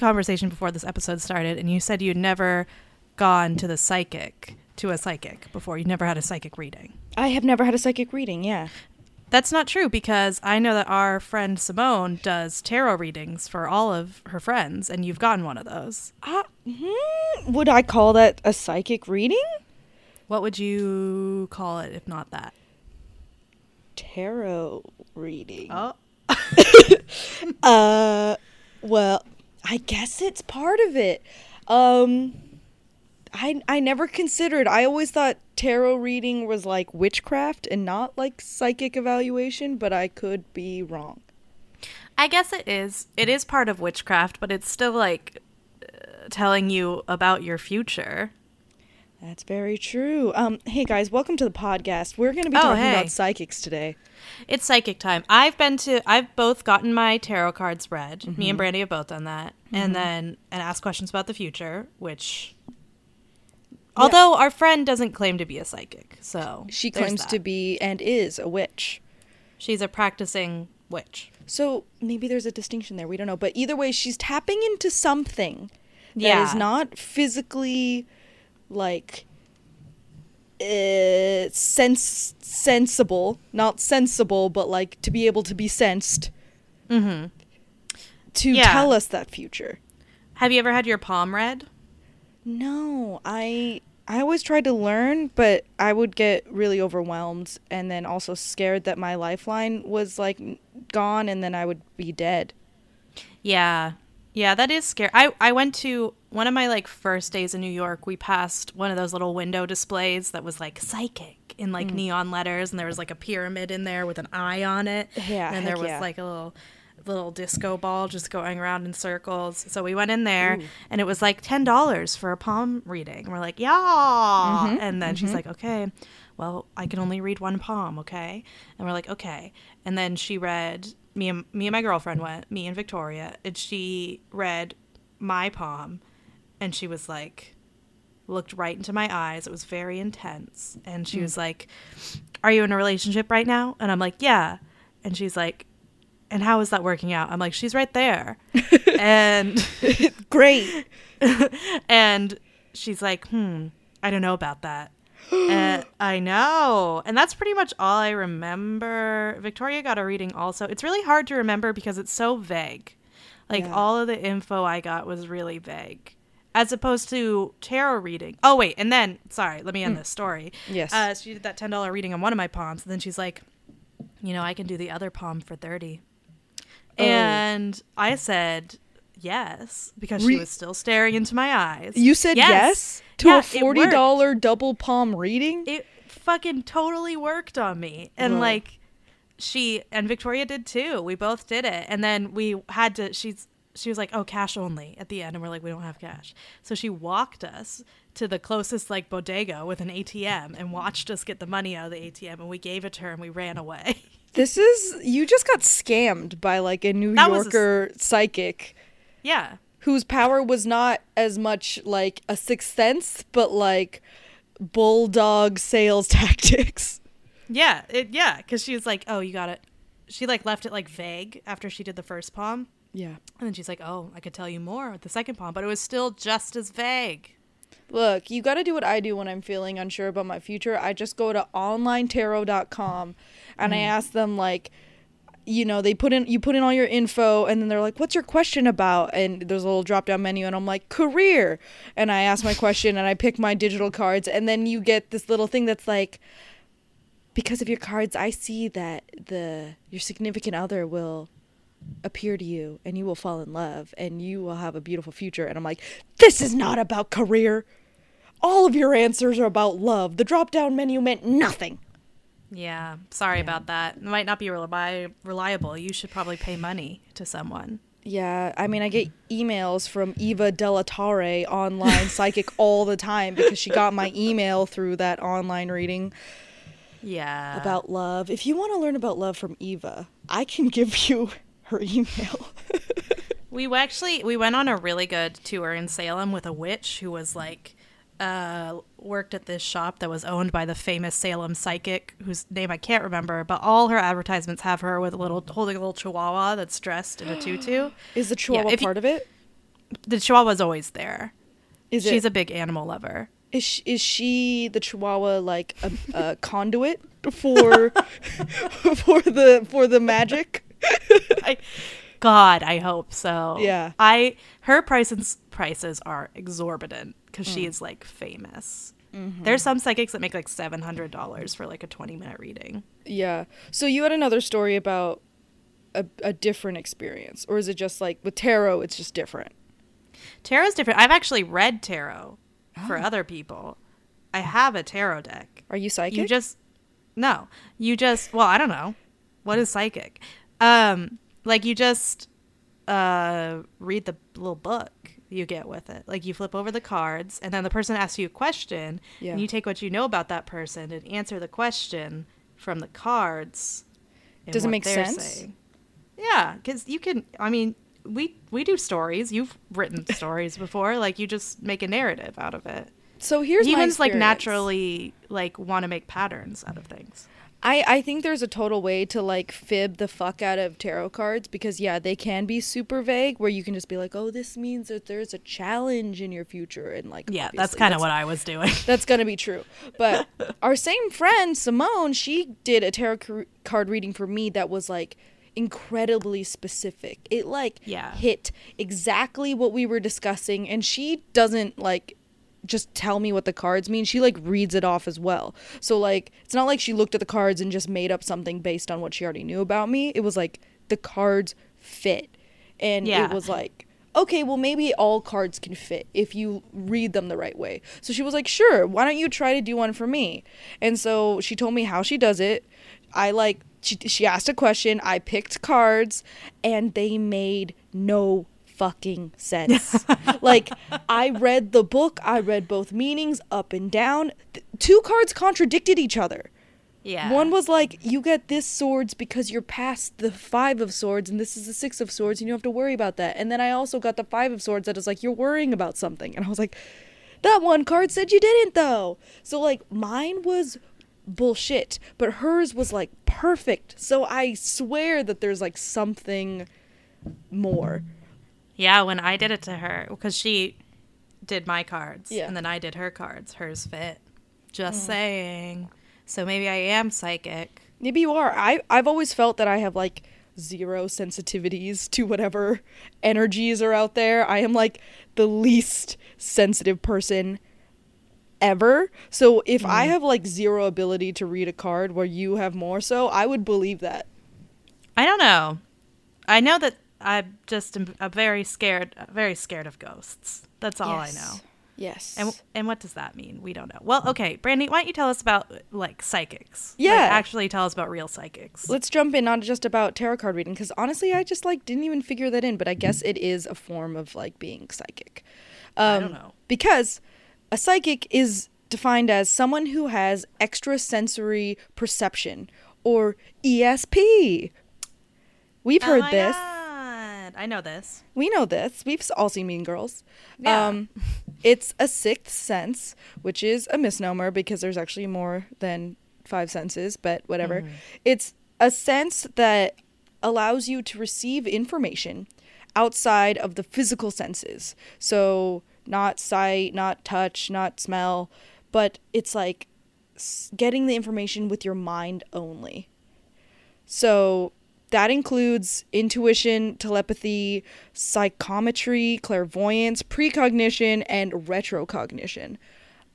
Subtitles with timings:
[0.00, 2.66] conversation before this episode started, and you said you'd never
[3.16, 5.78] gone to the psychic to a psychic before.
[5.78, 6.94] You'd never had a psychic reading.
[7.16, 8.42] I have never had a psychic reading.
[8.42, 8.68] Yeah.
[9.28, 13.94] That's not true because I know that our friend Simone does tarot readings for all
[13.94, 16.12] of her friends, and you've gotten one of those.
[16.24, 19.42] Uh, hmm, would I call that a psychic reading?
[20.26, 22.54] What would you call it if not that?
[23.96, 24.82] Tarot
[25.14, 25.68] reading.
[25.70, 25.92] Oh,
[27.62, 28.36] Uh,
[28.82, 29.24] well,
[29.70, 31.22] I guess it's part of it.
[31.68, 32.32] Um,
[33.32, 34.66] I I never considered.
[34.66, 40.08] I always thought tarot reading was like witchcraft and not like psychic evaluation, but I
[40.08, 41.20] could be wrong.
[42.18, 43.06] I guess it is.
[43.16, 45.40] It is part of witchcraft, but it's still like
[45.82, 48.32] uh, telling you about your future.
[49.22, 50.32] That's very true.
[50.34, 52.16] Um, hey guys, welcome to the podcast.
[52.16, 52.92] We're going to be Oh, talking hey.
[52.92, 53.96] about psychics today.
[54.48, 55.24] It's psychic time.
[55.28, 56.00] I've been to.
[56.08, 58.38] I've both gotten my tarot cards read.
[58.38, 61.86] Me and Brandy have both done that, and then and asked questions about the future.
[61.98, 62.56] Which,
[63.94, 68.00] although our friend doesn't claim to be a psychic, so She claims to be and
[68.00, 69.02] is a witch.
[69.58, 71.30] She's a practicing witch.
[71.44, 73.06] So maybe there's a distinction there.
[73.06, 73.36] We don't know.
[73.36, 75.70] But either way, she's tapping into something
[76.16, 76.58] that is Yeah.
[76.58, 78.06] not physically
[78.70, 79.26] like
[80.60, 86.30] uh, sense sensible, not sensible, but like to be able to be sensed
[86.88, 87.26] Mm-hmm.
[88.34, 88.72] to Yeah.
[88.72, 89.78] tell us that future.
[90.34, 91.66] Have you ever had your palm read?
[92.44, 98.04] No, I I always tried to learn, but I would get really overwhelmed and then
[98.04, 100.40] also scared that my lifeline was like
[100.92, 102.52] gone and then I would be dead.
[103.42, 103.92] Yeah.
[104.34, 105.10] Yeah, that is scary.
[105.14, 108.06] I, I went to one of my like first days in New York.
[108.06, 111.72] We passed one of those little window displays that was like psychic in Mm.
[111.72, 114.88] like neon letters, and there was like a pyramid in there with an eye on
[114.88, 115.08] it.
[115.28, 116.00] Yeah, and there was yeah.
[116.00, 116.54] like a little
[117.06, 119.64] little disco ball just going around in circles.
[119.68, 120.58] So we went in there,
[120.90, 123.24] and it was like ten dollars for a palm reading.
[123.24, 123.70] And we're like, yeah.
[123.70, 125.90] Mm-hmm, And then she's like, okay,
[126.36, 128.44] well, I can only read one palm, okay?
[128.78, 129.52] And we're like, okay.
[129.84, 133.56] And then she read me and me and my girlfriend went, me and Victoria, and
[133.56, 134.74] she read
[135.18, 136.00] my palm,
[136.60, 137.54] and she was like,
[138.26, 139.46] looked right into my eyes.
[139.46, 141.66] It was very intense, and she was like,
[142.44, 144.58] "Are you in a relationship right now?" And I'm like, "Yeah,"
[145.04, 145.66] and she's like.
[146.32, 147.32] And how is that working out?
[147.32, 148.38] I'm like, she's right there.
[149.00, 149.66] and
[150.30, 150.86] Great.
[151.88, 152.38] and
[152.72, 153.66] she's like, hmm,
[154.00, 154.92] I don't know about that.
[155.32, 157.02] and I know.
[157.04, 159.38] And that's pretty much all I remember.
[159.40, 160.66] Victoria got a reading also.
[160.66, 162.94] It's really hard to remember because it's so vague.
[163.48, 163.74] Like Yeah.
[163.74, 166.14] all of the info I got was really vague.
[166.54, 168.36] As opposed to tarot reading.
[168.42, 170.52] Oh wait, and then sorry, let me end this story.
[170.68, 170.92] Yes.
[170.92, 173.18] Uh, she did that ten dollar reading on one of my palms, and then she's
[173.18, 173.42] like,
[174.20, 176.00] you know, I can do the other palm for thirty.
[176.98, 177.04] Oh.
[177.04, 178.78] And I said
[179.18, 181.92] yes because Re- she was still staring into my eyes.
[181.96, 185.64] You said yes, to Yeah, a forty dollar double palm reading.
[185.66, 188.10] It fucking totally worked on me.
[188.16, 188.78] And like
[189.38, 191.00] she and Victoria did too.
[191.00, 191.86] We both did it.
[191.88, 195.36] And then we had to she's she was like, "Oh, cash only" at the end
[195.36, 197.82] and we're like, "We don't have cash." So she walked us
[198.14, 201.86] to the closest like bodega with an ATM and watched us get the money out
[201.86, 204.02] of the ATM and we gave it to her and we ran away.
[204.32, 208.76] This is you just got scammed by like a New That was a Yorker psychic
[209.24, 209.56] yeah.
[209.80, 214.02] whose power was not as much like a sixth sense, but like
[214.60, 217.00] bulldog sales tactics.
[217.48, 219.60] Yeah, it, yeah, because she was like, "Oh, you got it."
[220.08, 223.16] She like left it like vague after she did the first palm, Yeah.
[223.38, 225.64] and then she's like, "Oh, I could tell you more with the second palm," but
[225.64, 227.34] it was still just as vague.
[227.90, 230.78] Look, you got to do what I do when I'm feeling unsure about my future.
[230.78, 233.14] I just go to onlinetarot.com
[233.58, 233.86] and I mm.
[233.86, 234.70] ask them like
[235.46, 237.98] you know, they put in you put in all your info and then they're like,
[237.98, 241.58] "What's your question about?" and there's a little drop-down menu and I'm like, "Career."
[241.96, 245.10] And I ask my question and I pick my digital cards and then you get
[245.10, 246.20] this little thing that's like
[247.32, 251.28] because of your cards, I see that the your significant other will
[252.04, 255.12] appear to you and you will fall in love and you will have a beautiful
[255.12, 255.80] future and I'm like,
[256.18, 257.64] "This is not about career."
[258.42, 260.16] All of your answers are about love.
[260.16, 261.78] The drop down menu meant nothing.
[262.50, 263.96] Yeah, sorry about that.
[263.98, 265.76] It might not be reli- reliable.
[265.76, 267.80] You should probably pay money to someone.
[268.02, 273.58] Yeah, I mean, I get emails from Eva Delatare, online psychic, all the time because
[273.58, 276.12] she got my email through that online reading
[277.02, 277.60] Yeah.
[277.60, 278.30] about love.
[278.30, 281.30] If you want to learn about love from Eva, I can give you
[281.70, 282.48] her email.
[283.52, 287.10] We actually we went on a really good tour in Salem with a witch who
[287.10, 287.74] was like
[288.20, 292.70] uh, worked at this shop that was owned by the famous Salem psychic, whose name
[292.70, 295.92] I can't remember, but all her advertisements have her with a little holding a little
[295.94, 297.90] chihuahua that's dressed in a tutu.
[298.14, 299.26] Is the chihuahua you- part of it?
[300.06, 301.34] The chihuahua's always there.
[301.90, 302.28] Is She's it?
[302.28, 303.30] a big animal lover.
[303.50, 307.00] is she, is she the chihuahua like a, a conduit
[307.32, 310.64] for for the for the magic?
[311.42, 311.56] I,
[312.20, 313.56] God, I hope so.
[313.60, 313.92] Yeah.
[313.98, 317.54] I her prices prices are exorbitant because Mm.
[317.54, 318.94] she is like famous.
[319.14, 319.42] Mm-hmm.
[319.42, 322.82] There's some psychics that make like seven hundred dollars for like a twenty minute reading.
[323.04, 323.44] Yeah.
[323.70, 325.20] So you had another story about
[325.94, 328.82] a, a different experience, or is it just like with tarot?
[328.82, 329.52] It's just different.
[330.44, 331.00] Tarot's different.
[331.00, 332.38] I've actually read tarot
[332.86, 333.02] for Oh.
[333.02, 333.78] other people.
[334.32, 335.64] I have a tarot deck.
[335.70, 336.18] Are you psychic?
[336.18, 336.56] You just
[337.16, 337.48] no.
[337.78, 338.94] You just well, I don't know.
[339.42, 340.20] What is psychic?
[340.60, 342.28] Um, like you just
[342.88, 344.90] uh read the little book
[345.28, 346.02] you get with it.
[346.06, 349.32] Like you flip over the cards and then the person asks you a question Yeah.
[349.32, 352.26] and you take what you know about that person and answer the question
[352.56, 353.84] from the cards.
[354.50, 355.22] Does it make sense?
[355.24, 355.54] saying.
[356.18, 359.30] Yeah, cuz you can I mean, we we do stories.
[359.32, 360.98] You've written stories before.
[360.98, 362.88] Like you just make a narrative out of it.
[363.18, 367.28] so here's my Humans like naturally like want to make patterns out of things.
[367.62, 371.10] I, I think there's a total way to like fib the fuck out of tarot
[371.10, 374.30] cards because yeah they can be super vague where you can just be like oh
[374.30, 378.00] this means that there's a challenge in your future and like Yeah, that's kind of
[378.00, 378.70] what I was doing.
[378.86, 379.64] that's gonna be true
[379.98, 380.26] but
[380.62, 384.88] our same friend simone she did a tarot car- card reading for me that was
[384.88, 385.16] like
[385.56, 388.14] incredibly specific it like Yeah.
[388.14, 392.16] hit exactly what we were discussing and she doesn't like
[392.66, 394.04] just tell me what the cards mean.
[394.04, 395.54] She like reads it off as well.
[395.80, 398.60] So like it's not like she looked at the cards and just made up something
[398.60, 400.10] based on what she already knew about me.
[400.14, 402.28] It was like the cards fit.
[402.78, 403.24] And Yeah.
[403.26, 403.86] it was like
[404.16, 407.80] okay well maybe all cards can fit if you read them the right way.
[408.00, 410.42] So she was like sure why don't you try to do one for me?
[410.80, 412.64] And so she told me how she does it.
[413.14, 415.00] I like she, she asked a question.
[415.02, 416.22] I picked cards
[416.62, 418.46] and they made no
[418.80, 420.04] fucking sense
[420.50, 420.70] like
[421.08, 425.98] i read the book i read both meanings up and down Th- two cards contradicted
[425.98, 426.42] each other
[427.02, 427.32] Yeah.
[427.32, 431.38] one was like, you get this swords because you're past the five of swords, and
[431.40, 433.32] this is the six of swords, and you don't have to worry about that.
[433.38, 435.96] And then I also got the five of swords that is like, you're worrying about
[435.96, 436.36] something.
[436.36, 436.76] And I was like,
[437.40, 439.16] that one card said you didn't, though.
[439.42, 440.76] So, like, mine was
[441.26, 443.94] bullshit, but hers was like perfect.
[443.98, 446.68] So I swear that there's like something
[447.50, 448.02] more.
[448.80, 450.76] Yeah, when I did it to her, because she
[451.44, 452.46] did my cards, Yeah.
[452.46, 453.54] and then I did her cards.
[453.54, 454.18] Hers fit.
[454.72, 455.06] Just Mm.
[455.06, 455.88] saying.
[456.24, 457.82] So maybe I am psychic.
[458.00, 458.52] Maybe you are.
[458.56, 460.22] I I've always felt that I have like
[460.58, 462.80] zero sensitivities to whatever
[463.22, 464.48] energies are out there.
[464.48, 465.00] I am like
[465.34, 467.58] the least sensitive person
[468.62, 469.10] ever.
[469.28, 473.00] So if I have like zero ability to read a card where you have more
[473.02, 474.26] so, I would believe that.
[475.16, 475.78] I don't know.
[476.48, 480.62] I know that I'm just am- I'm very scared, very scared of ghosts.
[480.80, 481.54] That's all I know.
[481.96, 482.34] Yes.
[482.38, 483.60] And and what does that mean?
[483.60, 484.00] We don't know.
[484.02, 486.94] Well, okay, Brandy, why don't you tell us about like psychics?
[486.98, 487.28] Like, Yeah.
[487.30, 488.88] actually tell us about real psychics.
[488.88, 492.04] Let's jump in not just about tarot card reading because honestly, I just like didn't
[492.04, 495.44] even figure that in, but I guess it is a form of like being psychic.
[495.98, 496.52] Um, I don't know.
[496.68, 497.20] because
[497.70, 502.70] a psychic is defined as someone who has extrasensory perception
[503.04, 504.70] or ESP.
[505.84, 506.56] We've Oh heard my this.
[506.56, 506.76] God.
[507.60, 508.24] I know this.
[508.34, 509.04] We know this.
[509.04, 510.24] We've all seen Mean Girls.
[510.58, 510.86] Yeah.
[510.86, 511.10] Um,
[511.62, 517.18] it's a sixth sense, which is a misnomer because there's actually more than five senses,
[517.18, 517.84] but whatever.
[518.24, 519.96] It's a sense that
[520.42, 522.48] allows you to receive information
[522.96, 524.96] outside of the physical senses.
[525.18, 528.50] So, not sight, not touch, not smell,
[528.90, 529.86] but it's like
[530.74, 533.10] getting the information with your mind only.
[534.06, 534.72] So
[535.10, 542.76] that includes intuition, telepathy, psychometry, clairvoyance, precognition, and retrocognition.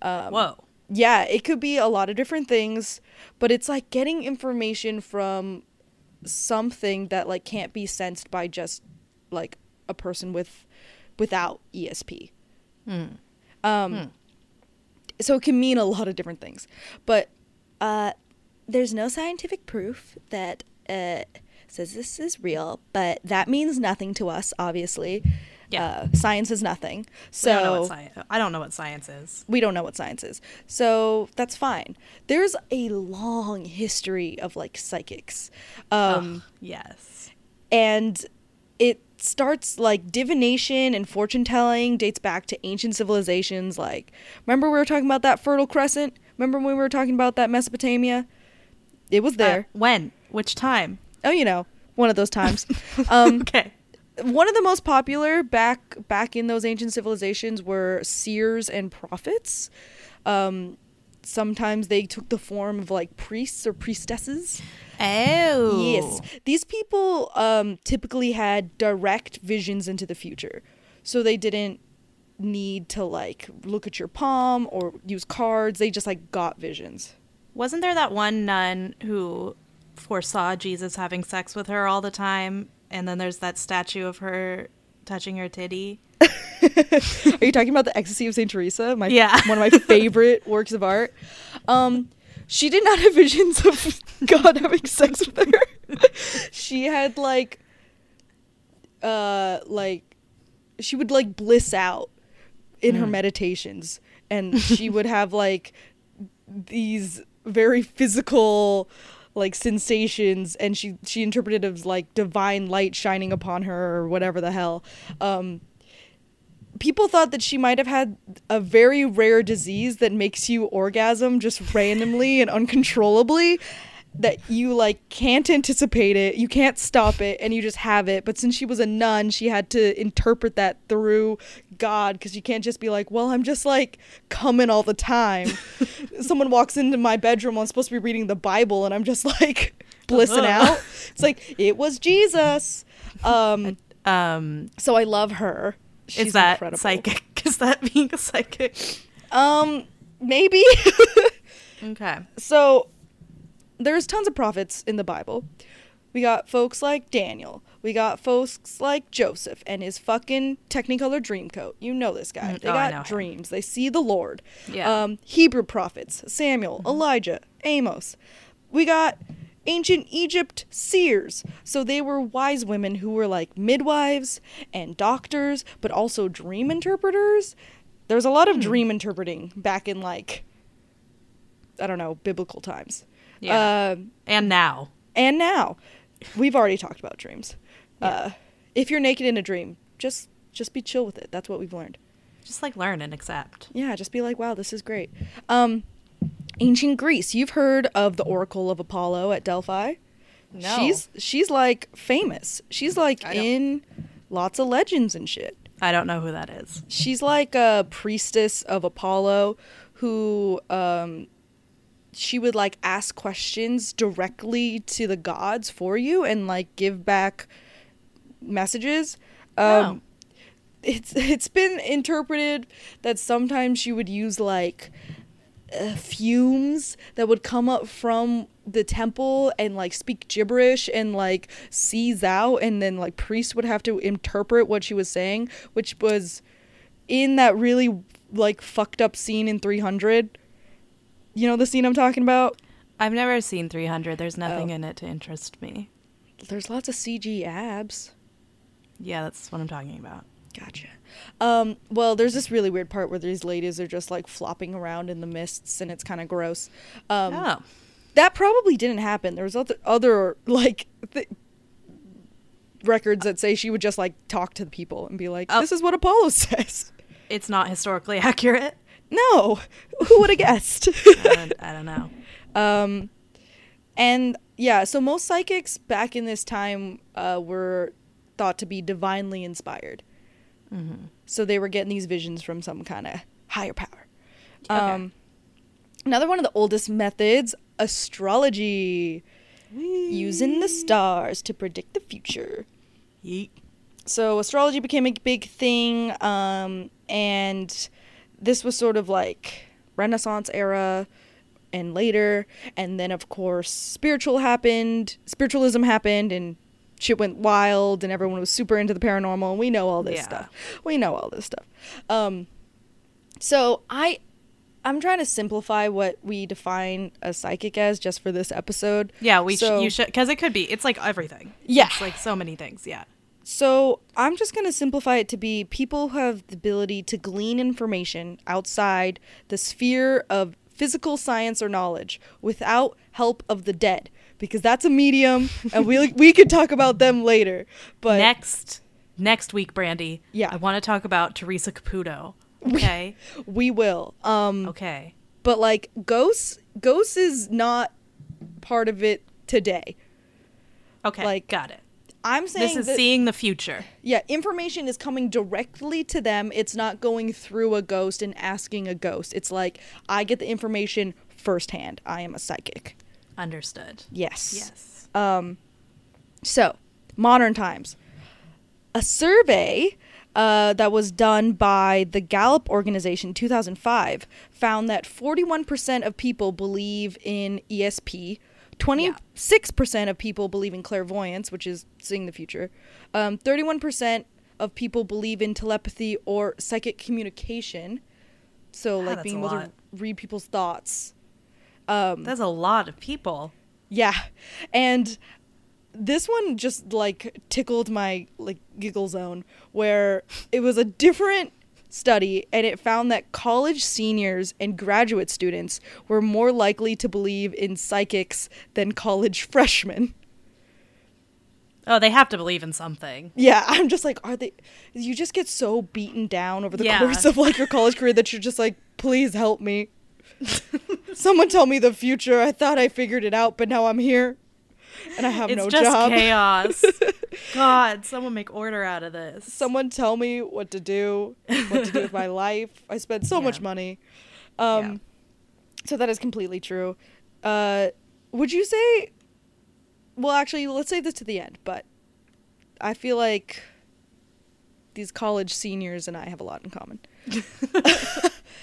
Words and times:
Um, 0.01 0.33
Whoa. 0.33 0.63
Yeah, 0.89 1.23
it 1.23 1.43
could 1.43 1.59
be 1.59 1.77
a 1.77 1.87
lot 1.87 2.09
of 2.09 2.15
different 2.15 2.47
things, 2.47 3.01
but 3.39 3.51
it's 3.51 3.67
like 3.67 3.89
getting 3.89 4.23
information 4.23 5.01
from 5.01 5.63
something 6.23 7.07
that 7.07 7.27
like 7.27 7.43
can't 7.43 7.73
be 7.73 7.85
sensed 7.85 8.29
by 8.29 8.47
just 8.47 8.83
like 9.31 9.57
a 9.89 9.93
person 9.93 10.31
with 10.31 10.65
without 11.17 11.59
ESP. 11.73 12.31
Um, 13.63 14.11
so 15.19 15.35
it 15.35 15.41
can 15.41 15.59
mean 15.59 15.77
a 15.77 15.85
lot 15.85 16.07
of 16.07 16.15
different 16.15 16.39
things, 16.39 16.67
but 17.05 17.29
uh, 17.81 18.11
there's 18.67 18.93
no 18.93 19.07
scientific 19.07 19.65
proof 19.65 20.17
that 20.29 20.63
uh, 20.87 21.23
says 21.71 21.93
this 21.93 22.19
is 22.19 22.39
real, 22.43 22.79
but 22.93 23.19
that 23.23 23.47
means 23.47 23.79
nothing 23.79 24.13
to 24.15 24.29
us. 24.29 24.53
Obviously, 24.59 25.23
Yeah. 25.69 25.85
uh, 25.85 26.07
science 26.13 26.51
is 26.51 26.61
nothing. 26.61 27.05
So 27.31 27.51
I 27.51 27.53
don't 27.55 27.63
know 27.63 27.79
what 27.81 27.87
science. 27.87 28.17
I 28.29 28.37
don't 28.37 28.51
know 28.51 28.59
what 28.59 28.73
science 28.73 29.09
is. 29.09 29.45
we 29.47 29.59
don't 29.59 29.73
know 29.73 29.83
what 29.83 29.95
science 29.95 30.23
is. 30.23 30.41
So 30.67 31.27
that's 31.35 31.55
fine. 31.55 31.97
There's 32.27 32.55
a 32.71 32.89
long 32.89 33.65
history 33.65 34.39
of 34.39 34.55
like 34.55 34.77
psychics. 34.77 35.49
Um, 35.91 36.43
Ugh, 36.45 36.51
yes. 36.61 37.31
and 37.71 38.25
it 38.77 39.01
starts 39.17 39.79
like 39.79 40.11
divination 40.11 40.93
and 40.93 41.07
fortune 41.09 41.43
telling 41.45 41.97
dates 41.97 42.19
back 42.19 42.45
to 42.45 42.67
ancient 42.67 42.93
civilizations 42.95 43.77
like 43.79 44.11
remember 44.45 44.69
we 44.69 44.77
were 44.77 44.83
talking 44.85 45.05
about 45.05 45.21
that 45.21 45.39
fertile 45.39 45.65
crescent 45.65 46.13
remember 46.37 46.57
when 46.57 46.67
we 46.67 46.73
were 46.73 46.89
talking 46.89 47.13
about 47.15 47.37
that 47.37 47.49
mesopotamia 47.49 48.27
it 49.09 49.23
was 49.23 49.37
there 49.37 49.59
Uh, 49.73 49.77
when? 49.79 50.11
Which 50.29 50.53
time? 50.53 50.99
Oh 51.25 51.31
you 51.31 51.45
know 51.45 51.65
one 51.95 52.09
of 52.09 52.15
those 52.15 52.29
times 52.29 52.65
um 53.09 53.41
okay. 53.41 53.73
one 54.21 54.47
of 54.47 54.55
the 54.55 54.61
most 54.61 54.83
popular 54.83 55.43
back 55.43 55.95
back 56.07 56.35
in 56.35 56.47
those 56.47 56.63
ancient 56.63 56.93
civilizations 56.93 57.61
were 57.61 57.99
seers 58.03 58.69
and 58.69 58.91
prophets 58.91 59.69
um 60.25 60.77
sometimes 61.23 61.87
they 61.87 62.03
took 62.03 62.29
the 62.29 62.37
form 62.37 62.79
of 62.79 62.91
like 62.91 63.17
priests 63.17 63.65
or 63.65 63.73
priestesses 63.73 64.61
Oh. 64.99 65.81
Yes. 65.81 66.39
These 66.45 66.63
people 66.63 67.31
um, 67.35 67.77
typically 67.83 68.33
had 68.33 68.77
direct 68.77 69.37
visions 69.37 69.87
into 69.87 70.05
the 70.05 70.15
future. 70.15 70.61
So 71.03 71.23
they 71.23 71.37
didn't 71.37 71.79
need 72.37 72.89
to 72.89 73.03
like 73.03 73.49
look 73.63 73.87
at 73.87 73.99
your 73.99 74.07
palm 74.07 74.67
or 74.71 74.93
use 75.05 75.25
cards. 75.25 75.79
They 75.79 75.91
just 75.91 76.07
like 76.07 76.31
got 76.31 76.59
visions. 76.59 77.13
Wasn't 77.53 77.81
there 77.81 77.93
that 77.93 78.11
one 78.11 78.45
nun 78.45 78.95
who 79.03 79.55
foresaw 79.95 80.55
Jesus 80.55 80.95
having 80.95 81.23
sex 81.23 81.55
with 81.55 81.67
her 81.67 81.87
all 81.87 82.01
the 82.01 82.11
time? 82.11 82.69
And 82.89 83.07
then 83.07 83.17
there's 83.17 83.37
that 83.37 83.57
statue 83.57 84.05
of 84.05 84.19
her 84.19 84.67
touching 85.05 85.37
her 85.37 85.49
titty. 85.49 85.99
Are 86.21 87.45
you 87.45 87.51
talking 87.51 87.69
about 87.69 87.85
the 87.85 87.95
Ecstasy 87.97 88.27
of 88.27 88.35
Saint 88.35 88.51
Teresa? 88.51 88.95
My 88.95 89.07
Yeah. 89.07 89.39
one 89.47 89.57
of 89.57 89.71
my 89.71 89.77
favorite 89.79 90.47
works 90.47 90.71
of 90.71 90.83
art. 90.83 91.13
Um 91.67 92.09
she 92.47 92.69
did 92.69 92.83
not 92.83 92.99
have 92.99 93.15
visions 93.15 93.65
of 93.65 93.99
God 94.25 94.57
having 94.57 94.85
sex 94.85 95.25
with 95.25 95.37
her. 95.37 95.97
she 96.51 96.85
had 96.85 97.17
like 97.17 97.59
uh 99.01 99.59
like 99.65 100.15
she 100.79 100.95
would 100.95 101.11
like 101.11 101.35
bliss 101.35 101.73
out 101.73 102.09
in 102.81 102.95
her 102.95 103.07
meditations 103.07 103.99
and 104.29 104.59
she 104.59 104.89
would 104.89 105.05
have 105.05 105.33
like 105.33 105.73
these 106.47 107.21
very 107.45 107.81
physical 107.81 108.89
like 109.35 109.53
sensations 109.53 110.55
and 110.55 110.77
she 110.77 110.97
she 111.05 111.21
interpreted 111.21 111.63
it 111.63 111.73
as 111.73 111.85
like 111.85 112.13
divine 112.13 112.67
light 112.67 112.95
shining 112.95 113.31
upon 113.31 113.63
her 113.63 113.97
or 113.97 114.07
whatever 114.07 114.41
the 114.41 114.51
hell. 114.51 114.83
Um 115.21 115.61
people 116.79 117.07
thought 117.07 117.31
that 117.31 117.41
she 117.41 117.57
might 117.57 117.77
have 117.77 117.87
had 117.87 118.17
a 118.49 118.59
very 118.59 119.05
rare 119.05 119.43
disease 119.43 119.97
that 119.97 120.11
makes 120.11 120.49
you 120.49 120.65
orgasm 120.65 121.39
just 121.39 121.73
randomly 121.73 122.41
and 122.41 122.49
uncontrollably 122.49 123.59
that 124.19 124.37
you 124.49 124.73
like 124.73 124.97
can't 125.09 125.49
anticipate 125.49 126.15
it 126.15 126.35
you 126.35 126.47
can't 126.47 126.77
stop 126.79 127.21
it 127.21 127.37
and 127.41 127.53
you 127.53 127.61
just 127.61 127.77
have 127.77 128.07
it 128.07 128.23
but 128.25 128.37
since 128.37 128.55
she 128.55 128.65
was 128.65 128.79
a 128.79 128.85
nun 128.85 129.29
she 129.29 129.47
had 129.49 129.69
to 129.69 129.99
interpret 129.99 130.55
that 130.55 130.77
through 130.87 131.37
god 131.77 132.13
because 132.13 132.35
you 132.35 132.41
can't 132.41 132.63
just 132.63 132.79
be 132.79 132.89
like 132.89 133.11
well 133.11 133.29
i'm 133.31 133.43
just 133.43 133.65
like 133.65 133.97
coming 134.29 134.69
all 134.69 134.83
the 134.83 134.93
time 134.93 135.47
someone 136.21 136.49
walks 136.49 136.77
into 136.77 136.97
my 136.97 137.17
bedroom 137.17 137.57
i'm 137.57 137.65
supposed 137.65 137.89
to 137.89 137.95
be 137.95 137.99
reading 137.99 138.27
the 138.27 138.35
bible 138.35 138.85
and 138.85 138.93
i'm 138.93 139.03
just 139.03 139.25
like 139.25 139.83
blissing 140.07 140.39
Uh-huh. 140.45 140.71
out 140.73 140.83
it's 141.11 141.21
like 141.23 141.55
it 141.57 141.75
was 141.77 141.99
jesus 141.99 142.85
um 143.23 143.77
Um, 144.05 144.69
so 144.77 144.95
i 144.95 145.03
love 145.03 145.33
her 145.33 145.75
She's 146.07 146.27
is 146.27 146.33
that 146.33 146.53
incredible. 146.53 146.77
psychic? 146.77 147.23
Is 147.45 147.57
that 147.57 147.81
being 147.93 148.09
a 148.13 148.17
psychic? 148.19 148.75
Um, 149.31 149.85
maybe. 150.21 150.63
Okay. 151.83 152.19
so 152.37 152.87
there's 153.79 154.07
tons 154.07 154.27
of 154.27 154.35
prophets 154.35 154.83
in 154.87 154.95
the 154.95 155.03
Bible. 155.03 155.45
We 156.13 156.21
got 156.21 156.47
folks 156.49 156.81
like 156.81 157.11
Daniel. 157.11 157.61
We 157.81 157.91
got 157.91 158.21
folks 158.21 158.79
like 158.79 159.11
Joseph 159.11 159.61
and 159.67 159.83
his 159.83 159.97
fucking 159.97 160.57
Technicolor 160.69 161.19
Dreamcoat. 161.21 161.73
You 161.79 161.93
know 161.93 162.13
this 162.13 162.31
guy. 162.31 162.53
Mm, 162.53 162.61
They 162.61 162.69
oh, 162.69 162.73
got 162.73 162.93
him. 162.93 163.03
dreams. 163.03 163.49
They 163.49 163.59
see 163.61 163.89
the 163.89 163.99
Lord. 163.99 164.41
Yeah. 164.71 164.85
Mm-hmm. 164.87 164.91
Um, 165.13 165.17
Hebrew 165.25 165.63
prophets: 165.63 166.23
Samuel, 166.27 166.81
Elijah, 166.85 167.41
Amos. 167.65 168.15
We 168.71 168.85
got 168.85 169.17
ancient 169.67 170.07
Egypt 170.09 170.63
seers. 170.69 171.43
So 171.65 171.83
they 171.83 171.99
were 171.99 172.21
wise 172.21 172.63
women 172.63 172.95
who 172.95 173.09
were 173.09 173.27
like 173.27 173.57
midwives 173.57 174.39
and 174.73 174.95
doctors, 174.95 175.65
but 175.81 175.91
also 175.91 176.27
dream 176.29 176.71
interpreters. 176.71 177.55
There 178.07 178.15
was 178.15 178.25
a 178.25 178.29
lot 178.29 178.47
of 178.47 178.55
Hmm. 178.57 178.61
dream 178.61 178.89
interpreting 178.91 179.51
back 179.55 179.87
in 179.89 179.99
like 180.01 180.43
I 181.79 181.87
don't 181.87 181.97
know, 181.97 182.15
biblical 182.23 182.61
times. 182.61 183.03
Yeah. 183.39 183.91
Um, 183.95 184.11
And 184.27 184.49
now. 184.49 184.89
and 185.15 185.37
now, 185.37 185.77
we've 186.35 186.55
already 186.55 186.77
talked 186.77 186.99
about 186.99 187.17
dreams. 187.17 187.55
Yeah. 188.01 188.07
Uh, 188.07 188.29
if 188.73 188.89
you're 188.91 188.99
naked 188.99 189.25
in 189.25 189.37
a 189.37 189.41
dream, 189.41 189.77
just 189.97 190.29
just 190.51 190.73
be 190.73 190.81
chill 190.81 191.05
with 191.05 191.17
it. 191.17 191.29
That's 191.31 191.47
what 191.49 191.59
we've 191.59 191.73
learned. 191.73 191.97
Just 192.43 192.61
like 192.63 192.75
learn 192.77 193.01
and 193.01 193.13
accept. 193.13 193.69
Yeah, 193.73 193.95
just 193.95 194.11
be 194.11 194.21
like, 194.21 194.37
wow, 194.39 194.53
this 194.53 194.71
is 194.71 194.81
great. 194.81 195.09
Um, 195.49 195.83
ancient 196.59 196.97
Greece. 196.97 197.33
You've 197.35 197.51
heard 197.51 197.87
of 197.95 198.17
the 198.17 198.23
Oracle 198.23 198.69
of 198.69 198.79
Apollo 198.79 199.31
at 199.31 199.43
Delphi? 199.43 199.95
No. 200.53 200.75
She's 200.77 201.09
she's 201.17 201.49
like 201.49 201.89
famous. 201.95 202.61
She's 202.69 202.95
like 202.97 203.25
in 203.25 203.81
lots 204.29 204.59
of 204.59 204.67
legends 204.67 205.15
and 205.15 205.27
shit. 205.27 205.57
I 205.81 205.91
don't 205.91 206.07
know 206.07 206.21
who 206.21 206.31
that 206.31 206.49
is. 206.49 206.83
She's 206.87 207.21
like 207.21 207.55
a 207.55 207.85
priestess 207.89 208.61
of 208.63 208.83
Apollo 208.83 209.57
who 209.93 210.61
um 210.69 211.27
she 212.15 212.39
would 212.39 212.55
like 212.55 212.77
ask 212.83 213.13
questions 213.15 213.93
directly 213.93 214.79
to 214.81 215.05
the 215.07 215.17
gods 215.17 215.69
for 215.69 215.97
you 215.97 216.23
and 216.23 216.47
like 216.47 216.75
give 216.75 217.05
back 217.05 217.47
messages. 218.41 219.17
Um 219.57 219.65
Oh. 219.65 220.01
it's 220.83 221.15
it's 221.15 221.47
been 221.47 221.79
interpreted 221.79 222.67
that 223.01 223.19
sometimes 223.19 223.79
she 223.79 223.91
would 223.91 224.09
use 224.09 224.39
like 224.39 224.91
uh, 225.79 225.95
fumes 225.95 226.95
that 227.15 227.27
would 227.27 227.41
come 227.43 227.67
up 227.67 227.87
from 227.87 228.47
the 228.67 228.83
temple 228.83 229.51
and 229.57 229.75
like 229.75 229.93
speak 229.93 230.27
gibberish 230.27 230.89
and 230.93 231.13
like 231.13 231.47
seize 231.69 232.23
out 232.23 232.57
and 232.57 232.81
then 232.81 232.97
like 232.97 233.15
priests 233.15 233.55
would 233.55 233.65
have 233.65 233.81
to 233.83 233.97
interpret 233.99 234.67
what 234.67 234.83
she 234.83 234.93
was 234.93 235.09
saying 235.09 235.49
which 235.73 235.95
was 236.01 236.41
in 237.07 237.35
that 237.35 237.55
really 237.57 238.03
like 238.31 238.61
fucked 238.61 239.01
up 239.01 239.15
scene 239.15 239.47
in 239.47 239.59
300 239.59 240.37
you 241.35 241.47
know 241.47 241.55
the 241.55 241.65
scene 241.67 241.85
i'm 241.85 241.93
talking 241.93 242.23
about 242.23 242.59
I've 242.97 243.11
never 243.11 243.41
seen 243.41 243.67
300. 243.67 244.17
There's 244.17 244.37
nothing 244.37 244.71
Oh. 244.71 244.75
in 244.75 244.83
it 244.85 244.95
to 244.97 245.05
interest 245.05 245.61
me. 245.61 245.89
there's 246.47 246.69
lots 246.69 246.87
of 246.89 246.95
cg 246.95 247.45
abs 247.45 248.11
Yeah, 248.99 249.23
that's 249.23 249.51
what 249.51 249.59
I'm 249.59 249.67
talking 249.67 249.99
about. 249.99 250.23
Gotcha. 250.57 250.87
Um, 251.41 251.75
well, 251.91 252.15
there's 252.15 252.33
this 252.33 252.49
really 252.49 252.69
weird 252.69 252.89
part 252.89 253.09
where 253.09 253.19
these 253.19 253.43
ladies 253.43 253.81
are 253.81 253.87
just 253.87 254.09
like 254.09 254.25
flopping 254.27 254.73
around 254.73 255.09
in 255.09 255.19
the 255.19 255.27
mists, 255.27 255.81
and 255.81 255.91
it's 255.91 256.01
kind 256.05 256.21
of 256.21 256.29
gross. 256.29 256.69
Um, 257.09 257.33
oh. 257.33 257.61
That 258.13 258.33
probably 258.33 258.77
didn't 258.77 258.99
happen. 258.99 259.35
There 259.35 259.43
was 259.43 259.57
other 259.57 259.75
other 259.83 260.37
like 260.45 260.87
th- 261.13 261.27
records 262.83 263.23
that 263.25 263.39
say 263.39 263.55
she 263.55 263.69
would 263.69 263.81
just 263.81 263.97
like 263.97 264.13
talk 264.27 264.53
to 264.55 264.65
the 264.65 264.71
people 264.71 265.07
and 265.07 265.17
be 265.17 265.27
like, 265.29 265.47
Oh. 265.51 265.59
"This 265.61 265.71
is 265.73 265.81
what 265.81 265.93
Apollo 265.93 266.29
says." 266.29 266.91
It's 267.29 267.49
not 267.49 267.67
historically 267.69 268.19
accurate. 268.19 268.75
No, 269.11 269.59
who 270.07 270.19
would 270.21 270.29
have 270.29 270.39
guessed? 270.39 270.89
I 270.89 271.13
don't, 271.23 271.53
I 271.59 271.73
don't 271.73 271.85
know. 271.85 272.09
Um, 272.55 273.09
and 273.97 274.37
yeah, 274.57 274.83
so 274.83 274.99
most 274.99 275.25
psychics 275.25 275.77
back 275.77 276.15
in 276.15 276.25
this 276.25 276.43
time 276.43 276.99
uh, 277.15 277.39
were 277.43 277.93
thought 278.37 278.57
to 278.59 278.65
be 278.65 278.81
divinely 278.81 279.43
inspired. 279.43 280.03
Mm-hmm. 280.73 281.05
So 281.25 281.45
they 281.45 281.59
were 281.59 281.67
getting 281.67 281.89
these 281.89 282.05
visions 282.05 282.41
from 282.41 282.61
some 282.61 282.83
kind 282.83 283.07
of 283.07 283.21
higher 283.47 283.73
power. 283.73 284.07
Okay. 284.69 284.75
Um, 284.75 285.11
another 286.05 286.27
one 286.27 286.39
of 286.39 286.43
the 286.43 286.51
oldest 286.53 286.89
methods, 286.89 287.55
astrology, 287.79 289.23
using 289.73 290.59
the 290.59 290.69
stars 290.69 291.41
to 291.43 291.53
predict 291.53 291.93
the 291.93 291.99
future. 291.99 292.65
Yeet. 293.23 293.49
So 294.05 294.39
astrology 294.39 294.79
became 294.79 295.07
a 295.07 295.11
big 295.11 295.45
thing, 295.45 296.13
um, 296.21 296.91
and 297.09 297.89
this 298.41 298.63
was 298.63 298.77
sort 298.77 298.97
of 298.97 299.09
like 299.09 299.65
Renaissance 299.95 300.49
era 300.53 301.07
and 301.73 301.93
later, 301.93 302.45
and 302.77 302.99
then 302.99 303.11
of 303.11 303.27
course 303.29 303.69
spiritual 303.69 304.37
happened, 304.39 305.17
spiritualism 305.25 305.83
happened, 305.83 306.31
and 306.31 306.55
shit 306.99 307.17
went 307.17 307.37
wild, 307.37 308.03
and 308.03 308.11
everyone 308.13 308.39
was 308.39 308.49
super 308.49 308.77
into 308.77 308.93
the 308.93 308.99
paranormal. 308.99 309.51
And 309.51 309.59
we 309.59 309.69
know 309.69 309.89
all 309.89 310.01
this 310.03 310.15
Yeah. 310.15 310.21
stuff. 310.23 310.49
We 310.83 310.97
know 310.97 311.15
all 311.15 311.29
this 311.29 311.45
stuff. 311.45 311.65
Um, 312.09 312.47
so 313.39 313.81
I, 313.89 314.19
I'm 314.85 315.01
trying 315.01 315.19
to 315.19 315.25
simplify 315.25 315.87
what 315.89 316.17
we 316.23 316.45
define 316.45 317.11
a 317.21 317.33
psychic 317.33 317.77
as 317.77 317.99
just 317.99 318.21
for 318.21 318.31
this 318.31 318.51
episode. 318.51 319.11
Yeah, 319.19 319.41
we 319.41 319.55
So- 319.57 319.79
sh- 319.79 319.83
you 319.83 319.89
should 319.89 320.05
because 320.05 320.29
it 320.29 320.37
could 320.37 320.53
be. 320.53 320.71
It's 320.71 320.85
like 320.85 321.03
everything. 321.03 321.53
Yeah. 321.65 321.87
It's 321.87 321.99
like 322.01 322.15
so 322.17 322.35
many 322.35 322.55
things. 322.55 322.87
Yeah. 322.87 323.03
So 323.47 323.99
I'm 324.17 324.35
just 324.35 324.55
going 324.55 324.65
to 324.65 324.71
simplify 324.73 325.17
it 325.17 325.27
to 325.29 325.37
be 325.37 325.65
people 325.65 326.09
who 326.09 326.17
have 326.17 326.45
the 326.47 326.55
ability 326.55 327.03
to 327.03 327.15
glean 327.15 327.59
information 327.59 328.39
outside 328.47 329.19
the 329.49 329.57
sphere 329.57 330.25
of 330.31 330.57
physical 330.71 331.15
science 331.15 331.61
or 331.61 331.69
knowledge 331.69 332.19
without 332.41 332.97
help 333.11 333.43
of 333.47 333.65
the 333.65 333.71
dead 333.71 334.09
because 334.39 334.61
that's 334.61 334.83
a 334.83 334.89
medium 334.89 335.51
and 335.71 335.85
we 335.85 336.11
we 336.17 336.33
could 336.33 336.49
talk 336.49 336.71
about 336.71 336.97
them 336.97 337.23
later 337.23 337.67
but 338.01 338.17
Next. 338.17 338.81
next 339.15 339.53
week, 339.53 339.75
Brandy. 339.75 340.21
Yeah. 340.31 340.49
I 340.51 340.55
want 340.55 340.75
to 340.75 340.85
talk 340.85 341.05
about 341.05 341.35
Theresa 341.35 341.71
Caputo. 341.71 342.33
Okay. 342.73 343.15
We 343.45 343.69
will. 343.69 344.15
Um 344.23 344.67
okay. 344.69 345.13
but 345.43 345.59
like 345.59 345.91
ghosts 346.03 346.57
ghosts 346.81 347.15
is 347.15 347.51
not 347.51 347.93
part 348.61 348.89
of 348.89 349.03
it 349.03 349.23
today. 349.45 349.95
Okay. 351.05 351.23
Like, 351.23 351.47
got 351.47 351.69
it. 351.69 351.81
I'm 352.25 352.47
saying 352.47 352.67
This 352.69 352.75
is 352.77 352.85
that, 352.87 352.95
seeing 352.95 353.25
the 353.25 353.31
future. 353.33 353.85
yeah, 354.01 354.21
information 354.27 354.87
is 354.87 354.97
coming 354.97 355.29
directly 355.29 356.03
to 356.05 356.19
them. 356.19 356.51
It's 356.55 356.75
not 356.75 356.99
going 356.99 357.31
through 357.31 357.75
a 357.75 357.81
ghost 357.83 358.21
and 358.23 358.35
asking 358.37 358.87
a 358.87 358.95
ghost. 358.95 359.31
It's 359.33 359.51
like 359.51 359.79
I 360.09 360.23
get 360.23 360.39
the 360.39 360.47
information 360.49 361.13
firsthand. 361.29 362.01
I 362.05 362.21
am 362.21 362.33
a 362.33 362.39
psychic. 362.39 362.97
Understood. 363.37 364.03
Yes. 364.11 364.53
Yes. 364.55 365.07
Um, 365.13 365.57
so, 366.43 366.75
modern 367.15 367.53
times. 367.53 367.95
A 368.95 369.01
survey 369.01 369.97
uh, 370.35 370.73
that 370.73 370.91
was 370.91 371.11
done 371.11 371.51
by 371.53 372.07
the 372.09 372.21
Gallup 372.21 372.69
organization 372.69 373.33
2005 373.33 374.25
found 374.49 374.89
that 374.89 375.03
41% 375.05 376.05
of 376.05 376.17
people 376.17 376.51
believe 376.51 377.17
in 377.23 377.61
ESP, 377.69 378.39
26% 378.79 380.09
of 380.09 380.17
people 380.17 380.47
believe 380.47 380.73
in 380.73 380.83
clairvoyance, 380.83 381.51
which 381.51 381.65
is 381.67 381.85
seeing 382.01 382.25
the 382.25 382.31
future, 382.31 382.69
um, 383.13 383.37
31% 383.37 384.25
of 384.59 384.73
people 384.75 385.03
believe 385.03 385.41
in 385.41 385.53
telepathy 385.53 386.17
or 386.25 386.55
psychic 386.57 386.97
communication. 386.97 387.99
So, 388.71 389.01
Ah, 389.01 389.05
like 389.05 389.23
being 389.23 389.39
able 389.39 389.47
lot. 389.49 389.63
to 389.65 389.71
read 389.93 390.17
people's 390.17 390.45
thoughts. 390.45 391.13
Um, 391.87 392.23
That's 392.23 392.39
a 392.39 392.47
lot 392.47 392.87
of 392.89 392.99
people. 392.99 393.51
yeah. 393.89 394.13
And 394.73 395.17
this 395.93 396.27
one 396.27 396.57
just 396.57 396.91
like 396.91 397.39
tickled 397.49 397.89
my 397.89 398.27
like 398.37 398.57
giggle 398.79 399.07
zone 399.07 399.45
where 399.71 400.23
it 400.51 400.59
was 400.59 400.77
a 400.77 400.83
different 400.83 401.53
study 401.95 402.45
and 402.51 402.65
it 402.65 402.79
found 402.79 403.09
that 403.11 403.31
college 403.31 403.83
seniors 403.83 404.53
and 404.59 404.77
graduate 404.77 405.29
students 405.29 405.79
were 406.07 406.21
more 406.21 406.51
likely 406.51 406.95
to 406.97 407.07
believe 407.07 407.53
in 407.53 407.75
psychics 407.77 408.49
than 408.73 408.91
college 408.91 409.43
freshmen. 409.51 410.13
Oh, 411.87 411.99
they 411.99 412.09
have 412.09 412.29
to 412.29 412.37
believe 412.37 412.63
in 412.63 412.73
something. 412.73 413.31
Yeah, 413.35 413.63
I'm 413.67 413.89
just 413.89 414.03
like, 414.03 414.19
are 414.27 414.35
they? 414.35 414.53
You 414.93 415.15
just 415.15 415.33
get 415.33 415.47
so 415.47 415.83
beaten 415.83 416.27
down 416.27 416.65
over 416.65 416.75
the 416.75 416.83
Yeah. 416.83 416.99
course 416.99 417.25
of 417.25 417.37
like 417.37 417.57
your 417.57 417.67
college 417.67 417.95
career 417.95 418.13
that 418.13 418.33
you're 418.33 418.41
just 418.41 418.59
like, 418.59 418.75
please 418.97 419.33
help 419.33 419.61
me. 419.61 419.89
Someone 421.13 421.47
tell 421.47 421.65
me 421.65 421.79
the 421.79 421.93
future. 421.93 422.41
I 422.41 422.51
thought 422.51 422.77
I 422.79 422.87
figured 422.87 423.23
it 423.23 423.33
out, 423.33 423.55
but 423.57 423.69
now 423.69 423.85
I'm 423.85 423.99
here, 423.99 424.35
and 425.17 425.25
I 425.25 425.29
have 425.29 425.49
it's 425.49 425.57
no 425.57 425.69
just 425.69 425.83
job. 425.91 426.11
chaos. 426.11 426.83
God, 427.53 428.05
someone 428.05 428.33
make 428.33 428.53
order 428.53 428.83
out 428.83 429.03
of 429.03 429.13
this. 429.13 429.51
Someone 429.51 429.89
tell 429.89 430.17
me 430.17 430.41
what 430.41 430.71
to 430.71 430.79
do, 430.79 431.35
what 431.69 431.85
to 431.85 431.91
do 431.91 432.01
with 432.03 432.13
my 432.13 432.27
life. 432.45 432.69
I 432.89 432.97
spent 432.97 433.25
so 433.25 433.41
much 433.41 433.61
money. 433.61 433.99
Um, 434.57 434.83
Yeah. 434.83 434.97
so 435.85 435.97
that 435.97 436.09
is 436.09 436.17
completely 436.19 436.59
true. 436.59 436.95
Uh, 437.43 437.89
would 438.31 438.51
you 438.51 438.63
say? 438.65 439.11
Well, 440.15 440.33
actually, 440.33 440.67
let's 440.67 440.89
say 440.89 441.01
this 441.01 441.13
to 441.15 441.23
the 441.25 441.39
end. 441.39 441.57
But 441.65 441.85
I 442.79 442.93
feel 442.93 443.17
like 443.17 443.61
these 444.93 445.11
college 445.11 445.53
seniors 445.53 446.07
and 446.07 446.15
I 446.15 446.29
have 446.29 446.39
a 446.39 446.43
lot 446.43 446.63
in 446.63 446.69
common. 446.69 446.99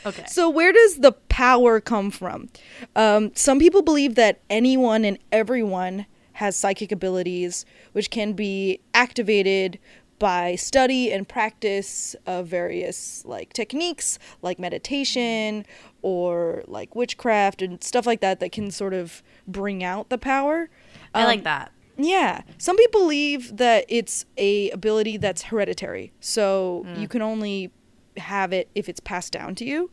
Okay. 0.04 0.25
So 0.26 0.50
where 0.50 0.72
does 0.72 0.96
the 0.96 1.12
power 1.12 1.78
come 1.80 2.10
from? 2.10 2.49
Um, 2.97 3.30
some 3.36 3.58
people 3.60 3.82
believe 3.82 4.17
that 4.17 4.40
anyone 4.50 5.04
and 5.04 5.17
everyone 5.30 6.06
has 6.34 6.56
psychic 6.56 6.90
abilities, 6.92 7.64
which 7.92 8.10
can 8.10 8.32
be 8.32 8.80
activated 8.95 9.78
by 10.18 10.54
study 10.54 11.12
and 11.12 11.28
practice 11.28 12.14
of 12.26 12.47
various 12.47 13.25
like 13.25 13.52
techniques, 13.52 14.18
like 14.40 14.58
meditation 14.58 15.66
or 16.00 16.62
like 16.68 16.95
witchcraft 16.95 17.60
and 17.60 17.82
stuff 17.82 18.06
like 18.06 18.21
that, 18.21 18.38
that 18.38 18.52
can 18.52 18.71
sort 18.71 18.95
of 18.95 19.23
bring 19.49 19.82
out 19.82 20.10
the 20.10 20.18
power. 20.18 20.71
I 21.12 21.25
like 21.25 21.40
Um, 21.40 21.45
that. 21.45 21.73
yeah. 21.97 22.42
Some 22.56 22.76
people 22.76 23.00
believe 23.00 23.56
that 23.56 23.84
it's 23.88 24.25
a 24.38 24.71
ability 24.71 25.16
that's 25.16 25.42
hereditary. 25.42 26.12
So 26.21 26.86
you 26.97 27.08
can 27.08 27.21
only 27.21 27.73
have 28.16 28.52
it 28.52 28.68
if 28.76 28.88
it's 28.88 29.00
passed 29.00 29.32
down 29.32 29.54
to 29.56 29.64
you. 29.64 29.90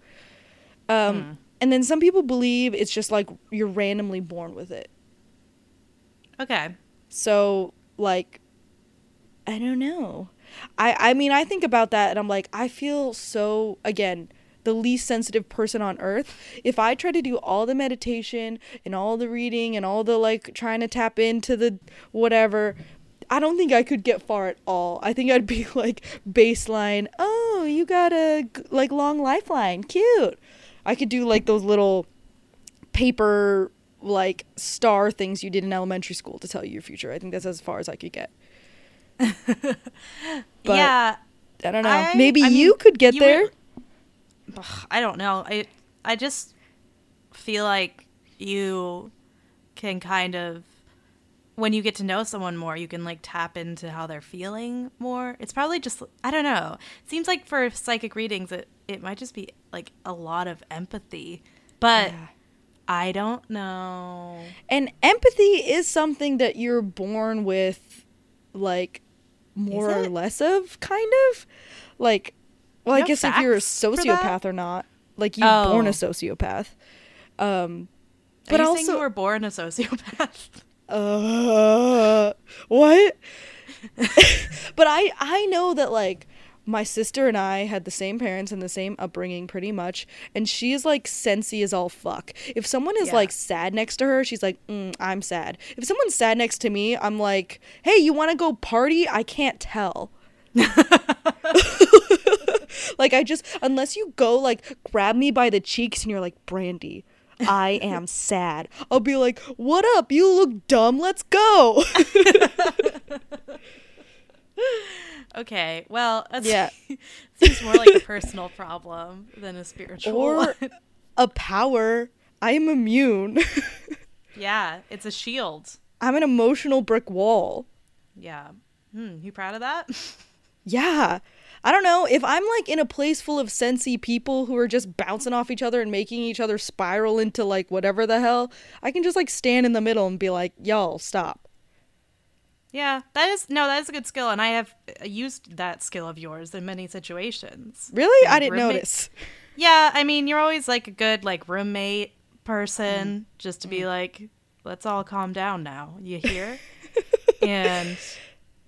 Um 0.88 1.38
and 1.62 1.74
then 1.74 1.84
some 1.84 2.00
people 2.00 2.22
believe 2.22 2.74
it's 2.74 2.92
just 2.92 3.12
like 3.12 3.28
you're 3.52 3.68
randomly 3.68 4.20
born 4.20 4.56
with 4.56 4.72
it. 4.72 4.90
Okay. 6.40 6.76
So 7.10 7.74
like 7.98 8.40
I 9.46 9.60
don't 9.60 9.80
know. 9.80 10.30
I 10.78 10.96
I 10.98 11.14
mean 11.14 11.32
I 11.32 11.44
think 11.44 11.64
about 11.64 11.92
that 11.92 12.12
and 12.12 12.20
I'm 12.20 12.28
like 12.28 12.50
I 12.54 12.68
feel 12.68 13.14
so 13.14 13.78
again 13.84 14.30
the 14.64 14.74
least 14.74 15.08
sensitive 15.08 15.50
person 15.50 15.82
on 15.82 16.00
earth. 16.00 16.38
If 16.64 16.78
I 16.80 16.96
try 16.96 17.12
to 17.12 17.22
do 17.22 17.38
all 17.38 17.66
the 17.66 17.76
meditation 17.76 18.60
and 18.86 18.94
all 18.94 19.18
the 19.18 19.30
reading 19.30 19.76
and 19.76 19.86
all 19.86 20.04
the 20.04 20.18
like 20.18 20.54
trying 20.54 20.82
to 20.82 20.88
tap 20.88 21.18
into 21.18 21.56
the 21.58 21.80
whatever, 22.12 22.76
I 23.30 23.40
don't 23.40 23.58
think 23.58 23.72
I 23.72 23.84
could 23.84 24.04
get 24.04 24.22
far 24.22 24.48
at 24.48 24.58
all. 24.66 25.00
I 25.02 25.14
think 25.14 25.32
I'd 25.32 25.48
be 25.48 25.66
like 25.76 26.06
baseline, 26.30 27.08
"Oh, 27.18 27.66
you 27.68 27.86
got 27.86 28.14
a 28.14 28.48
like 28.70 28.92
long 28.92 29.22
lifeline. 29.22 29.84
Cute." 29.84 30.40
I 30.86 30.96
could 30.96 31.10
do 31.10 31.26
like 31.26 31.46
those 31.46 31.64
little 31.64 32.06
paper 32.94 33.72
like 34.02 34.46
star 34.56 35.12
things 35.12 35.44
you 35.44 35.50
did 35.50 35.64
in 35.64 35.74
elementary 35.74 36.16
school 36.16 36.40
to 36.40 36.48
tell 36.48 36.64
you 36.64 36.72
your 36.74 36.82
future. 36.82 37.12
I 37.12 37.20
think 37.20 37.32
that's 37.34 37.46
as 37.46 37.60
far 37.62 37.80
as 37.80 37.90
I 37.90 37.96
could 37.96 38.12
get. 38.14 38.32
But- 40.64 40.76
yeah. 40.78 41.16
I 41.64 41.72
don't 41.72 41.84
know. 41.84 41.90
I- 41.90 42.14
Maybe 42.16 42.42
I 42.44 42.50
mean, 42.50 42.58
you 42.58 42.76
could 42.76 42.98
get 42.98 43.14
you 43.14 43.20
there. 43.20 43.50
I 44.90 45.00
don't 45.02 45.18
know. 45.18 45.44
I 45.46 45.66
I 46.06 46.16
just 46.16 46.54
feel 47.34 47.66
like 47.66 48.06
you 48.38 49.12
can 49.76 50.00
kind 50.00 50.36
of 50.36 50.64
when 51.56 51.74
you 51.74 51.82
get 51.82 51.96
to 51.96 52.04
know 52.06 52.24
someone 52.24 52.56
more, 52.56 52.78
you 52.78 52.88
can 52.88 53.04
like 53.04 53.20
tap 53.22 53.58
into 53.58 53.92
how 53.92 54.08
they're 54.08 54.22
feeling 54.22 54.90
more. 55.00 55.36
It's 55.40 55.52
probably 55.52 55.80
just 55.82 56.02
I 56.24 56.32
don't 56.32 56.46
know. 56.46 56.78
Seems 57.08 57.28
like 57.28 57.46
for 57.46 57.70
psychic 57.70 58.16
readings 58.16 58.52
it 58.54 58.68
it 58.88 59.04
might 59.04 59.18
just 59.18 59.34
be 59.36 59.50
like 59.74 59.92
a 60.06 60.14
lot 60.14 60.48
of 60.48 60.64
empathy. 60.72 61.44
But 61.82 62.12
Yeah. 62.12 62.28
I 62.90 63.12
don't 63.12 63.48
know. 63.50 64.44
And 64.68 64.92
empathy 65.04 65.44
is 65.44 65.88
something 65.88 66.38
that 66.38 66.56
you're 66.56 66.82
born 66.82 67.44
with, 67.44 68.04
like, 68.54 69.02
more 69.56 69.92
or 70.06 70.10
less 70.10 70.42
of, 70.42 70.80
kind 70.80 71.12
of. 71.32 71.46
Like, 72.00 72.34
well, 72.84 72.96
I 72.96 73.00
You 73.00 73.02
have 73.04 73.08
guess 73.10 73.24
if 73.24 73.38
you're 73.38 73.54
a 73.54 73.62
facts 73.62 73.80
for 73.80 73.92
that? 73.92 74.06
sociopath 74.24 74.46
or 74.46 74.54
not. 74.54 74.86
Like, 75.18 75.38
you're 75.38 75.64
born 75.64 75.86
a 75.86 75.90
Oh. 75.90 75.94
sociopath. 75.94 76.70
Um, 77.38 77.90
But 78.46 78.52
but 78.52 78.60
Are 78.62 78.64
you 78.64 78.70
also, 78.70 78.92
you 78.94 79.00
were 79.00 79.10
born 79.12 79.44
a 79.44 79.50
sociopath? 79.50 80.50
uh, 80.90 82.34
what? 82.70 83.18
but 83.96 84.88
I, 84.88 85.12
I 85.20 85.46
know 85.48 85.74
that, 85.76 85.92
like, 85.92 86.28
my 86.70 86.84
sister 86.84 87.28
and 87.28 87.36
I 87.38 87.66
had 87.66 87.84
the 87.86 87.92
same 87.92 88.20
parents 88.20 88.52
and 88.52 88.62
the 88.62 88.70
same 88.70 88.96
upbringing 89.00 89.48
pretty 89.48 89.72
much, 89.72 90.06
and 90.36 90.48
she 90.48 90.72
is 90.72 90.86
like 90.86 91.06
sensy 91.08 91.64
as 91.64 91.74
all 91.74 91.90
fuck. 91.90 92.32
If 92.56 92.66
someone 92.68 92.96
is 93.00 93.08
Yeah. 93.08 93.16
like 93.16 93.32
sad 93.32 93.74
next 93.74 93.98
to 93.98 94.06
her, 94.06 94.24
she's 94.24 94.44
like, 94.44 94.66
mm, 94.68 94.94
I'm 95.00 95.22
sad. 95.22 95.58
If 95.78 95.84
someone's 95.86 96.16
sad 96.16 96.38
next 96.38 96.60
to 96.60 96.70
me, 96.70 96.96
I'm 96.96 97.18
like, 97.18 97.60
hey, 97.82 97.98
you 97.98 98.14
want 98.14 98.30
to 98.32 98.38
go 98.38 98.54
party? 98.54 99.10
I 99.10 99.24
can't 99.24 99.60
tell. 99.60 100.12
like 102.98 103.14
I 103.14 103.24
just 103.24 103.46
unless 103.62 103.96
you 103.96 104.14
go 104.16 104.38
like 104.38 104.78
grab 104.92 105.16
me 105.16 105.32
by 105.32 105.50
the 105.50 105.60
cheeks 105.60 106.04
and 106.04 106.12
you're 106.12 106.20
like, 106.20 106.36
Brandy, 106.46 107.04
I 107.42 107.80
am 107.82 108.08
sad. 108.08 108.68
I'll 108.92 109.00
be 109.00 109.16
like, 109.16 109.40
what 109.58 109.86
up? 109.98 110.12
You 110.12 110.28
look 110.32 110.68
dumb. 110.68 111.00
Let's 111.00 111.24
go. 111.24 111.84
Okay, 115.36 115.86
well, 115.90 116.26
that's, 116.32 116.48
Yeah. 116.48 116.70
seems 117.36 117.62
more 117.62 117.76
like 117.76 117.90
a 117.96 118.00
personal 118.00 118.50
problem 118.50 119.28
than 119.38 119.56
a 119.56 119.64
spiritual 119.64 120.16
or 120.18 120.36
one. 120.38 120.56
a 121.18 121.28
power. 121.28 122.10
I 122.42 122.52
am 122.52 122.68
immune. 122.70 123.40
Yeah, 124.36 124.80
it's 124.90 125.06
a 125.06 125.12
shield. 125.12 125.78
I'm 126.00 126.16
an 126.16 126.24
emotional 126.24 126.82
brick 126.82 127.10
wall. 127.10 127.66
Yeah. 128.16 128.50
Hmm, 128.96 129.18
you 129.22 129.32
proud 129.34 129.54
of 129.56 129.60
that? 129.62 129.90
Yeah. 130.66 131.20
I 131.64 131.72
don't 131.72 131.84
know. 131.84 132.06
If 132.06 132.24
I'm 132.24 132.44
like 132.58 132.70
in 132.70 132.78
a 132.80 132.86
place 132.86 133.22
full 133.22 133.40
of 133.40 133.48
sensy 133.48 134.00
people 134.00 134.46
who 134.46 134.56
are 134.56 134.68
just 134.68 134.96
bouncing 134.98 135.34
off 135.34 135.50
each 135.50 135.64
other 135.64 135.82
and 135.82 135.90
making 135.92 136.22
each 136.22 136.40
other 136.40 136.58
spiral 136.60 137.18
into 137.18 137.44
like 137.44 137.72
whatever 137.72 138.06
the 138.06 138.20
hell, 138.20 138.52
I 138.84 138.92
can 138.92 139.02
just 139.02 139.16
like 139.16 139.30
stand 139.32 139.66
in 139.66 139.74
the 139.74 139.82
middle 139.82 140.06
and 140.06 140.20
be 140.20 140.30
like, 140.30 140.54
y'all, 140.62 141.00
stop. 141.00 141.49
Yeah, 142.72 143.02
that 143.14 143.30
is 143.30 143.50
no, 143.50 143.66
that 143.68 143.82
is 143.82 143.90
a 143.90 143.92
good 143.92 144.06
skill, 144.08 144.30
and 144.30 144.42
I 144.42 144.48
have 144.50 144.76
uh, 145.02 145.06
used 145.06 145.58
that 145.58 145.82
skill 145.84 146.08
of 146.08 146.18
yours 146.18 146.54
in 146.54 146.66
many 146.66 146.88
situations. 146.88 147.90
Really? 147.94 148.28
I 148.28 148.40
didn't 148.40 148.54
roommate- 148.54 148.74
notice. 148.76 149.10
Yeah, 149.56 149.92
I 149.94 150.06
mean, 150.06 150.28
you're 150.30 150.40
always 150.40 150.70
like 150.70 150.88
a 150.88 150.92
good 150.92 151.26
like 151.26 151.50
roommate 151.50 152.14
person, 152.46 153.26
just 153.38 153.62
to 153.64 153.68
be 153.68 153.86
like, 153.86 154.30
let's 154.64 154.86
all 154.86 155.04
calm 155.04 155.34
down 155.34 155.64
now. 155.64 155.98
You 156.02 156.20
hear? 156.24 156.58
and 157.42 157.98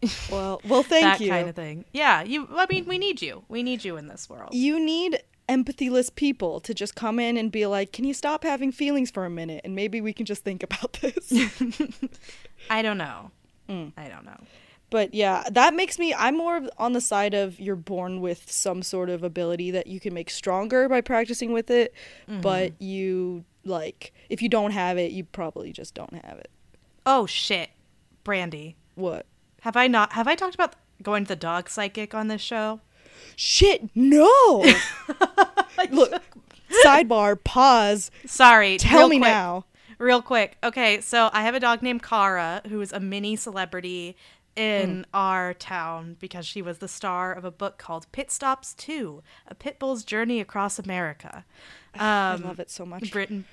Well, 0.31 0.59
well, 0.67 0.83
thank 0.83 1.03
that 1.05 1.21
you. 1.21 1.29
kind 1.29 1.47
of 1.47 1.55
thing. 1.55 1.85
Yeah, 1.93 2.23
you. 2.23 2.47
I 2.55 2.65
mean, 2.69 2.85
we 2.87 2.97
need 2.97 3.21
you. 3.21 3.43
We 3.47 3.63
need 3.63 3.85
you 3.85 3.95
in 3.97 4.07
this 4.07 4.29
world. 4.29 4.53
You 4.53 4.83
need 4.83 5.21
empathyless 5.47 6.13
people 6.13 6.59
to 6.61 6.73
just 6.73 6.95
come 6.95 7.19
in 7.19 7.37
and 7.37 7.51
be 7.51 7.65
like, 7.67 7.93
"Can 7.93 8.03
you 8.03 8.13
stop 8.13 8.43
having 8.43 8.71
feelings 8.73 9.11
for 9.11 9.23
a 9.25 9.29
minute?" 9.29 9.61
And 9.63 9.75
maybe 9.75 10.01
we 10.01 10.11
can 10.11 10.25
just 10.25 10.43
think 10.43 10.61
about 10.63 10.93
this. 11.01 11.31
I 12.69 12.81
don't 12.81 12.97
know. 12.97 13.31
Mm. 13.71 13.93
I 13.97 14.07
don't 14.10 14.25
know. 14.25 14.38
but 14.89 15.13
yeah, 15.13 15.43
that 15.51 15.73
makes 15.73 15.97
me. 15.97 16.13
I'm 16.13 16.36
more 16.38 16.62
on 16.77 16.93
the 16.93 17.01
side 17.01 17.34
of 17.34 17.60
you're 17.60 17.75
born 17.77 18.19
with 18.21 18.51
some 18.51 18.84
sort 18.84 19.10
of 19.10 19.23
ability 19.23 19.71
that 19.71 19.88
you 19.88 19.99
can 19.99 20.13
make 20.13 20.29
stronger 20.29 20.89
by 20.89 21.01
practicing 21.01 21.53
with 21.53 21.71
it, 21.71 21.93
but 22.27 22.79
you 22.81 23.45
like 23.63 24.13
if 24.29 24.41
you 24.41 24.49
don't 24.49 24.71
have 24.71 24.97
it, 24.97 25.12
you 25.12 25.23
probably 25.23 25.71
just 25.71 25.93
don't 25.95 26.13
have 26.25 26.38
it. 26.38 26.49
Oh 27.05 27.25
shit, 27.25 27.69
Brandy. 28.23 28.75
What? 28.95 29.25
Have 29.62 29.77
I 29.77 29.88
not? 29.88 30.13
Have 30.13 30.27
I 30.27 30.36
talked 30.36 30.55
about 30.55 30.75
going 31.01 31.23
to 31.23 31.29
the 31.29 31.36
dog 31.36 31.69
psychic 31.69 32.13
on 32.13 32.27
this 32.27 32.41
show? 32.41 32.81
Shit! 33.36 33.89
No. 33.95 34.65
Look. 35.91 36.21
Sidebar. 36.86 37.41
Pause. 37.43 38.12
Sorry. 38.25 38.77
Tell 38.77 39.07
me 39.07 39.19
quick. 39.19 39.29
now. 39.29 39.65
Real 40.01 40.21
quick. 40.23 40.57
Okay, 40.63 40.99
so 40.99 41.29
I 41.31 41.43
have 41.43 41.53
a 41.53 41.59
dog 41.59 41.83
named 41.83 42.01
Kara 42.01 42.61
who 42.67 42.81
is 42.81 42.91
a 42.91 42.99
mini 42.99 43.35
celebrity 43.35 44.17
in 44.55 45.05
our 45.13 45.53
town 45.53 46.17
because 46.19 46.45
she 46.47 46.61
was 46.63 46.79
the 46.79 46.87
star 46.87 47.31
of 47.31 47.45
a 47.45 47.51
book 47.51 47.77
called 47.77 48.11
Pit 48.11 48.31
Stops 48.31 48.73
2 48.73 49.21
A 49.47 49.53
Pit 49.55 49.77
Bull's 49.77 50.03
Journey 50.03 50.39
Across 50.39 50.79
America. 50.79 51.45
I 51.93 52.33
Um, 52.33 52.43
love 52.43 52.59
it 52.59 52.71
so 52.71 52.83
much. 52.83 53.13
written 53.13 53.45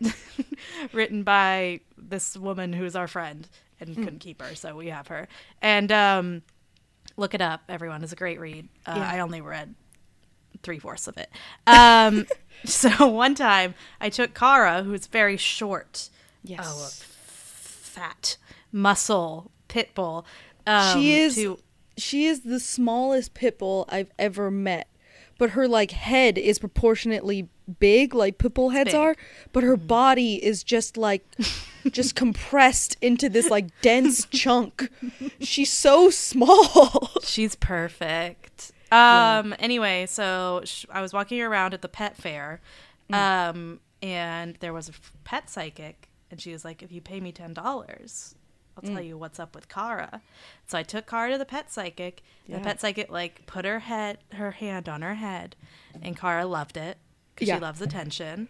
written 0.92 1.24
by 1.24 1.80
this 1.98 2.36
woman 2.36 2.72
who's 2.72 2.94
our 2.94 3.08
friend 3.08 3.48
and 3.80 3.94
Hmm. 3.96 4.04
couldn't 4.04 4.18
keep 4.20 4.40
her, 4.40 4.54
so 4.54 4.76
we 4.76 4.86
have 4.88 5.08
her. 5.08 5.26
And 5.60 5.90
um, 5.90 6.42
look 7.16 7.34
it 7.34 7.40
up, 7.40 7.62
everyone. 7.68 8.04
It's 8.04 8.12
a 8.12 8.16
great 8.16 8.38
read. 8.38 8.68
Uh, 8.86 8.94
Yeah. 8.96 9.10
I 9.10 9.18
only 9.20 9.40
read 9.40 9.74
three 10.62 10.78
fourths 10.78 11.06
of 11.08 11.16
it. 11.16 11.30
Um, 11.66 12.26
so 12.64 13.06
one 13.06 13.34
time 13.34 13.74
I 14.00 14.08
took 14.08 14.34
Kara, 14.34 14.82
who's 14.82 15.06
very 15.06 15.36
short, 15.36 16.10
Yes. 16.42 16.60
oh, 16.64 16.84
a 16.84 16.90
fat 16.90 18.36
muscle 18.72 19.50
pit 19.68 19.94
bull. 19.94 20.26
Um, 20.66 20.98
she 20.98 21.18
is 21.18 21.34
to- 21.36 21.58
she 21.98 22.26
is 22.26 22.40
the 22.40 22.60
smallest 22.60 23.32
pit 23.34 23.58
bull 23.58 23.86
I've 23.88 24.10
ever 24.18 24.50
met. 24.50 24.88
But 25.38 25.50
her 25.50 25.68
like 25.68 25.90
head 25.90 26.38
is 26.38 26.58
proportionately 26.58 27.48
big, 27.78 28.14
like 28.14 28.38
pit 28.38 28.52
heads 28.72 28.92
big. 28.92 28.94
are, 28.94 29.16
but 29.52 29.62
her 29.62 29.76
body 29.76 30.42
is 30.42 30.64
just 30.64 30.96
like 30.96 31.24
just 31.90 32.14
compressed 32.14 32.96
into 33.00 33.28
this 33.28 33.50
like 33.50 33.66
dense 33.82 34.24
chunk. 34.30 34.90
She's 35.40 35.72
so 35.72 36.10
small. 36.10 37.10
She's 37.22 37.54
perfect. 37.54 38.72
Um. 38.92 39.54
Anyway, 39.58 40.06
so 40.06 40.62
sh- 40.64 40.86
I 40.90 41.02
was 41.02 41.12
walking 41.12 41.42
around 41.42 41.74
at 41.74 41.82
the 41.82 41.88
pet 41.88 42.16
fair, 42.16 42.60
um, 43.12 43.80
and 44.00 44.56
there 44.60 44.72
was 44.72 44.88
a 44.88 44.92
f- 44.92 45.12
pet 45.24 45.50
psychic, 45.50 46.08
and 46.30 46.40
she 46.40 46.52
was 46.52 46.64
like, 46.64 46.82
"If 46.82 46.92
you 46.92 47.00
pay 47.00 47.20
me 47.20 47.32
ten 47.32 47.52
dollars, 47.52 48.36
I'll 48.76 48.88
mm. 48.88 48.94
tell 48.94 49.02
you 49.02 49.16
what's 49.16 49.40
up 49.40 49.54
with 49.54 49.68
Kara." 49.68 50.22
So 50.66 50.78
I 50.78 50.82
took 50.82 51.06
Kara 51.06 51.32
to 51.32 51.38
the 51.38 51.44
pet 51.44 51.72
psychic. 51.72 52.22
Yeah. 52.46 52.58
The 52.58 52.64
pet 52.64 52.80
psychic 52.80 53.10
like 53.10 53.46
put 53.46 53.64
her 53.64 53.80
head, 53.80 54.18
her 54.32 54.52
hand 54.52 54.88
on 54.88 55.02
her 55.02 55.14
head, 55.14 55.56
and 56.02 56.16
Kara 56.16 56.46
loved 56.46 56.76
it 56.76 56.98
because 57.34 57.48
Yeah. 57.48 57.56
she 57.56 57.60
loves 57.60 57.80
attention, 57.80 58.48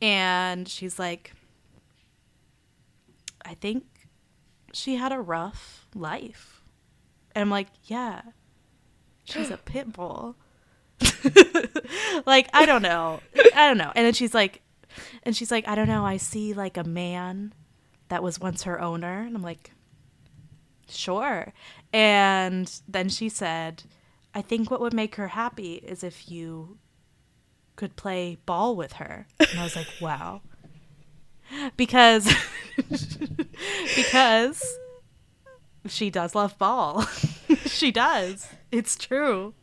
and 0.00 0.68
she's 0.68 0.98
like, 0.98 1.32
"I 3.44 3.54
think 3.54 3.84
she 4.72 4.96
had 4.96 5.12
a 5.12 5.20
rough 5.20 5.86
life," 5.94 6.62
and 7.34 7.42
I'm 7.42 7.50
like, 7.50 7.68
"Yeah." 7.84 8.22
she's 9.24 9.50
a 9.50 9.56
pit 9.64 9.92
bull. 9.92 10.36
like, 12.26 12.48
I 12.52 12.66
don't 12.66 12.82
know. 12.82 13.20
I 13.54 13.66
don't 13.66 13.78
know. 13.78 13.92
And 13.94 14.06
then 14.06 14.12
she's 14.12 14.34
like, 14.34 14.62
and 15.24 15.34
she's 15.36 15.50
like, 15.50 15.66
I 15.66 15.74
don't 15.74 15.88
know. 15.88 16.04
I 16.04 16.18
see 16.18 16.52
like 16.52 16.76
a 16.76 16.84
man 16.84 17.52
that 18.08 18.22
was 18.22 18.40
once 18.40 18.62
her 18.62 18.80
owner. 18.80 19.20
And 19.20 19.36
I'm 19.36 19.42
like, 19.42 19.72
sure. 20.88 21.52
And 21.92 22.70
then 22.88 23.08
she 23.08 23.28
said, 23.28 23.84
I 24.34 24.42
think 24.42 24.70
what 24.70 24.80
would 24.80 24.94
make 24.94 25.14
her 25.16 25.28
happy 25.28 25.74
is 25.74 26.02
if 26.02 26.30
you 26.30 26.78
could 27.76 27.96
play 27.96 28.38
ball 28.46 28.76
with 28.76 28.94
her. 28.94 29.26
And 29.38 29.58
I 29.58 29.64
was 29.64 29.76
like, 29.76 29.88
wow. 30.00 30.42
Because, 31.76 32.32
because 33.96 34.78
she 35.86 36.10
does 36.10 36.34
love 36.34 36.58
ball. 36.58 37.02
she 37.66 37.92
does. 37.92 38.48
It's 38.72 38.96
true. 38.96 39.54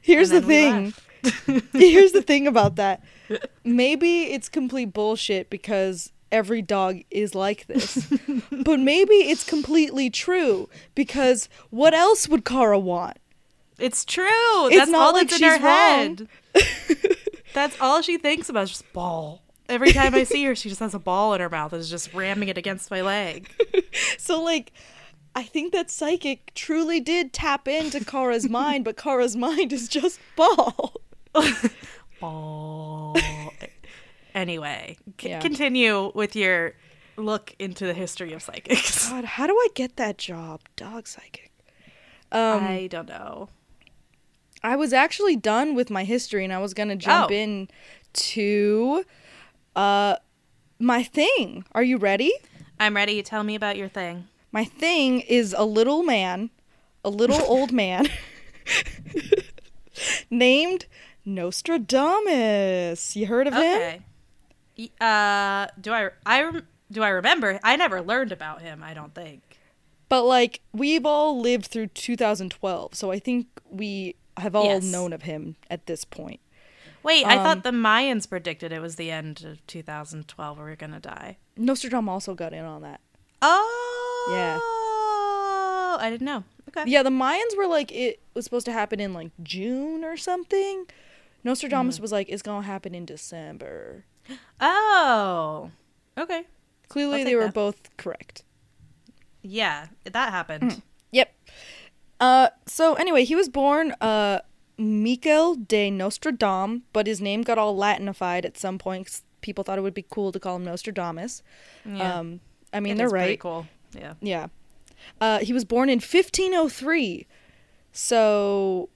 Here's 0.00 0.30
the 0.30 0.36
And 0.38 0.44
then 0.46 0.84
we 0.84 0.90
thing. 0.90 1.62
Here's 1.72 2.12
the 2.12 2.22
thing 2.22 2.46
about 2.46 2.76
that. 2.76 3.02
Maybe 3.64 4.24
it's 4.24 4.48
complete 4.48 4.92
bullshit 4.92 5.50
because 5.50 6.12
every 6.32 6.62
dog 6.62 7.00
is 7.10 7.34
like 7.34 7.66
this. 7.66 8.10
but 8.50 8.80
maybe 8.80 9.14
it's 9.14 9.44
completely 9.44 10.10
true 10.10 10.68
because 10.94 11.48
what 11.70 11.94
else 11.94 12.28
would 12.28 12.44
Kara 12.44 12.78
want? 12.78 13.18
It's 13.78 14.04
true. 14.04 14.26
It's 14.68 14.76
that's 14.76 14.92
all 14.92 15.12
like 15.12 15.28
that's 15.28 15.40
in 15.40 15.48
her 15.48 15.58
head. 15.58 16.28
that's 17.54 17.80
all 17.80 18.02
she 18.02 18.18
thinks 18.18 18.48
about 18.48 18.64
is 18.64 18.70
just 18.70 18.92
ball. 18.92 19.42
Every 19.68 19.92
time 19.92 20.14
I 20.14 20.24
see 20.24 20.44
her, 20.44 20.54
she 20.54 20.68
just 20.68 20.80
has 20.80 20.94
a 20.94 20.98
ball 20.98 21.34
in 21.34 21.40
her 21.40 21.48
mouth 21.48 21.72
and 21.72 21.80
is 21.80 21.88
just 21.88 22.12
ramming 22.12 22.48
it 22.48 22.58
against 22.58 22.90
my 22.90 23.02
leg. 23.02 23.50
So 24.18 24.42
like 24.42 24.72
I 25.34 25.42
think 25.42 25.72
that 25.72 25.90
psychic 25.90 26.52
truly 26.54 27.00
did 27.00 27.32
tap 27.32 27.68
into 27.68 28.04
Kara's 28.04 28.48
mind, 28.48 28.84
but 28.84 28.96
Kara's 28.96 29.36
mind 29.36 29.72
is 29.72 29.88
just 29.88 30.18
ball. 30.36 30.94
Ball. 32.20 33.16
Anyway, 34.34 34.96
c- 35.20 35.28
Yeah. 35.30 35.40
continue 35.40 36.12
with 36.14 36.34
your 36.36 36.74
look 37.16 37.54
into 37.58 37.86
the 37.86 37.94
history 37.94 38.32
of 38.32 38.42
psychics. 38.42 39.08
God, 39.10 39.24
how 39.24 39.46
do 39.46 39.54
I 39.54 39.68
get 39.74 39.96
that 39.96 40.18
job? 40.18 40.60
Dog 40.76 41.06
psychic. 41.06 41.50
Um 42.30 42.64
I 42.64 42.86
don't 42.90 43.08
know. 43.08 43.48
I 44.64 44.76
was 44.76 44.92
actually 44.92 45.36
done 45.36 45.74
with 45.74 45.90
my 45.90 46.04
history 46.04 46.44
and 46.44 46.52
I 46.52 46.58
was 46.58 46.72
gonna 46.74 46.96
jump 46.96 47.30
Oh. 47.30 47.34
in 47.34 47.68
to 48.14 49.04
uh 49.76 50.16
my 50.78 51.02
thing. 51.02 51.64
Are 51.72 51.82
you 51.82 51.96
ready? 51.98 52.32
I'm 52.80 52.96
ready. 52.96 53.22
Tell 53.22 53.44
me 53.44 53.54
about 53.54 53.76
your 53.76 53.88
thing. 53.88 54.26
My 54.50 54.64
thing 54.64 55.20
is 55.20 55.54
a 55.56 55.64
little 55.64 56.02
man, 56.02 56.50
a 57.04 57.10
little 57.10 57.40
old 57.42 57.72
man 57.82 58.06
named 60.30 60.86
Nostradamus. 61.24 63.16
You 63.16 63.26
heard 63.26 63.46
of 63.46 63.54
him? 63.54 63.60
Okay. 63.60 64.00
Y- 64.00 64.04
Uh, 65.00 65.66
do 65.80 65.92
I? 65.92 66.10
I 66.26 66.60
do 66.90 67.02
I 67.02 67.08
remember? 67.08 67.58
I 67.62 67.76
never 67.76 68.00
learned 68.02 68.32
about 68.32 68.62
him. 68.62 68.82
I 68.82 68.94
don't 68.94 69.14
think. 69.14 69.58
But 70.08 70.24
like 70.24 70.60
we've 70.72 71.06
all 71.06 71.40
lived 71.40 71.66
through 71.66 71.88
2012, 71.88 72.94
so 72.94 73.10
I 73.10 73.18
think 73.18 73.46
we 73.70 74.16
have 74.36 74.54
all 74.54 74.64
Yes. 74.66 74.84
known 74.84 75.12
of 75.12 75.22
him 75.22 75.56
at 75.70 75.86
this 75.86 76.04
point. 76.04 76.40
Wait, 77.02 77.24
I 77.26 77.36
Um, 77.36 77.42
thought 77.44 77.62
the 77.64 77.70
Mayans 77.70 78.28
predicted 78.28 78.72
it 78.72 78.80
was 78.80 78.96
the 78.96 79.10
end 79.10 79.42
of 79.44 79.66
2012 79.66 80.56
where 80.56 80.66
we 80.66 80.72
are 80.72 80.76
gonna 80.76 81.00
die. 81.00 81.38
Nostradamus 81.56 82.12
also 82.12 82.34
got 82.34 82.52
in 82.52 82.64
on 82.64 82.82
that. 82.82 83.00
Oh. 83.42 84.28
Yeah. 84.32 84.58
I 86.04 86.08
didn't 86.10 86.24
know. 86.24 86.44
Okay. 86.68 86.84
Yeah, 86.90 87.02
the 87.02 87.10
Mayans 87.10 87.56
were 87.56 87.66
like 87.66 87.92
it 87.92 88.20
was 88.34 88.44
supposed 88.44 88.64
to 88.66 88.72
happen 88.72 89.00
in 89.00 89.12
like 89.12 89.30
June 89.42 90.04
or 90.04 90.16
something. 90.16 90.86
Nostradamus 91.44 91.96
Hmm. 91.96 92.02
was 92.02 92.12
like 92.12 92.28
it's 92.28 92.42
gonna 92.42 92.66
happen 92.66 92.94
in 92.94 93.04
December. 93.04 94.04
Oh. 94.60 95.70
Okay. 96.18 96.44
Clearly, 96.88 97.24
they 97.24 97.34
were 97.34 97.44
that. 97.46 97.54
both 97.54 97.96
correct. 97.96 98.42
Yeah, 99.42 99.86
that 100.04 100.30
happened. 100.30 100.82
Yep. 101.10 101.34
Uh, 102.20 102.48
so 102.66 102.94
anyway, 102.94 103.24
he 103.24 103.34
was 103.34 103.48
born 103.48 103.92
uh 104.00 104.40
Michael 104.78 105.54
de 105.56 105.90
Nostradam, 105.90 106.82
but 106.92 107.06
his 107.06 107.20
name 107.20 107.42
got 107.42 107.58
all 107.58 107.76
Latinified 107.76 108.44
at 108.44 108.56
some 108.58 108.78
point. 108.78 109.06
'cause 109.06 109.22
People 109.40 109.64
thought 109.64 109.76
it 109.76 109.82
would 109.82 109.92
be 109.94 110.04
cool 110.08 110.30
to 110.30 110.38
call 110.38 110.54
him 110.56 110.64
Nostradamus. 110.64 111.42
Yeah. 111.84 112.18
Um, 112.20 112.40
I 112.72 112.78
mean 112.78 112.92
It 112.92 112.98
they're 112.98 113.08
right. 113.08 113.40
Cool. 113.40 113.66
Yeah. 113.92 114.14
Yeah. 114.20 114.46
Uh, 115.20 115.40
he 115.40 115.52
was 115.52 115.64
born 115.64 115.88
in 115.88 115.98
1503. 115.98 117.26
So 117.92 118.88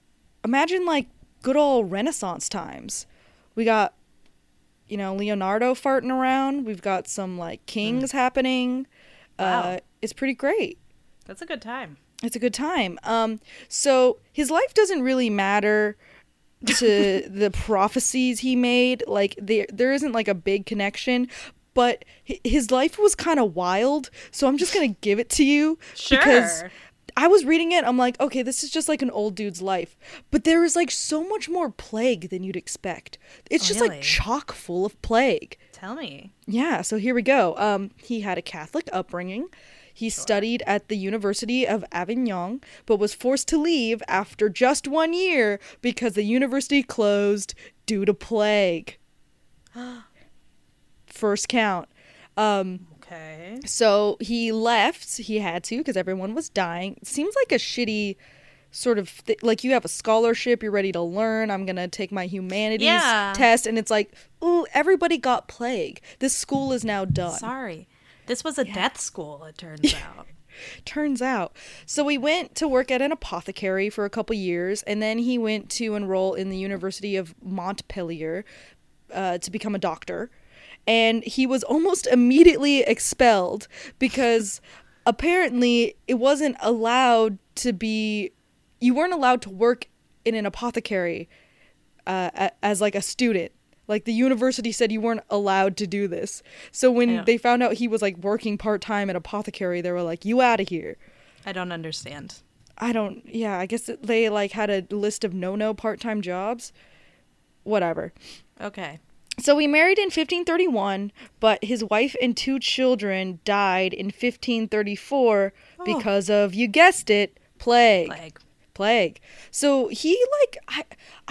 imagine 0.45 0.85
like 0.85 1.07
good 1.43 1.57
old 1.57 1.91
Renaissance 1.91 2.47
times. 2.47 3.05
We 3.55 3.65
got, 3.65 3.93
you 4.89 4.97
know, 4.97 5.15
Leonardo 5.15 5.73
farting 5.73 6.11
around. 6.11 6.65
We've 6.65 6.81
got 6.81 7.07
some 7.07 7.37
like 7.37 7.65
kings 7.65 8.11
happening. 8.11 8.87
Uh, 9.39 9.43
Wow. 9.43 9.79
it's 10.01 10.13
pretty 10.13 10.33
great. 10.33 10.77
That's 11.25 11.41
a 11.41 11.45
good 11.45 11.61
time. 11.61 11.97
It's 12.23 12.35
a 12.35 12.39
good 12.39 12.53
time. 12.53 12.97
Um, 13.03 13.39
so 13.67 14.17
his 14.31 14.49
life 14.49 14.73
doesn't 14.73 15.01
really 15.03 15.29
matter 15.29 15.95
to 16.65 17.21
the 17.29 17.51
prophecies 17.51 18.39
he 18.39 18.55
made. 18.55 19.03
Like 19.07 19.35
there, 19.41 19.67
there 19.71 19.91
isn't 19.93 20.11
like 20.13 20.27
a 20.27 20.33
big 20.33 20.65
connection. 20.65 21.27
But 21.73 22.05
his 22.23 22.71
life 22.71 22.97
was 22.97 23.13
kind 23.13 23.39
of 23.39 23.55
wild, 23.55 24.09
so 24.31 24.47
I'm 24.47 24.57
just 24.57 24.73
gonna 24.73 24.87
give 24.87 25.19
it 25.19 25.29
to 25.31 25.43
you 25.45 25.77
because 26.09 26.59
Sure. 26.61 26.71
I 27.17 27.25
was 27.25 27.43
reading 27.43 27.71
it. 27.71 27.83
I'm 27.83 27.97
like, 27.97 28.19
okay, 28.19 28.43
this 28.43 28.63
is 28.63 28.69
just 28.69 28.87
like 28.87 29.01
an 29.01 29.09
old 29.09 29.33
dude's 29.33 29.59
life, 29.59 29.97
but 30.29 30.43
there 30.43 30.63
is 30.63 30.75
like 30.75 30.91
so 30.91 31.27
much 31.27 31.49
more 31.49 31.71
plague 31.71 32.29
than 32.29 32.43
you'd 32.43 32.55
expect. 32.55 33.17
It's 33.49 33.67
just 33.67 33.79
really? 33.79 33.95
like 33.95 34.03
chock 34.03 34.53
full 34.53 34.85
of 34.85 35.01
plague. 35.01 35.57
Tell 35.71 35.95
me. 35.95 36.31
Yeah, 36.45 36.83
so 36.83 36.97
here 36.97 37.15
we 37.15 37.23
go. 37.23 37.55
Um, 37.57 37.89
he 37.97 38.21
had 38.21 38.37
a 38.37 38.43
Catholic 38.43 38.87
upbringing. 38.93 39.47
He 39.91 40.11
studied 40.11 40.61
at 40.67 40.89
the 40.89 40.95
University 40.95 41.67
of 41.67 41.83
Avignon, 41.91 42.61
but 42.85 42.99
was 42.99 43.15
forced 43.15 43.47
to 43.47 43.57
leave 43.57 44.03
after 44.07 44.47
just 44.47 44.87
one 44.87 45.11
year 45.11 45.59
because 45.81 46.13
the 46.13 46.21
university 46.21 46.83
closed 46.83 47.55
due 47.87 48.05
to 48.05 48.13
plague. 48.13 48.99
First 51.07 51.49
count. 51.49 51.89
Um, 52.37 52.85
Okay. 53.07 53.59
so 53.65 54.17
he 54.19 54.51
left. 54.51 55.17
He 55.17 55.39
had 55.39 55.63
to 55.65 55.77
because 55.77 55.95
everyone 55.97 56.35
was 56.35 56.49
dying. 56.49 56.99
Seems 57.03 57.33
like 57.35 57.51
a 57.53 57.55
shitty 57.55 58.17
sort 58.69 58.99
of 58.99 59.23
th- 59.25 59.41
like 59.41 59.63
you 59.63 59.71
have 59.71 59.85
a 59.85 59.87
scholarship, 59.89 60.61
you're 60.61 60.71
ready 60.73 60.91
to 60.91 61.01
learn. 61.01 61.49
I'm 61.49 61.65
gonna 61.65 61.87
take 61.87 62.11
my 62.11 62.25
humanities 62.25 62.85
Yeah. 62.85 63.33
test, 63.35 63.65
and 63.65 63.77
it's 63.77 63.89
like, 63.89 64.13
ooh, 64.43 64.65
everybody 64.73 65.17
got 65.17 65.47
plague. 65.47 66.01
This 66.19 66.35
school 66.35 66.73
is 66.73 66.83
now 66.83 67.05
done. 67.05 67.39
Sorry. 67.39 67.87
This 68.25 68.43
was 68.43 68.57
a 68.57 68.65
death 68.65 68.99
school, 68.99 69.45
it 69.45 69.57
turns 69.57 69.93
out. 70.17 70.27
Turns 70.83 71.21
out. 71.21 71.55
So 71.85 72.05
he 72.09 72.17
went 72.17 72.55
to 72.55 72.67
work 72.67 72.91
at 72.91 73.01
an 73.01 73.11
apothecary 73.13 73.89
for 73.89 74.03
a 74.05 74.09
couple 74.09 74.35
years, 74.35 74.83
and 74.83 75.01
then 75.01 75.19
he 75.19 75.37
went 75.37 75.69
to 75.71 75.95
enroll 75.95 76.33
in 76.33 76.49
the 76.49 76.57
University 76.57 77.15
of 77.15 77.33
Montpellier 77.41 78.43
uh, 79.13 79.37
to 79.37 79.49
become 79.51 79.75
a 79.75 79.79
doctor. 79.79 80.29
And 80.87 81.23
he 81.23 81.45
was 81.45 81.63
almost 81.63 82.07
immediately 82.07 82.79
expelled 82.81 83.67
because 83.99 84.61
apparently 85.05 85.95
it 86.07 86.15
wasn't 86.15 86.55
allowed 86.61 87.37
to 87.55 87.73
be, 87.73 88.31
you 88.79 88.93
weren't 88.95 89.13
allowed 89.13 89.41
to 89.43 89.49
work 89.49 89.87
in 90.23 90.33
an 90.35 90.45
apothecary 90.45 91.27
uh, 92.05 92.49
as 92.63 92.79
like 92.81 92.95
a 92.95 93.01
student. 93.01 93.51
Like 93.89 94.03
the 94.05 94.13
university 94.13 94.71
said 94.71 94.91
you 94.91 94.99
weren't 95.01 95.23
allowed 95.29 95.77
to 95.77 95.87
do 95.87 96.07
this. 96.07 96.43
So 96.71 96.91
when 96.91 97.09
Yeah. 97.09 97.23
they 97.23 97.37
found 97.37 97.63
out 97.63 97.73
he 97.73 97.87
was 97.87 98.01
like 98.01 98.17
working 98.17 98.57
part 98.57 98.81
time 98.81 99.09
at 99.09 99.15
apothecary, 99.15 99.79
they 99.81 99.91
were 99.91 100.01
like, 100.03 100.25
"You 100.25 100.41
out 100.41 100.59
of 100.59 100.67
here." 100.67 100.97
I 101.45 101.53
don't 101.53 101.71
understand. 101.71 102.35
I 102.77 102.91
don't. 102.91 103.23
Yeah, 103.25 103.57
I 103.57 103.65
guess 103.65 103.89
they 104.01 104.27
like 104.27 104.51
had 104.51 104.69
a 104.69 104.85
list 104.93 105.23
of 105.23 105.33
no 105.33 105.55
no 105.55 105.73
part 105.73 106.01
time 106.01 106.21
jobs. 106.21 106.73
Whatever. 107.63 108.11
Okay. 108.59 108.99
So 109.39 109.57
he 109.59 109.67
married 109.67 109.99
in 109.99 110.05
1531, 110.05 111.11
but 111.39 111.63
his 111.63 111.83
wife 111.83 112.15
and 112.21 112.35
two 112.35 112.59
children 112.59 113.39
died 113.45 113.93
in 113.93 114.07
1534 114.07 115.53
Oh. 115.79 115.85
because 115.85 116.29
of 116.29 116.53
you 116.55 116.67
guessed 116.67 117.09
it, 117.09 117.39
plague. 117.59 118.07
Plague. 118.07 118.39
plague. 118.73 119.19
So 119.51 119.87
he 119.89 120.17
like 120.41 120.57
I 120.67 120.83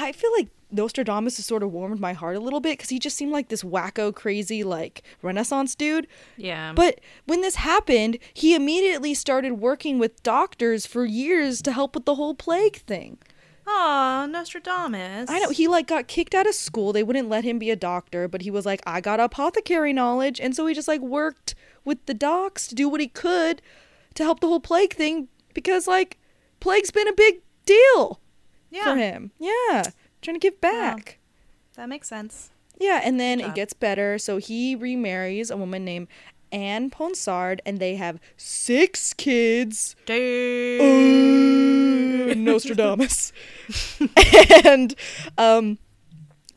I 0.08 0.12
feel 0.12 0.30
like 0.36 0.48
Nostradamus 0.70 1.36
has 1.36 1.46
sort 1.46 1.62
of 1.62 1.70
warmed 1.72 2.00
my 2.00 2.12
heart 2.12 2.36
a 2.36 2.40
little 2.40 2.58
bit 2.60 2.72
because 2.78 2.90
he 2.90 2.98
just 2.98 3.16
seemed 3.16 3.30
like 3.32 3.48
this 3.48 3.62
wacko 3.62 4.12
crazy 4.14 4.62
like 4.64 5.02
Renaissance 5.22 5.74
dude. 5.76 6.06
Yeah. 6.36 6.72
But 6.74 7.00
when 7.26 7.40
this 7.40 7.56
happened, 7.56 8.18
he 8.34 8.54
immediately 8.54 9.14
started 9.14 9.54
working 9.54 9.98
with 9.98 10.22
doctors 10.24 10.84
for 10.86 11.04
years 11.04 11.62
to 11.62 11.72
help 11.72 11.94
with 11.94 12.04
the 12.04 12.16
whole 12.16 12.34
plague 12.34 12.76
thing. 12.78 13.18
Aw, 13.66 14.26
Nostradamus. 14.26 15.28
I 15.28 15.40
know 15.40 15.50
he 15.50 15.66
like 15.66 15.86
got 15.86 16.06
kicked 16.06 16.34
out 16.34 16.46
of 16.46 16.54
school. 16.54 16.92
They 16.92 17.02
wouldn't 17.02 17.28
let 17.28 17.44
him 17.44 17.58
be 17.58 17.70
a 17.70 17.76
doctor, 17.76 18.28
but 18.28 18.42
he 18.42 18.50
was 18.50 18.64
like, 18.64 18.80
I 18.86 19.00
got 19.00 19.18
apothecary 19.20 19.92
knowledge, 19.92 20.40
and 20.40 20.54
so 20.54 20.66
he 20.66 20.74
just 20.74 20.88
like 20.88 21.00
worked 21.00 21.54
with 21.84 22.04
the 22.06 22.14
docs 22.14 22.68
to 22.68 22.74
do 22.74 22.88
what 22.88 23.00
he 23.00 23.08
could 23.08 23.62
to 24.14 24.24
help 24.24 24.40
the 24.40 24.46
whole 24.46 24.60
plague 24.60 24.94
thing 24.94 25.28
because 25.54 25.86
like 25.86 26.18
plague's 26.60 26.90
been 26.90 27.08
a 27.08 27.12
big 27.12 27.40
deal 27.64 28.20
yeah, 28.70 28.84
for 28.84 28.96
him. 28.96 29.32
Yeah, 29.38 29.84
trying 30.22 30.36
to 30.36 30.40
give 30.40 30.60
back. 30.60 31.18
that 31.74 31.88
makes 31.88 32.08
sense. 32.08 32.50
Yeah, 32.78 33.00
and 33.02 33.18
then 33.18 33.40
it 33.40 33.54
gets 33.54 33.72
better. 33.72 34.18
So 34.18 34.36
he 34.36 34.76
remarries 34.76 35.50
a 35.50 35.56
woman 35.56 35.84
named 35.84 36.08
Anne 36.52 36.90
Ponsard, 36.90 37.60
and 37.66 37.78
they 37.78 37.96
have 37.96 38.18
six 38.36 39.12
kids. 39.12 39.96
Uh, 42.30 42.34
Nostradamus. 42.34 43.32
and 44.64 44.94
um, 45.38 45.78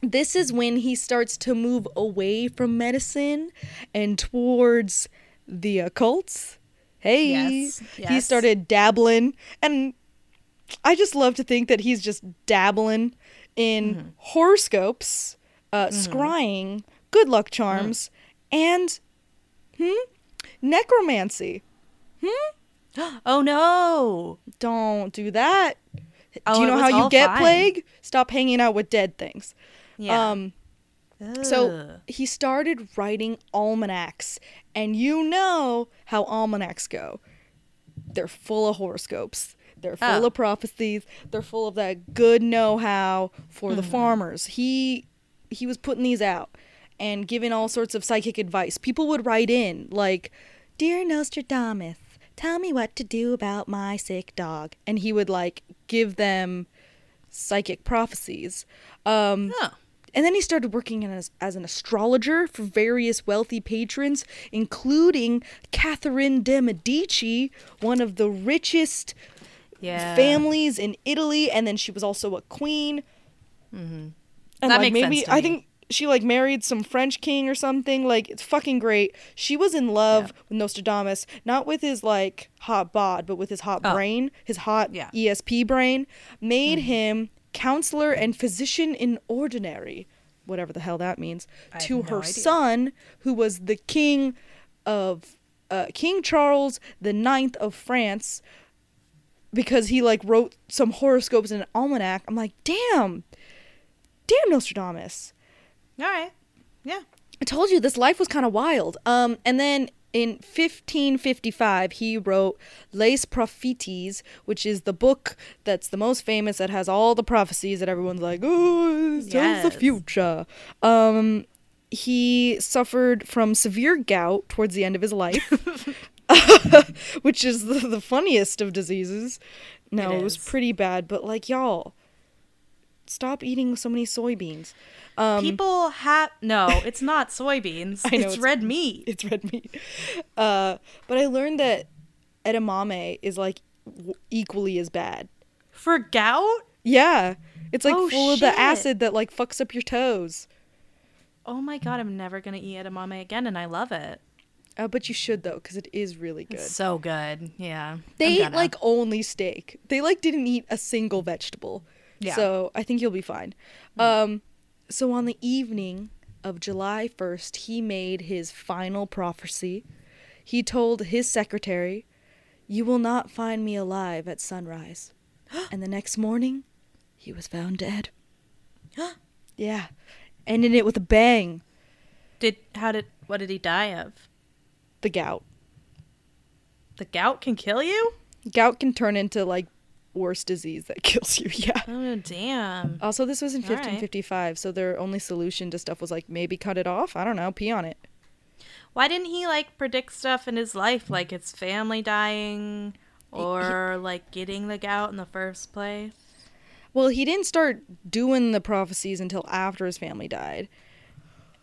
this 0.02 0.36
is 0.36 0.52
when 0.54 0.78
he 0.78 0.96
starts 0.96 1.38
to 1.38 1.54
move 1.56 1.88
away 1.96 2.48
from 2.48 2.78
medicine 2.78 3.50
and 3.94 4.18
towards 4.18 5.10
the 5.48 5.80
occult. 5.80 6.58
Hey, 7.00 7.30
Yes, 7.30 7.82
he 7.96 8.20
started 8.20 8.68
dabbling, 8.68 9.36
and 9.62 9.94
I 10.84 10.96
just 10.96 11.16
love 11.16 11.36
to 11.36 11.44
think 11.44 11.70
that 11.70 11.82
he's 11.82 12.02
just 12.02 12.24
dabbling 12.46 13.16
in 13.56 13.96
Mm-hmm. 13.96 14.08
horoscopes, 14.18 15.38
uh, 15.74 15.88
scrying, 15.88 16.84
good 17.12 17.30
luck 17.30 17.50
charms, 17.52 18.10
and 18.52 19.00
hmm, 19.80 20.12
necromancy. 20.62 21.64
Hmm? 22.24 22.28
Oh 23.26 23.42
no. 23.42 24.40
Don't 24.60 25.14
do 25.14 25.32
that. 25.32 25.76
Oh, 26.46 26.56
do 26.56 26.62
you 26.62 26.68
know 26.68 26.78
how 26.78 26.88
you 27.04 27.10
get 27.10 27.28
fine. 27.28 27.38
plague? 27.40 27.86
Stop 28.02 28.32
hanging 28.32 28.60
out 28.60 28.74
with 28.74 28.90
dead 28.90 29.18
things. 29.18 29.54
Yeah. 29.98 30.32
Um, 30.32 30.54
so 31.44 31.98
he 32.08 32.26
started 32.26 32.88
writing 32.98 33.38
almanacs, 33.54 34.40
and 34.74 34.96
you 34.96 35.24
know 35.24 35.88
how 36.06 36.24
almanacs 36.26 36.88
go. 36.88 37.20
They're 38.14 38.28
full 38.28 38.68
of 38.70 38.78
horoscopes. 38.78 39.56
They're 39.80 39.98
full 39.98 40.24
Oh. 40.24 40.28
of 40.28 40.34
prophecies. 40.34 41.06
They're 41.30 41.42
full 41.42 41.68
of 41.68 41.76
that 41.76 42.14
good 42.14 42.42
know-how 42.42 43.32
for 43.50 43.70
Mm-hmm. 43.72 43.78
the 43.78 43.84
farmers. 43.84 44.46
He 44.48 45.06
he 45.52 45.66
was 45.68 45.78
putting 45.78 46.04
these 46.04 46.22
out 46.22 46.50
and 47.00 47.28
giving 47.28 47.52
all 47.52 47.68
sorts 47.68 47.96
of 47.96 48.04
psychic 48.04 48.38
advice. 48.38 48.78
People 48.78 49.08
would 49.08 49.26
write 49.26 49.50
in 49.50 49.88
like, 49.92 50.32
"Dear 50.78 51.06
Nostradamus, 51.06 51.98
tell 52.36 52.60
me 52.60 52.72
what 52.74 52.96
to 52.96 53.04
do 53.04 53.34
about 53.34 53.68
my 53.68 53.98
sick 53.98 54.34
dog," 54.36 54.74
and 54.88 55.00
he 55.00 55.12
would 55.14 55.30
like 55.30 55.64
give 55.88 56.16
them 56.16 56.68
psychic 57.30 57.84
prophecies. 57.84 58.66
Um, 59.06 59.54
Oh. 59.62 59.72
and 60.16 60.26
then 60.26 60.34
he 60.34 60.42
started 60.42 60.74
working 60.74 61.04
as, 61.06 61.30
as 61.40 61.56
an 61.56 61.64
astrologer 61.64 62.48
for 62.48 62.64
various 62.64 63.28
wealthy 63.28 63.60
patrons, 63.62 64.26
including 64.52 65.44
Catherine 65.72 66.42
de' 66.42 66.62
Medici, 66.62 67.52
one 67.82 68.02
of 68.02 68.16
the 68.16 68.30
richest 68.30 69.14
Yeah. 69.80 70.16
families 70.16 70.80
in 70.80 70.96
Italy. 71.06 71.52
And 71.52 71.68
then 71.68 71.78
she 71.78 71.92
was 71.92 72.04
also 72.04 72.36
a 72.36 72.42
queen. 72.42 73.04
Mm-hmm. 73.74 74.08
And 74.62 74.72
That 74.72 74.80
like 74.82 74.92
makes 74.92 75.04
maybe 75.06 75.18
sense 75.18 75.30
I 75.30 75.42
think 75.42 75.66
she 75.90 76.06
like 76.08 76.22
married 76.24 76.64
some 76.64 76.84
French 76.84 77.20
king 77.22 77.50
or 77.50 77.56
something. 77.56 78.06
Like 78.06 78.30
it's 78.30 78.44
fucking 78.44 78.80
great. 78.80 79.16
She 79.36 79.58
was 79.58 79.74
in 79.74 79.88
love 79.90 80.26
Yeah. 80.28 80.42
with 80.50 80.58
Nostradamus, 80.58 81.26
not 81.46 81.66
with 81.66 81.82
his 81.82 82.04
like 82.04 82.50
hot 82.62 82.94
bod, 82.94 83.26
but 83.26 83.38
with 83.38 83.50
his 83.50 83.62
hot 83.62 83.82
Oh. 83.84 83.94
brain, 83.94 84.32
his 84.44 84.58
hot 84.58 84.94
Yeah. 84.94 85.10
ESP 85.14 85.64
brain. 85.66 86.06
Made 86.40 86.80
Mm-hmm. 86.80 86.86
him 86.88 87.30
counselor 87.54 88.12
and 88.12 88.36
physician 88.38 88.94
in 88.94 89.18
ordinary, 89.28 90.08
whatever 90.46 90.72
the 90.72 90.80
hell 90.82 91.00
that 91.00 91.18
means, 91.18 91.48
I 91.74 91.80
to 91.80 92.04
her 92.04 92.22
son, 92.24 92.92
who 93.20 93.34
was 93.34 93.60
the 93.62 93.76
king 93.76 94.36
of 94.86 95.36
uh, 95.72 95.86
King 95.94 96.22
Charles 96.22 96.80
the 97.02 97.14
Ninth 97.14 97.56
of 97.58 97.74
France. 97.76 98.42
Because 99.52 99.88
he 99.88 100.04
like 100.04 100.22
wrote 100.24 100.56
some 100.68 100.92
horoscopes 100.92 101.50
in 101.50 101.62
an 101.62 101.68
almanac. 101.74 102.24
I'm 102.28 102.36
like, 102.36 102.54
damn, 102.64 103.24
damn 104.28 104.50
Nostradamus. 104.52 105.34
All 106.00 106.06
right. 106.06 106.32
Yeah. 106.84 107.02
I 107.42 107.46
told 107.46 107.70
you 107.70 107.80
this 107.80 107.98
life 107.98 108.20
was 108.20 108.28
kind 108.28 108.46
of 108.46 108.54
wild. 108.54 108.98
Um, 109.06 109.38
and 109.46 109.60
then 109.60 109.90
in 110.12 110.30
1555, 110.30 111.94
he 111.94 112.18
wrote 112.18 112.60
Les 112.92 113.26
Prophéties, 113.26 114.22
which 114.46 114.66
is 114.66 114.82
the 114.82 114.94
book 114.94 115.36
that's 115.64 115.88
the 115.88 115.98
most 115.98 116.22
famous 116.22 116.58
that 116.58 116.70
has 116.70 116.90
all 116.90 117.16
the 117.16 117.24
prophecies 117.24 117.80
that 117.80 117.90
everyone's 117.90 118.22
like, 118.22 118.42
oh, 118.44 119.20
it 119.20 119.30
tells 119.30 119.64
the 119.64 119.72
future. 119.72 120.46
Um, 120.82 121.46
he 121.92 122.60
suffered 122.60 123.28
from 123.28 123.56
severe 123.56 123.98
gout 123.98 124.48
towards 124.50 124.76
the 124.76 124.84
end 124.84 124.96
of 124.96 125.02
his 125.02 125.14
life, 125.14 125.50
which 127.22 127.44
is 127.44 127.66
the, 127.66 127.88
the 127.88 128.02
funniest 128.02 128.62
of 128.62 128.74
diseases. 128.74 129.40
No, 129.92 130.12
It 130.12 130.18
it, 130.20 130.24
was 130.24 130.38
pretty 130.38 130.72
bad, 130.72 131.08
but 131.08 131.24
like, 131.24 131.50
y'all, 131.50 131.94
stop 133.10 133.44
eating 133.44 133.76
so 133.76 133.90
many 133.90 134.06
soybeans. 134.06 134.74
Um, 135.18 135.42
People 135.44 135.90
have 135.90 136.30
no. 136.42 136.68
It's 136.86 137.02
not 137.02 137.30
soybeans. 137.40 138.02
I 138.06 138.18
know, 138.18 138.26
it's, 138.26 138.34
it's- 138.34 138.38
red 138.38 138.62
meat. 138.64 139.04
it's 139.08 139.26
red 139.26 139.52
meat. 139.52 139.76
Uh, 140.38 140.78
but 141.08 141.18
I 141.18 141.26
learned 141.26 141.60
that 141.60 141.88
edamame 142.46 143.20
is 143.22 143.38
like 143.38 143.62
w- 143.86 144.14
equally 144.30 144.78
as 144.80 144.90
bad. 144.90 145.28
For 145.72 146.00
gout? 146.00 146.46
Yeah, 146.84 147.36
it's 147.72 147.86
like 147.86 147.96
Oh, 147.98 148.10
full 148.10 148.32
of 148.34 148.40
the 148.40 148.58
acid 148.58 149.00
that 149.00 149.14
like 149.14 149.36
fucks 149.36 149.60
up 149.62 149.74
your 149.74 149.82
toes. 149.82 150.48
Oh 151.46 151.62
my 151.62 151.78
god, 151.78 152.00
I'm 152.00 152.16
never 152.16 152.40
gonna 152.42 152.58
eat 152.58 152.76
edamame 152.78 153.20
again, 153.22 153.48
and 153.48 153.58
I 153.58 153.66
love 153.66 153.92
it. 153.92 154.22
Uh, 154.78 154.88
but 154.88 155.10
you 155.10 155.16
should 155.16 155.44
though, 155.44 155.56
because 155.56 155.76
it 155.76 155.88
is 155.92 156.16
really 156.18 156.46
good. 156.46 156.60
It's 156.60 156.72
so 156.72 156.98
good. 156.98 157.52
Yeah. 157.58 157.98
they 158.18 158.44
ate 158.44 158.52
like 158.54 158.76
only 158.82 159.22
steak. 159.22 159.80
They 159.90 160.00
like 160.00 160.22
didn't 160.22 160.48
eat 160.48 160.66
a 160.70 160.78
single 160.78 161.22
vegetable. 161.22 161.84
Yeah. 162.20 162.36
So 162.36 162.72
I 162.76 162.84
think 162.84 163.02
you'll 163.02 163.12
be 163.12 163.22
fine. 163.22 163.54
Um, 163.98 164.42
so 164.90 165.12
on 165.12 165.26
the 165.26 165.38
evening 165.42 166.10
of 166.44 166.60
July 166.60 167.10
1st, 167.18 167.56
he 167.58 167.82
made 167.82 168.22
his 168.22 168.52
final 168.52 169.06
prophecy. 169.08 169.84
He 170.44 170.64
told 170.64 171.04
his 171.04 171.30
secretary, 171.30 172.06
You 172.68 172.86
will 172.86 173.00
not 173.00 173.30
find 173.30 173.64
me 173.64 173.76
alive 173.76 174.28
at 174.28 174.42
sunrise. 174.42 175.14
and 175.72 175.82
the 175.82 175.88
next 175.88 176.18
morning, 176.18 176.64
he 177.18 177.32
was 177.32 177.48
found 177.48 177.78
dead. 177.78 178.10
yeah. 179.56 179.88
Ending 180.48 180.74
it 180.74 180.86
with 180.86 180.98
a 180.98 181.02
bang. 181.02 181.62
did 182.40 182.58
how 182.76 182.92
did 182.92 183.06
what 183.28 183.38
did 183.38 183.50
he 183.50 183.60
die 183.60 183.94
of? 183.94 184.14
The 185.02 185.10
gout. 185.10 185.44
The 186.98 187.06
gout 187.06 187.42
can 187.42 187.56
kill 187.56 187.84
you? 187.84 188.14
Gout 188.52 188.80
can 188.80 188.94
turn 188.94 189.16
into 189.16 189.46
like 189.46 189.68
worse 190.20 190.44
disease 190.44 190.86
that 190.86 191.02
kills 191.04 191.40
you. 191.40 191.50
Yeah. 191.52 191.82
Oh 191.88 192.16
damn. 192.18 193.00
Also, 193.02 193.26
this 193.26 193.42
was 193.42 193.56
in 193.56 193.64
All 193.64 193.70
right. 193.70 193.78
1555, 193.78 194.60
so 194.60 194.72
their 194.72 195.00
only 195.00 195.20
solution 195.20 195.72
to 195.72 195.80
stuff 195.80 196.02
was 196.02 196.12
like 196.12 196.30
maybe 196.30 196.58
cut 196.58 196.78
it 196.78 196.86
off. 196.86 197.16
I 197.16 197.24
don't 197.24 197.36
know, 197.36 197.52
pee 197.52 197.72
on 197.72 197.86
it. 197.86 197.98
Why 198.94 199.08
didn't 199.08 199.28
he 199.28 199.48
like 199.48 199.78
predict 199.78 200.14
stuff 200.14 200.48
in 200.48 200.56
his 200.58 200.76
life, 200.76 201.10
like 201.10 201.32
his 201.32 201.52
family 201.52 202.02
dying 202.02 202.96
or 203.32 203.98
like 203.98 204.32
getting 204.32 204.68
the 204.68 204.78
gout 204.78 205.10
in 205.12 205.18
the 205.18 205.26
first 205.26 205.72
place? 205.74 206.12
Well, 206.94 207.08
he 207.10 207.24
didn't 207.24 207.46
start 207.46 207.84
doing 208.10 208.52
the 208.52 208.60
prophecies 208.62 209.20
until 209.22 209.46
after 209.48 209.86
his 209.86 209.98
family 209.98 210.28
died. 210.28 210.68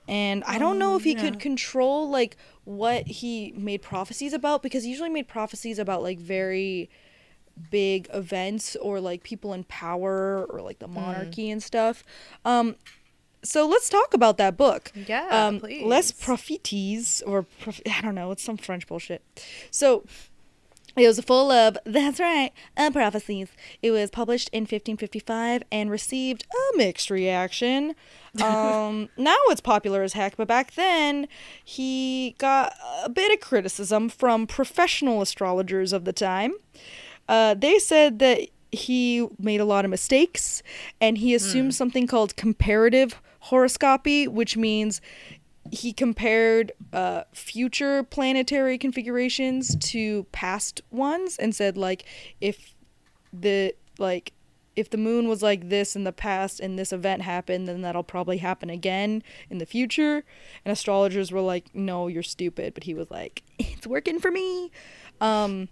And 0.08 0.44
I 0.44 0.58
don't 0.58 0.78
know 0.78 0.92
Oh, 0.92 0.96
if 0.96 1.02
he 1.04 1.14
yeah. 1.14 1.20
could 1.22 1.40
control 1.40 2.08
like 2.08 2.36
what 2.62 3.08
he 3.08 3.52
made 3.56 3.82
prophecies 3.82 4.32
about 4.32 4.62
because 4.62 4.84
he 4.84 4.90
usually 4.90 5.08
made 5.08 5.26
prophecies 5.26 5.80
about 5.80 6.02
like 6.04 6.20
very 6.20 6.88
big 7.70 8.08
events 8.12 8.76
or 8.76 9.00
like 9.00 9.22
people 9.22 9.52
in 9.52 9.64
power 9.64 10.44
or 10.50 10.60
like 10.60 10.78
the 10.78 10.88
monarchy 10.88 11.50
and 11.50 11.62
stuff. 11.62 12.04
Um 12.44 12.76
so 13.42 13.66
let's 13.66 13.88
talk 13.88 14.12
about 14.12 14.38
that 14.38 14.56
book. 14.56 14.90
Yeah, 15.06 15.28
um, 15.30 15.58
Les 15.58 16.10
please. 16.10 16.12
Prophéties, 16.12 17.22
or 17.26 17.44
prof- 17.44 17.80
I 17.86 18.00
don't 18.00 18.16
know, 18.16 18.32
it's 18.32 18.42
some 18.42 18.56
French 18.56 18.88
bullshit. 18.88 19.22
So 19.70 20.04
it 20.96 21.06
was 21.06 21.20
full 21.20 21.52
of, 21.52 21.78
that's 21.84 22.18
right, 22.18 22.50
uh, 22.76 22.90
prophecies. 22.90 23.48
It 23.82 23.92
was 23.92 24.10
published 24.10 24.48
in 24.52 24.62
1555 24.62 25.62
and 25.70 25.90
received 25.90 26.44
a 26.52 26.76
mixed 26.76 27.10
reaction. 27.10 27.94
Um, 28.36 29.08
now 29.16 29.38
it's 29.46 29.62
popular 29.62 30.02
as 30.02 30.12
heck, 30.12 30.36
but 30.36 30.46
back 30.46 30.74
then 30.74 31.26
he 31.64 32.34
got 32.36 32.74
a 33.02 33.08
bit 33.08 33.32
of 33.32 33.40
criticism 33.40 34.10
from 34.10 34.46
professional 34.46 35.22
astrologers 35.22 35.94
of 35.94 36.04
the 36.04 36.12
time. 36.12 36.52
Uh, 37.28 37.54
they 37.54 37.78
said 37.78 38.18
that 38.20 38.48
he 38.72 39.26
made 39.38 39.60
a 39.60 39.64
lot 39.64 39.84
of 39.84 39.90
mistakes 39.90 40.62
and 41.00 41.18
he 41.18 41.34
assumed 41.34 41.74
something 41.74 42.06
called 42.06 42.36
comparative 42.36 43.20
horoscopy, 43.40 44.28
which 44.28 44.56
means 44.56 45.00
he 45.72 45.92
compared 45.92 46.72
uh, 46.92 47.24
future 47.32 48.02
planetary 48.02 48.78
configurations 48.78 49.76
to 49.76 50.24
past 50.32 50.80
ones 50.90 51.36
and 51.38 51.54
said 51.54 51.76
like 51.76 52.04
if 52.40 52.74
the 53.32 53.74
like 53.98 54.32
if 54.76 54.90
the 54.90 54.98
moon 54.98 55.26
was 55.26 55.42
like 55.42 55.70
this 55.70 55.96
in 55.96 56.04
the 56.04 56.12
past 56.12 56.60
and 56.60 56.78
this 56.78 56.92
event 56.92 57.22
happened 57.22 57.66
then 57.66 57.80
that'll 57.80 58.02
probably 58.02 58.38
happen 58.38 58.68
again 58.70 59.22
in 59.50 59.58
the 59.58 59.66
future. 59.66 60.24
And 60.64 60.72
astrologers 60.72 61.32
were 61.32 61.40
like 61.40 61.74
no 61.74 62.08
you're 62.08 62.22
stupid. 62.22 62.74
But 62.74 62.84
he 62.84 62.94
was 62.94 63.10
like 63.10 63.42
it's 63.58 63.86
working 63.86 64.20
for 64.20 64.30
me. 64.30 64.70
Um 65.20 65.68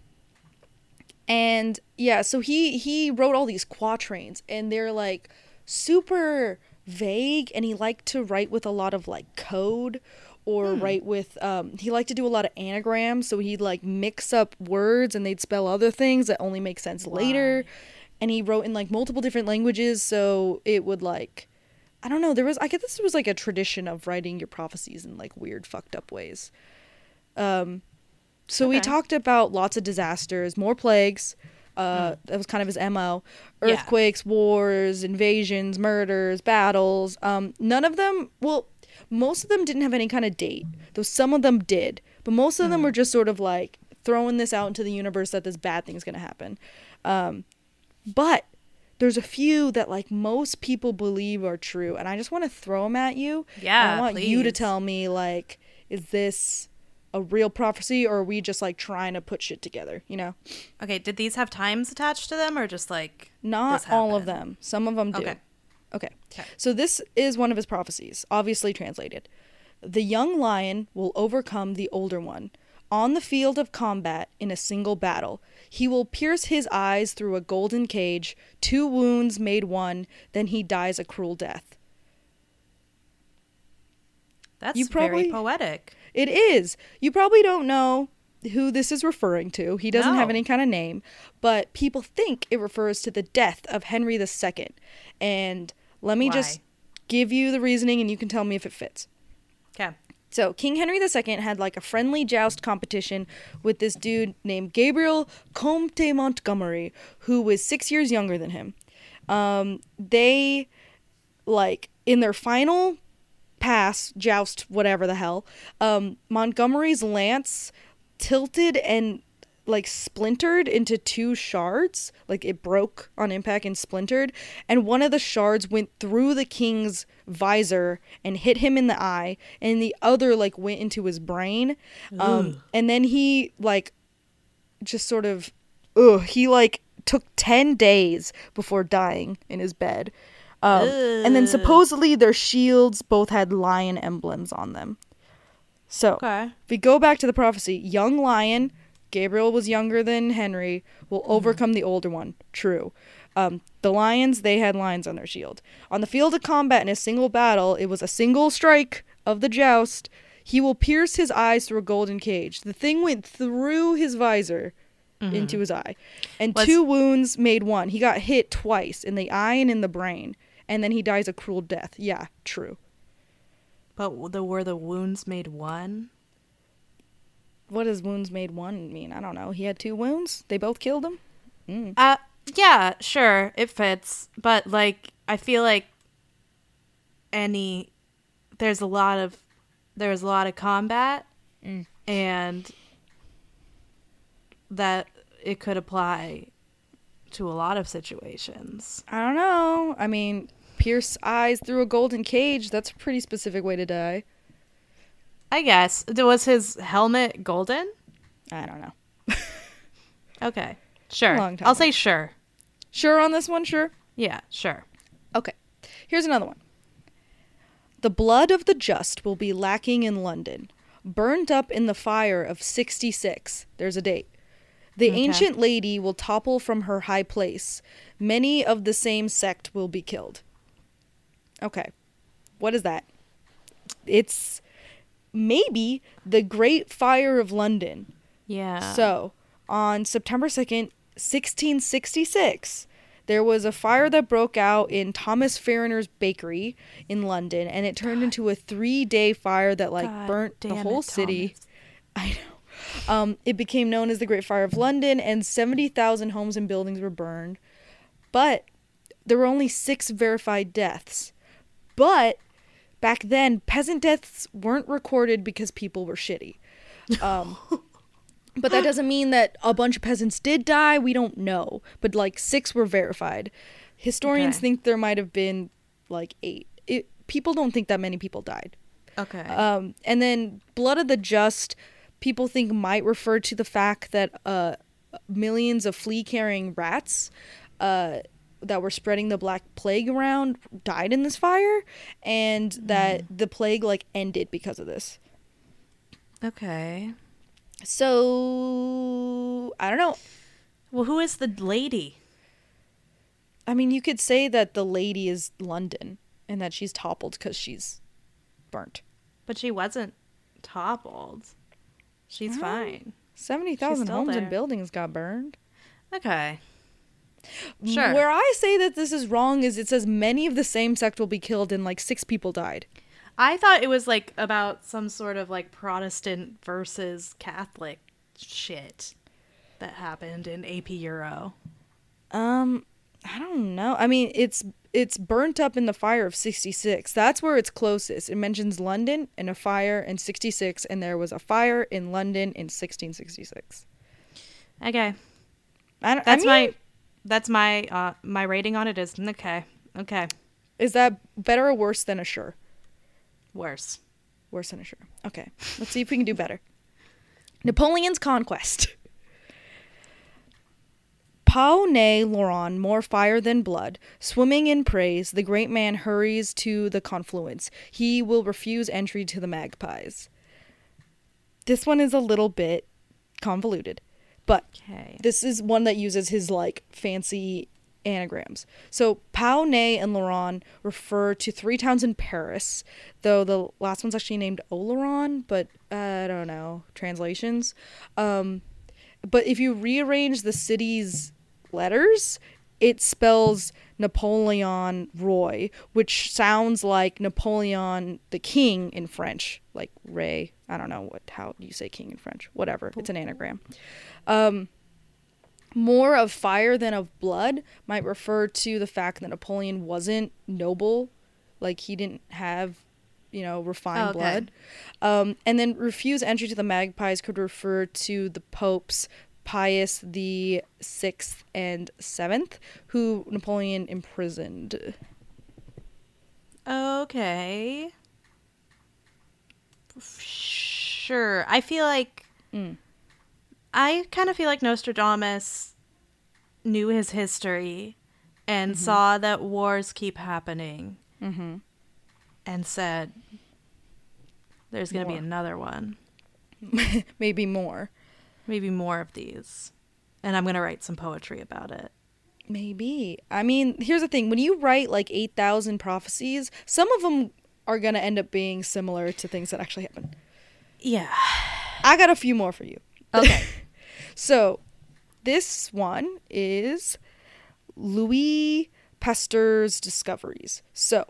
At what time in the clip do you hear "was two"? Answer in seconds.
166.54-166.82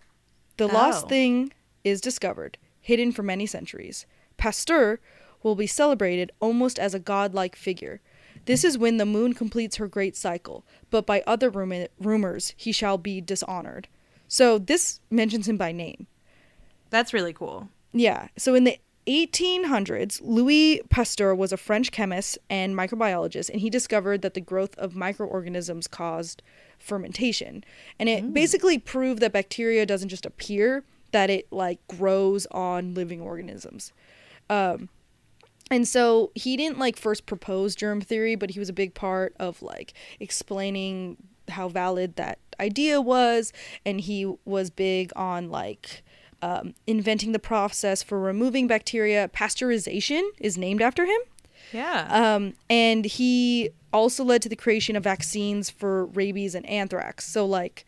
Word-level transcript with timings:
the 0.57 0.67
lost 0.69 1.05
Oh. 1.05 1.09
thing 1.09 1.53
is 1.83 2.01
discovered, 2.01 2.57
hidden 2.81 3.13
for 3.13 3.23
many 3.23 3.45
centuries. 3.47 4.07
Pasteur 4.37 5.01
will 5.45 5.55
be 5.55 5.69
celebrated 5.69 6.33
almost 6.41 6.81
as 6.81 6.95
a 6.95 6.99
godlike 6.99 7.55
figure. 7.55 8.01
This 8.47 8.65
is 8.65 8.77
when 8.77 8.97
the 8.97 9.07
moon 9.07 9.33
completes 9.33 9.77
her 9.77 9.87
great 9.87 10.17
cycle, 10.17 10.65
but 10.91 11.07
by 11.07 11.23
other 11.27 11.49
rumi- 11.51 11.89
rumors 12.01 12.53
he 12.57 12.73
shall 12.73 12.99
be 12.99 13.21
dishonored. 13.21 13.87
So 14.27 14.59
this 14.59 15.01
mentions 15.11 15.47
him 15.47 15.57
by 15.57 15.71
name. 15.71 16.09
That's 16.91 17.13
really 17.13 17.33
cool. 17.33 17.69
Yeah. 17.93 18.29
So 18.37 18.55
in 18.55 18.65
the 18.65 18.79
1800s, 19.07 20.21
Louis 20.23 20.83
Pasteur 20.89 21.35
was 21.35 21.53
a 21.53 21.57
French 21.57 21.93
chemist 21.93 22.39
and 22.49 22.75
microbiologist, 22.75 23.51
and 23.51 23.61
he 23.61 23.69
discovered 23.71 24.23
that 24.23 24.35
the 24.35 24.41
growth 24.41 24.77
of 24.79 24.97
microorganisms 24.97 25.87
caused 25.87 26.43
fermentation. 26.79 27.65
And 27.99 28.09
it 28.09 28.33
basically 28.33 28.79
proved 28.79 29.21
that 29.21 29.33
bacteria 29.33 29.85
doesn't 29.87 30.09
just 30.09 30.27
appear, 30.27 30.85
that 31.13 31.31
it 31.31 31.47
like 31.53 31.87
grows 31.87 32.47
on 32.47 32.95
living 32.95 33.21
organisms. 33.21 33.93
Um, 34.51 34.89
and 35.71 35.89
so 35.89 36.31
he 36.35 36.57
didn't 36.57 36.79
like 36.79 36.97
first 36.97 37.27
propose 37.27 37.75
germ 37.75 38.01
theory, 38.01 38.35
but 38.35 38.51
he 38.51 38.59
was 38.59 38.69
a 38.69 38.73
big 38.73 38.95
part 38.95 39.35
of 39.39 39.63
like 39.63 39.95
explaining 40.21 41.17
how 41.49 41.69
valid 41.69 42.17
that 42.17 42.39
idea 42.61 43.01
was. 43.01 43.53
And 43.85 44.01
he 44.01 44.33
was 44.45 44.71
big 44.71 45.13
on 45.17 45.51
like 45.51 46.03
um, 46.43 46.75
inventing 46.87 47.33
the 47.33 47.39
process 47.39 48.03
for 48.03 48.21
removing 48.21 48.67
bacteria. 48.67 49.29
Pasteurization 49.29 50.23
is 50.39 50.59
named 50.59 50.83
after 50.83 51.07
him. 51.07 51.21
Yeah. 51.73 52.07
Um, 52.11 52.55
and 52.69 53.05
he 53.05 53.71
also 53.93 54.23
led 54.25 54.43
to 54.43 54.49
the 54.49 54.57
creation 54.57 54.97
of 54.97 55.05
vaccines 55.05 55.71
for 55.71 56.07
rabies 56.07 56.55
and 56.55 56.67
anthrax. 56.67 57.27
So, 57.27 57.47
like, 57.47 57.87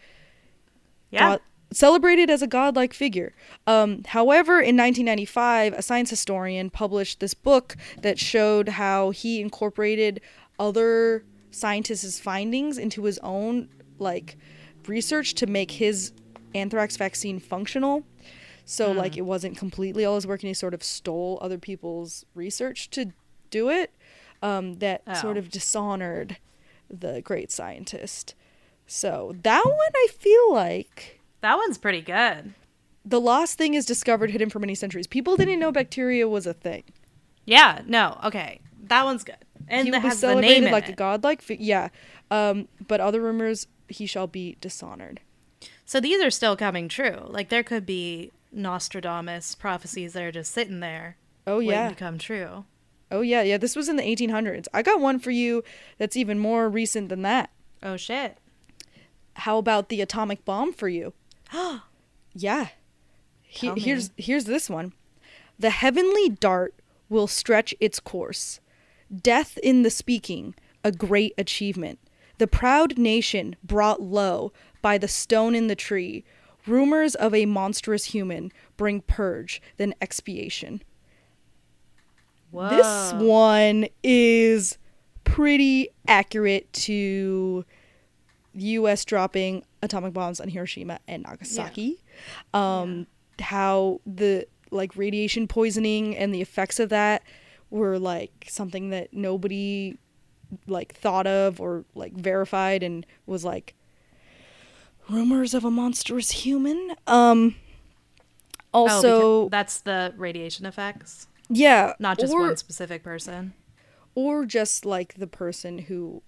yeah. 1.10 1.30
God- 1.30 1.40
celebrated 1.72 2.30
as 2.30 2.42
a 2.42 2.46
godlike 2.46 2.94
figure. 2.94 3.32
Um, 3.66 4.02
however, 4.06 4.54
in 4.54 4.76
1995, 4.76 5.72
a 5.74 5.82
science 5.82 6.10
historian 6.10 6.70
published 6.70 7.20
this 7.20 7.34
book 7.34 7.76
that 8.02 8.18
showed 8.18 8.70
how 8.70 9.10
he 9.10 9.40
incorporated 9.40 10.20
other 10.58 11.24
scientists' 11.50 12.20
findings 12.20 12.78
into 12.78 13.04
his 13.04 13.18
own 13.22 13.68
like 13.98 14.36
research 14.86 15.34
to 15.34 15.46
make 15.46 15.72
his 15.72 16.12
anthrax 16.54 16.96
vaccine 16.96 17.38
functional. 17.38 18.04
So 18.64 18.90
like 18.92 19.16
it 19.16 19.22
wasn't 19.22 19.56
completely 19.56 20.04
all 20.04 20.16
his 20.16 20.26
work, 20.26 20.42
and 20.42 20.48
he 20.48 20.54
sort 20.54 20.74
of 20.74 20.82
stole 20.82 21.38
other 21.40 21.58
people's 21.58 22.24
research 22.34 22.90
to 22.90 23.12
do 23.50 23.68
it. 23.70 23.92
Um, 24.42 24.74
that 24.74 25.02
sort 25.18 25.36
Oh. 25.36 25.40
of 25.40 25.50
dishonored 25.50 26.36
the 26.90 27.20
great 27.22 27.50
scientist. 27.50 28.34
So 28.86 29.34
that 29.42 29.64
one 29.64 29.92
I 29.94 30.08
feel 30.18 30.52
like 30.52 31.15
that 31.40 31.56
one's 31.56 31.78
pretty 31.78 32.00
good. 32.00 32.54
the 33.04 33.20
lost 33.20 33.56
thing 33.58 33.74
is 33.74 33.86
discovered 33.86 34.30
hidden 34.30 34.50
for 34.50 34.58
many 34.58 34.74
centuries. 34.74 35.06
People 35.06 35.36
didn't 35.36 35.58
know 35.60 35.70
bacteria 35.72 36.26
was 36.28 36.46
a 36.46 36.52
thing. 36.54 36.82
Yeah. 37.44 37.82
No. 37.86 38.18
Okay. 38.24 38.60
That 38.84 39.04
one's 39.04 39.22
good. 39.24 39.36
And 39.68 39.86
he 39.86 39.90
that 39.92 40.02
was 40.02 40.18
celebrated 40.18 40.70
like 40.70 40.88
a 40.88 40.92
godlike. 40.92 41.42
Fi- 41.42 41.58
yeah, 41.60 41.88
um, 42.30 42.68
but 42.86 43.00
other 43.00 43.20
rumors 43.20 43.66
he 43.88 44.06
shall 44.06 44.26
be 44.26 44.56
dishonored. 44.60 45.20
So 45.84 46.00
these 46.00 46.22
are 46.22 46.30
still 46.30 46.56
coming 46.56 46.88
true. 46.88 47.18
Like 47.26 47.48
there 47.48 47.62
could 47.64 47.84
be 47.86 48.32
Nostradamus 48.52 49.54
prophecies 49.56 50.12
that 50.12 50.22
are 50.22 50.32
just 50.32 50.52
sitting 50.52 50.80
there 50.80 51.16
Oh 51.46 51.58
waiting 51.58 51.70
yeah, 51.70 51.88
to 51.88 51.94
come 51.96 52.18
true. 52.18 52.64
oh 53.10 53.20
yeah, 53.22 53.42
yeah. 53.42 53.56
This 53.56 53.74
was 53.76 53.88
in 53.88 53.96
the 53.96 54.02
1800s. 54.02 54.66
I 54.74 54.82
got 54.82 55.00
one 55.00 55.18
for 55.18 55.30
you 55.30 55.62
that's 55.98 56.16
even 56.16 56.38
more 56.38 56.68
recent 56.68 57.08
than 57.08 57.22
that. 57.22 57.50
Oh 57.82 57.96
shit. 57.96 58.38
How 59.34 59.58
about 59.58 59.88
the 59.88 60.00
atomic 60.00 60.44
bomb 60.44 60.72
for 60.72 60.88
you? 60.88 61.12
Yeah. 62.34 62.68
He- 63.42 63.68
here's 63.76 64.10
here's 64.18 64.44
this 64.44 64.68
one. 64.68 64.92
The 65.58 65.70
heavenly 65.70 66.28
dart 66.28 66.74
will 67.08 67.26
stretch 67.26 67.74
its 67.80 67.98
course. 67.98 68.60
Death 69.22 69.56
in 69.62 69.82
the 69.82 69.90
speaking, 69.90 70.54
a 70.84 70.92
great 70.92 71.32
achievement. 71.38 71.98
The 72.38 72.46
proud 72.46 72.98
nation 72.98 73.56
brought 73.64 74.02
low 74.02 74.52
by 74.82 74.98
the 74.98 75.08
stone 75.08 75.54
in 75.54 75.68
the 75.68 75.74
tree. 75.76 76.24
Rumors 76.66 77.14
of 77.14 77.32
a 77.32 77.46
monstrous 77.46 78.06
human 78.06 78.52
bring 78.76 79.00
purge, 79.00 79.62
then 79.78 79.94
expiation. 80.02 80.82
Whoa. 82.50 82.68
This 82.68 83.12
one 83.14 83.86
is 84.02 84.76
pretty 85.24 85.88
accurate 86.08 86.72
to 86.72 87.64
U.S. 88.56 89.04
dropping 89.04 89.64
atomic 89.82 90.12
bombs 90.12 90.40
on 90.40 90.48
Hiroshima 90.48 90.98
and 91.06 91.22
Nagasaki. 91.24 92.02
Um, 92.54 93.06
How 93.40 94.00
the 94.06 94.46
like 94.70 94.96
radiation 94.96 95.46
poisoning 95.46 96.16
and 96.16 96.34
the 96.34 96.40
effects 96.40 96.80
of 96.80 96.88
that 96.88 97.22
were 97.70 97.98
like 97.98 98.46
something 98.48 98.90
that 98.90 99.12
nobody 99.12 99.98
like 100.66 100.94
thought 100.94 101.26
of 101.26 101.60
or 101.60 101.84
like 101.94 102.12
verified 102.14 102.82
and 102.82 103.04
was 103.26 103.44
like 103.44 103.74
rumors 105.08 105.54
of 105.54 105.64
a 105.64 105.70
monstrous 105.70 106.30
human. 106.30 106.92
Um. 107.06 107.56
Oh, 108.74 108.88
Also, 108.88 109.44
because 109.44 109.50
that's 109.52 109.80
the 109.80 110.12
radiation 110.18 110.66
effects, 110.66 111.28
yeah, 111.48 111.94
not 111.98 112.18
just 112.18 112.32
or- 112.34 112.40
one 112.40 112.56
specific 112.56 113.02
person. 113.02 113.54
or 114.14 114.44
just 114.44 114.84
like 114.84 115.14
the 115.14 115.26
person 115.26 115.78
who 115.78 116.22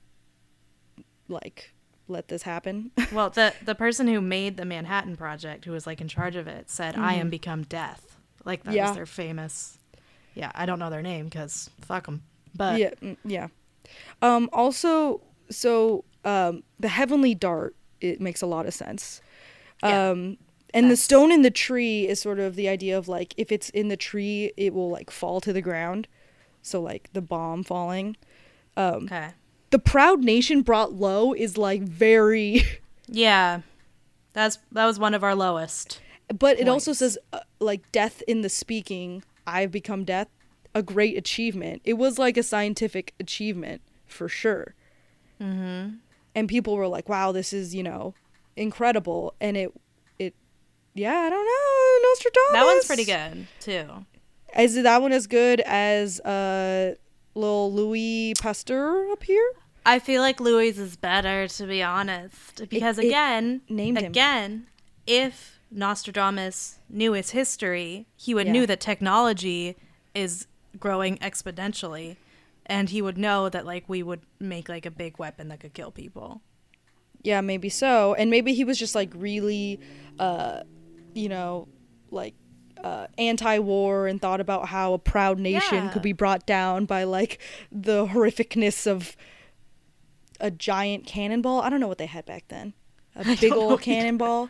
like 1.28 1.72
let 2.08 2.28
this 2.28 2.42
happen 2.42 2.90
Well, 3.12 3.30
the 3.30 3.54
the 3.64 3.74
person 3.74 4.06
who 4.08 4.20
made 4.20 4.56
the 4.56 4.64
Manhattan 4.64 5.16
Project, 5.16 5.64
who 5.64 5.72
was 5.72 5.86
like 5.86 6.00
in 6.00 6.08
charge 6.08 6.36
of 6.36 6.46
it, 6.48 6.70
said, 6.70 6.94
"I 6.96 7.14
am 7.14 7.30
become 7.30 7.62
death." 7.64 8.16
Like 8.44 8.64
that 8.64 8.70
Mm-hmm. 8.70 8.76
Yeah. 8.76 8.88
was 8.88 8.96
their 8.96 9.06
famous. 9.06 9.78
Yeah, 10.34 10.50
I 10.54 10.66
don't 10.66 10.78
know 10.78 10.90
their 10.90 11.02
name 11.02 11.24
because 11.26 11.70
fuck 11.80 12.06
them. 12.06 12.22
But 12.54 12.78
yeah 12.78 12.90
mm, 13.02 13.16
yeah 13.24 13.48
um 14.22 14.48
also 14.52 15.20
so 15.50 16.04
um 16.24 16.62
the 16.80 16.88
heavenly 16.88 17.34
dart 17.34 17.74
it 18.00 18.20
makes 18.20 18.42
a 18.42 18.46
lot 18.46 18.66
of 18.66 18.74
sense 18.74 19.20
Yeah. 19.82 20.10
um 20.10 20.36
and 20.74 20.90
the 20.90 20.96
stone 20.96 21.32
in 21.32 21.42
the 21.42 21.50
tree 21.50 22.06
is 22.06 22.20
sort 22.20 22.38
of 22.38 22.54
the 22.56 22.68
idea 22.68 22.96
of 22.98 23.08
like 23.08 23.32
if 23.36 23.50
it's 23.52 23.70
in 23.70 23.88
the 23.88 23.96
tree 23.96 24.52
it 24.56 24.74
will 24.74 24.90
like 24.90 25.10
fall 25.10 25.40
to 25.40 25.52
the 25.52 25.62
ground 25.62 26.06
so 26.62 26.80
like 26.80 27.08
the 27.12 27.22
bomb 27.22 27.62
falling 27.64 28.16
um 28.76 29.04
okay, 29.04 29.28
the 29.70 29.78
proud 29.78 30.22
nation 30.22 30.62
brought 30.62 30.92
low 30.92 31.32
is 31.32 31.58
like 31.58 31.82
very 31.82 32.62
yeah, 33.08 33.60
that's 34.32 34.58
that 34.72 34.86
was 34.86 34.98
one 34.98 35.14
of 35.14 35.24
our 35.24 35.34
lowest. 35.34 36.00
But 36.36 36.60
it 36.60 36.68
also 36.68 36.92
says 36.92 37.16
uh, 37.32 37.40
like 37.58 37.90
death 37.92 38.22
in 38.28 38.42
the 38.42 38.48
speaking. 38.48 39.22
I've 39.46 39.70
become 39.70 40.04
death. 40.04 40.28
A 40.74 40.82
great 40.82 41.16
achievement. 41.16 41.80
It 41.84 41.94
was 41.94 42.18
like 42.18 42.36
a 42.36 42.42
scientific 42.42 43.14
achievement 43.18 43.80
for 44.06 44.28
sure. 44.28 44.74
Mm-hmm. 45.40 45.96
And 46.34 46.48
people 46.48 46.76
were 46.76 46.86
like, 46.86 47.08
"Wow, 47.08 47.32
this 47.32 47.52
is 47.52 47.74
you 47.74 47.82
know 47.82 48.14
incredible." 48.56 49.34
And 49.40 49.56
it, 49.56 49.72
it, 50.18 50.34
yeah, 50.94 51.16
I 51.16 51.30
don't 51.30 51.44
know, 51.44 52.08
Nostradamus. 52.08 52.52
That 52.52 52.64
one's 52.64 52.86
pretty 52.86 53.04
good 53.04 53.46
too. 53.60 54.06
Is 54.58 54.82
that 54.82 55.02
one 55.02 55.12
as 55.12 55.26
good 55.26 55.60
as 55.60 56.20
uh, 56.20 56.94
little 57.34 57.72
Louis 57.72 58.34
Pasteur 58.40 59.10
up 59.12 59.22
here? 59.24 59.52
I 59.86 59.98
feel 59.98 60.20
like 60.22 60.40
Louis 60.40 60.76
is 60.78 60.96
better 60.96 61.48
to 61.48 61.66
be 61.66 61.82
honest, 61.82 62.68
because 62.68 62.98
it 62.98 63.06
again, 63.06 63.62
named 63.68 63.98
him. 63.98 64.10
again, 64.12 64.66
if 65.06 65.60
Nostradamus 65.70 66.78
knew 66.90 67.12
his 67.12 67.30
history, 67.30 68.06
he 68.16 68.34
would 68.34 68.46
Yeah. 68.46 68.52
knew 68.52 68.66
that 68.66 68.80
technology 68.80 69.76
is 70.14 70.46
growing 70.78 71.16
exponentially, 71.18 72.16
and 72.66 72.90
he 72.90 73.00
would 73.00 73.16
know 73.16 73.48
that 73.48 73.64
like 73.64 73.84
we 73.88 74.02
would 74.02 74.20
make 74.38 74.68
like 74.68 74.84
a 74.84 74.90
big 74.90 75.18
weapon 75.18 75.48
that 75.48 75.60
could 75.60 75.72
kill 75.74 75.90
people. 75.90 76.42
Yeah, 77.22 77.40
maybe 77.40 77.68
so. 77.68 78.14
And 78.14 78.30
maybe 78.30 78.52
he 78.54 78.64
was 78.64 78.78
just 78.78 78.94
like 78.94 79.10
really, 79.14 79.80
uh, 80.18 80.60
you 81.14 81.28
know, 81.28 81.66
like 82.10 82.34
uh, 82.84 83.06
anti-war 83.18 84.06
and 84.06 84.20
thought 84.20 84.40
about 84.40 84.68
how 84.68 84.92
a 84.94 84.98
proud 84.98 85.38
nation 85.38 85.84
Yeah. 85.84 85.88
could 85.90 86.02
be 86.02 86.12
brought 86.12 86.46
down 86.46 86.84
by 86.86 87.04
like 87.04 87.38
the 87.72 88.06
horrificness 88.06 88.86
of 88.86 89.16
a 90.40 90.50
giant 90.50 91.06
cannonball. 91.06 91.60
I 91.62 91.70
don't 91.70 91.80
know 91.80 91.88
what 91.88 91.98
they 91.98 92.06
had 92.06 92.24
back 92.26 92.44
then. 92.48 92.74
A 93.16 93.24
big 93.40 93.52
old 93.52 93.80
cannonball. 93.82 94.46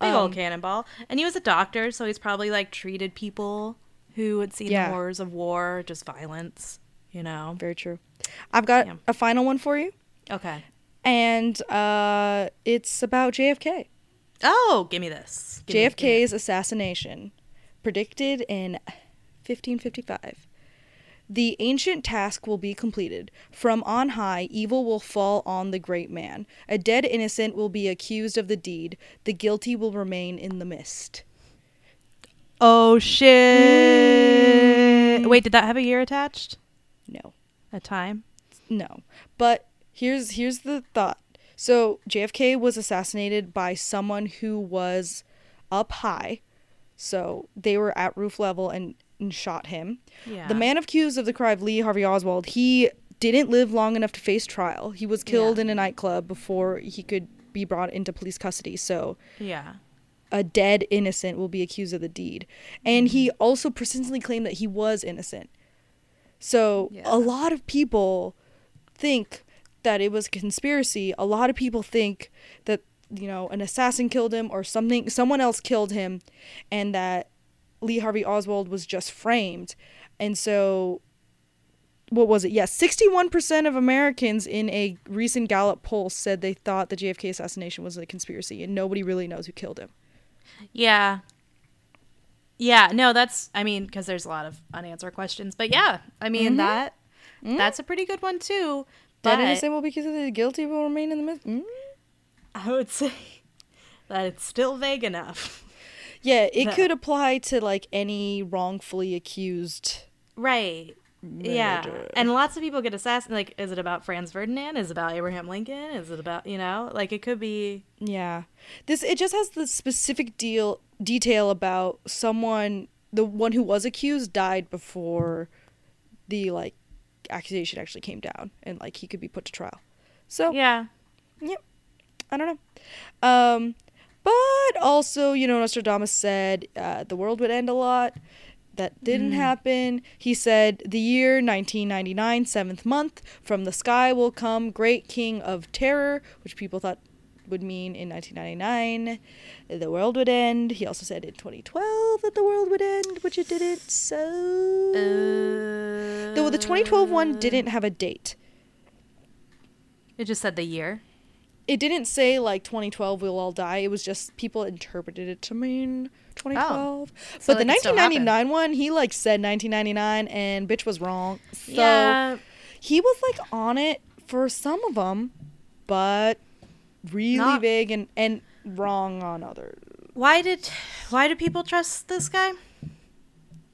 Big 0.00 0.08
Um, 0.10 0.16
old 0.16 0.32
cannonball. 0.32 0.86
And 1.08 1.18
he 1.20 1.24
was 1.24 1.36
a 1.36 1.40
doctor, 1.40 1.90
so 1.90 2.04
he's 2.06 2.18
probably 2.18 2.50
like 2.50 2.70
treated 2.70 3.14
people 3.14 3.76
who 4.16 4.40
had 4.40 4.52
seen 4.52 4.70
Yeah. 4.70 4.88
the 4.88 4.94
horrors 4.94 5.20
of 5.20 5.32
war, 5.32 5.82
just 5.86 6.04
violence, 6.04 6.80
you 7.12 7.22
know. 7.22 7.54
Very 7.58 7.74
true. 7.74 7.98
I've 8.52 8.66
got 8.66 8.86
Yeah. 8.86 8.94
a 9.06 9.12
final 9.14 9.44
one 9.44 9.58
for 9.58 9.78
you, 9.78 9.92
Okay. 10.30 10.64
and 11.04 11.60
uh, 11.70 12.48
it's 12.64 13.02
about 13.02 13.34
JFK. 13.34 13.86
Oh, 14.42 14.88
give 14.90 15.00
me 15.00 15.08
this. 15.10 15.62
Give 15.66 15.74
me- 15.76 15.80
me- 15.84 15.88
JFK's 15.90 16.32
assassination, 16.32 17.30
predicted 17.82 18.44
in 18.48 18.72
1555. 19.46 20.46
The 21.32 21.56
ancient 21.60 22.04
task 22.04 22.46
will 22.48 22.58
be 22.58 22.74
completed. 22.74 23.30
From 23.52 23.84
on 23.84 24.10
high, 24.10 24.48
evil 24.50 24.84
will 24.84 24.98
fall 24.98 25.44
on 25.46 25.70
the 25.70 25.78
great 25.78 26.10
man. 26.10 26.44
A 26.68 26.76
dead 26.76 27.04
innocent 27.04 27.54
will 27.54 27.68
be 27.68 27.86
accused 27.86 28.36
of 28.36 28.48
the 28.48 28.56
deed. 28.56 28.96
The 29.24 29.32
guilty 29.32 29.76
will 29.76 29.92
remain 29.92 30.38
in 30.38 30.58
the 30.58 30.64
mist. 30.64 31.22
Oh 32.60 32.98
shit! 32.98 33.30
Wait, 35.28 35.44
did 35.44 35.52
that 35.52 35.64
have 35.64 35.76
a 35.76 35.82
year 35.82 36.00
attached? 36.00 36.58
No. 37.06 37.32
A 37.72 37.78
time? 37.78 38.24
No. 38.68 39.02
But 39.38 39.68
here's 39.92 40.32
here's 40.32 40.58
the 40.60 40.82
thought. 40.92 41.20
So 41.54 42.00
JFK 42.08 42.58
was 42.58 42.76
assassinated 42.76 43.54
by 43.54 43.74
someone 43.74 44.26
who 44.26 44.58
was 44.58 45.22
up 45.70 45.92
high. 45.92 46.40
So 47.02 47.48
they 47.56 47.78
were 47.78 47.96
at 47.96 48.14
roof 48.14 48.38
level 48.38 48.68
and, 48.68 48.94
and 49.18 49.32
shot 49.32 49.68
him. 49.68 50.00
Yeah. 50.26 50.48
The 50.48 50.54
man 50.54 50.76
accused 50.76 51.16
of 51.16 51.24
the 51.24 51.32
crime 51.32 51.54
of 51.54 51.62
Lee 51.62 51.80
Harvey 51.80 52.04
Oswald, 52.04 52.44
he 52.46 52.90
didn't 53.20 53.48
live 53.48 53.72
long 53.72 53.96
enough 53.96 54.12
to 54.12 54.20
face 54.20 54.44
trial. 54.44 54.90
He 54.90 55.06
was 55.06 55.24
killed 55.24 55.56
Yeah. 55.56 55.62
in 55.62 55.70
a 55.70 55.74
nightclub 55.74 56.28
before 56.28 56.78
he 56.78 57.02
could 57.02 57.26
be 57.54 57.64
brought 57.64 57.90
into 57.92 58.12
police 58.12 58.36
custody. 58.36 58.76
So 58.76 59.16
Yeah. 59.38 59.76
a 60.30 60.42
dead 60.44 60.84
innocent 60.90 61.38
will 61.38 61.48
be 61.48 61.62
accused 61.62 61.94
of 61.94 62.02
the 62.02 62.08
deed. 62.08 62.46
And 62.84 63.08
he 63.08 63.28
Mm-hmm. 63.28 63.36
also 63.42 63.70
persistently 63.70 64.20
claimed 64.20 64.44
that 64.44 64.54
he 64.54 64.66
was 64.66 65.02
innocent. 65.02 65.48
So 66.38 66.90
Yeah. 66.92 67.02
a 67.06 67.18
lot 67.18 67.50
of 67.52 67.66
people 67.66 68.36
think 68.94 69.42
that 69.84 70.02
it 70.02 70.12
was 70.12 70.26
a 70.26 70.30
conspiracy. 70.30 71.14
A 71.16 71.24
lot 71.24 71.48
of 71.48 71.56
people 71.56 71.82
think 71.82 72.30
that 72.66 72.82
you 73.12 73.26
know 73.26 73.48
an 73.48 73.60
assassin 73.60 74.08
killed 74.08 74.32
him 74.32 74.50
or 74.52 74.62
something 74.62 75.10
someone 75.10 75.40
else 75.40 75.58
killed 75.60 75.90
him 75.90 76.20
and 76.70 76.94
that 76.94 77.28
Lee 77.80 77.98
Harvey 77.98 78.24
Oswald 78.24 78.68
was 78.68 78.86
just 78.86 79.10
framed. 79.10 79.74
And 80.18 80.36
so 80.36 81.00
what 82.10 82.28
was 82.28 82.44
it? 82.44 82.50
Yes, 82.50 82.76
61% 82.76 83.68
of 83.68 83.76
Americans 83.76 84.46
in 84.46 84.68
a 84.70 84.96
recent 85.08 85.48
Gallup 85.48 85.82
poll 85.82 86.10
said 86.10 86.40
they 86.40 86.54
thought 86.54 86.90
the 86.90 86.96
JFK 86.96 87.30
assassination 87.30 87.84
was 87.84 87.96
a 87.96 88.04
conspiracy 88.04 88.62
and 88.62 88.74
nobody 88.74 89.02
really 89.02 89.28
knows 89.28 89.46
who 89.46 89.52
killed 89.52 89.78
him. 89.78 89.90
Yeah. 90.72 91.20
Yeah, 92.58 92.90
no, 92.92 93.12
that's 93.14 93.48
I 93.54 93.64
mean, 93.64 93.86
because 93.86 94.06
there's 94.06 94.26
a 94.26 94.28
lot 94.28 94.44
of 94.44 94.60
unanswered 94.74 95.14
questions. 95.14 95.54
But 95.54 95.70
yeah, 95.70 96.00
I 96.20 96.28
mean 96.28 96.56
that 96.56 96.94
that's 97.42 97.78
a 97.78 97.82
pretty 97.82 98.04
good 98.04 98.20
one 98.20 98.38
too. 98.38 98.86
But 99.22 99.36
Dead 99.36 99.40
innocent 99.40 99.72
will 99.72 99.80
be 99.80 99.90
considered 99.90 100.34
guilty 100.34 100.66
will 100.66 100.84
remain 100.84 101.12
in 101.12 101.18
the 101.18 101.24
myth. 101.24 101.44
Mm? 101.44 101.62
I 102.54 102.70
would 102.70 102.90
say 103.00 103.12
that 104.08 104.24
it's 104.26 104.44
still 104.44 104.76
vague 104.76 105.04
enough. 105.04 105.64
Yeah, 106.22 106.48
it 106.52 106.66
That- 106.66 106.74
could 106.76 106.90
apply 106.90 107.38
to 107.38 107.60
like 107.64 107.86
any 107.92 108.42
wrongfully 108.42 109.14
accused. 109.14 110.00
Right. 110.36 110.96
Yeah. 111.22 111.84
And 112.14 112.32
lots 112.32 112.56
of 112.56 112.62
people 112.62 112.80
get 112.80 112.94
assassinated. 112.94 113.48
Like, 113.48 113.54
is 113.62 113.70
it 113.72 113.78
about 113.78 114.04
Franz 114.06 114.32
Ferdinand? 114.32 114.78
Is 114.78 114.88
it 114.90 114.92
about 114.92 115.12
Abraham 115.12 115.48
Lincoln? 115.48 115.74
Is 115.92 116.10
it 116.10 116.18
about, 116.18 116.46
you 116.46 116.56
know, 116.56 116.90
like 116.94 117.12
it 117.12 117.20
could 117.20 117.38
be. 117.38 117.84
Yeah, 117.98 118.44
this 118.86 119.02
it 119.02 119.18
just 119.18 119.34
has 119.34 119.50
the 119.50 119.66
specific 119.66 120.36
deal 120.38 120.80
detail 121.02 121.50
about 121.50 122.00
someone. 122.06 122.88
The 123.12 123.24
one 123.24 123.52
who 123.52 123.62
was 123.62 123.84
accused 123.84 124.32
died 124.32 124.70
before 124.70 125.48
the 126.28 126.50
like 126.52 126.74
accusation 127.28 127.78
actually 127.78 128.00
came 128.00 128.20
down, 128.20 128.50
and 128.62 128.80
like 128.80 128.96
he 128.96 129.06
could 129.06 129.20
be 129.20 129.28
put 129.28 129.44
to 129.46 129.52
trial. 129.52 129.80
So 130.26 130.52
Yeah. 130.52 130.86
Yep. 131.42 131.62
I 132.30 132.36
don't 132.36 132.46
know. 133.22 133.28
Um, 133.28 133.74
but 134.22 134.80
also, 134.80 135.32
you 135.32 135.46
know, 135.46 135.58
Nostradamus 135.60 136.12
said 136.12 136.68
uh, 136.76 137.04
the 137.04 137.16
world 137.16 137.40
would 137.40 137.50
end 137.50 137.68
a 137.68 137.74
lot. 137.74 138.14
That 138.76 139.02
didn't 139.02 139.32
happen. 139.32 140.00
He 140.16 140.32
said, 140.32 140.82
The 140.86 140.98
year 140.98 141.34
1999, 141.34 142.46
seventh 142.46 142.86
month, 142.86 143.20
from 143.42 143.64
the 143.64 143.72
sky 143.72 144.12
will 144.12 144.30
come 144.30 144.70
great 144.70 145.08
king 145.08 145.42
of 145.42 145.70
terror, 145.72 146.22
which 146.42 146.56
people 146.56 146.80
thought 146.80 146.98
would 147.50 147.62
mean 147.62 147.96
in 147.96 148.08
1999 148.08 149.18
the 149.68 149.90
world 149.90 150.16
would 150.16 150.28
end. 150.28 150.72
He 150.72 150.86
also 150.86 151.04
said 151.04 151.24
in 151.24 151.34
2012 151.34 152.22
that 152.22 152.34
the 152.34 152.44
world 152.44 152.70
would 152.70 152.80
end, 152.80 153.18
which 153.22 153.38
it 153.38 153.48
didn't. 153.48 153.90
So. 153.90 154.16
Uh, 154.94 156.34
Though 156.34 156.50
the 156.50 156.58
2012 156.58 157.10
one 157.10 157.38
didn't 157.38 157.66
have 157.66 157.84
a 157.84 157.90
date. 157.90 158.36
It 160.16 160.24
just 160.24 160.42
said 160.42 160.56
the 160.56 160.64
year. 160.64 161.02
It 161.70 161.78
didn't 161.78 162.06
say 162.06 162.40
like 162.40 162.64
2012 162.64 163.22
we'll 163.22 163.38
all 163.38 163.52
die. 163.52 163.76
It 163.76 163.92
was 163.92 164.02
just 164.02 164.36
people 164.36 164.64
interpreted 164.64 165.28
it 165.28 165.40
to 165.42 165.54
mean 165.54 166.10
2012. 166.34 167.12
So, 167.38 167.52
but 167.52 167.58
the 167.60 167.64
like, 167.64 167.76
it 167.76 167.80
still 167.80 167.94
1999 167.94 168.48
one, 168.48 168.72
he 168.72 168.90
like 168.90 169.12
said 169.12 169.40
1999 169.40 170.26
and 170.26 170.68
bitch 170.68 170.84
was 170.84 171.00
wrong. 171.00 171.38
So 171.52 171.70
yeah. 171.70 172.38
he 172.80 173.00
was 173.00 173.16
like 173.22 173.52
on 173.52 173.78
it 173.78 174.02
for 174.26 174.48
some 174.48 174.82
of 174.86 174.96
them, 174.96 175.30
but 175.86 176.40
really 177.12 177.36
Not- 177.36 177.60
big 177.60 177.92
and 177.92 178.08
and 178.16 178.40
wrong 178.64 179.22
on 179.22 179.44
others. 179.44 179.78
Why 180.14 180.42
did 180.42 180.68
why 181.10 181.28
do 181.28 181.36
people 181.36 181.62
trust 181.62 182.08
this 182.08 182.28
guy? 182.28 182.50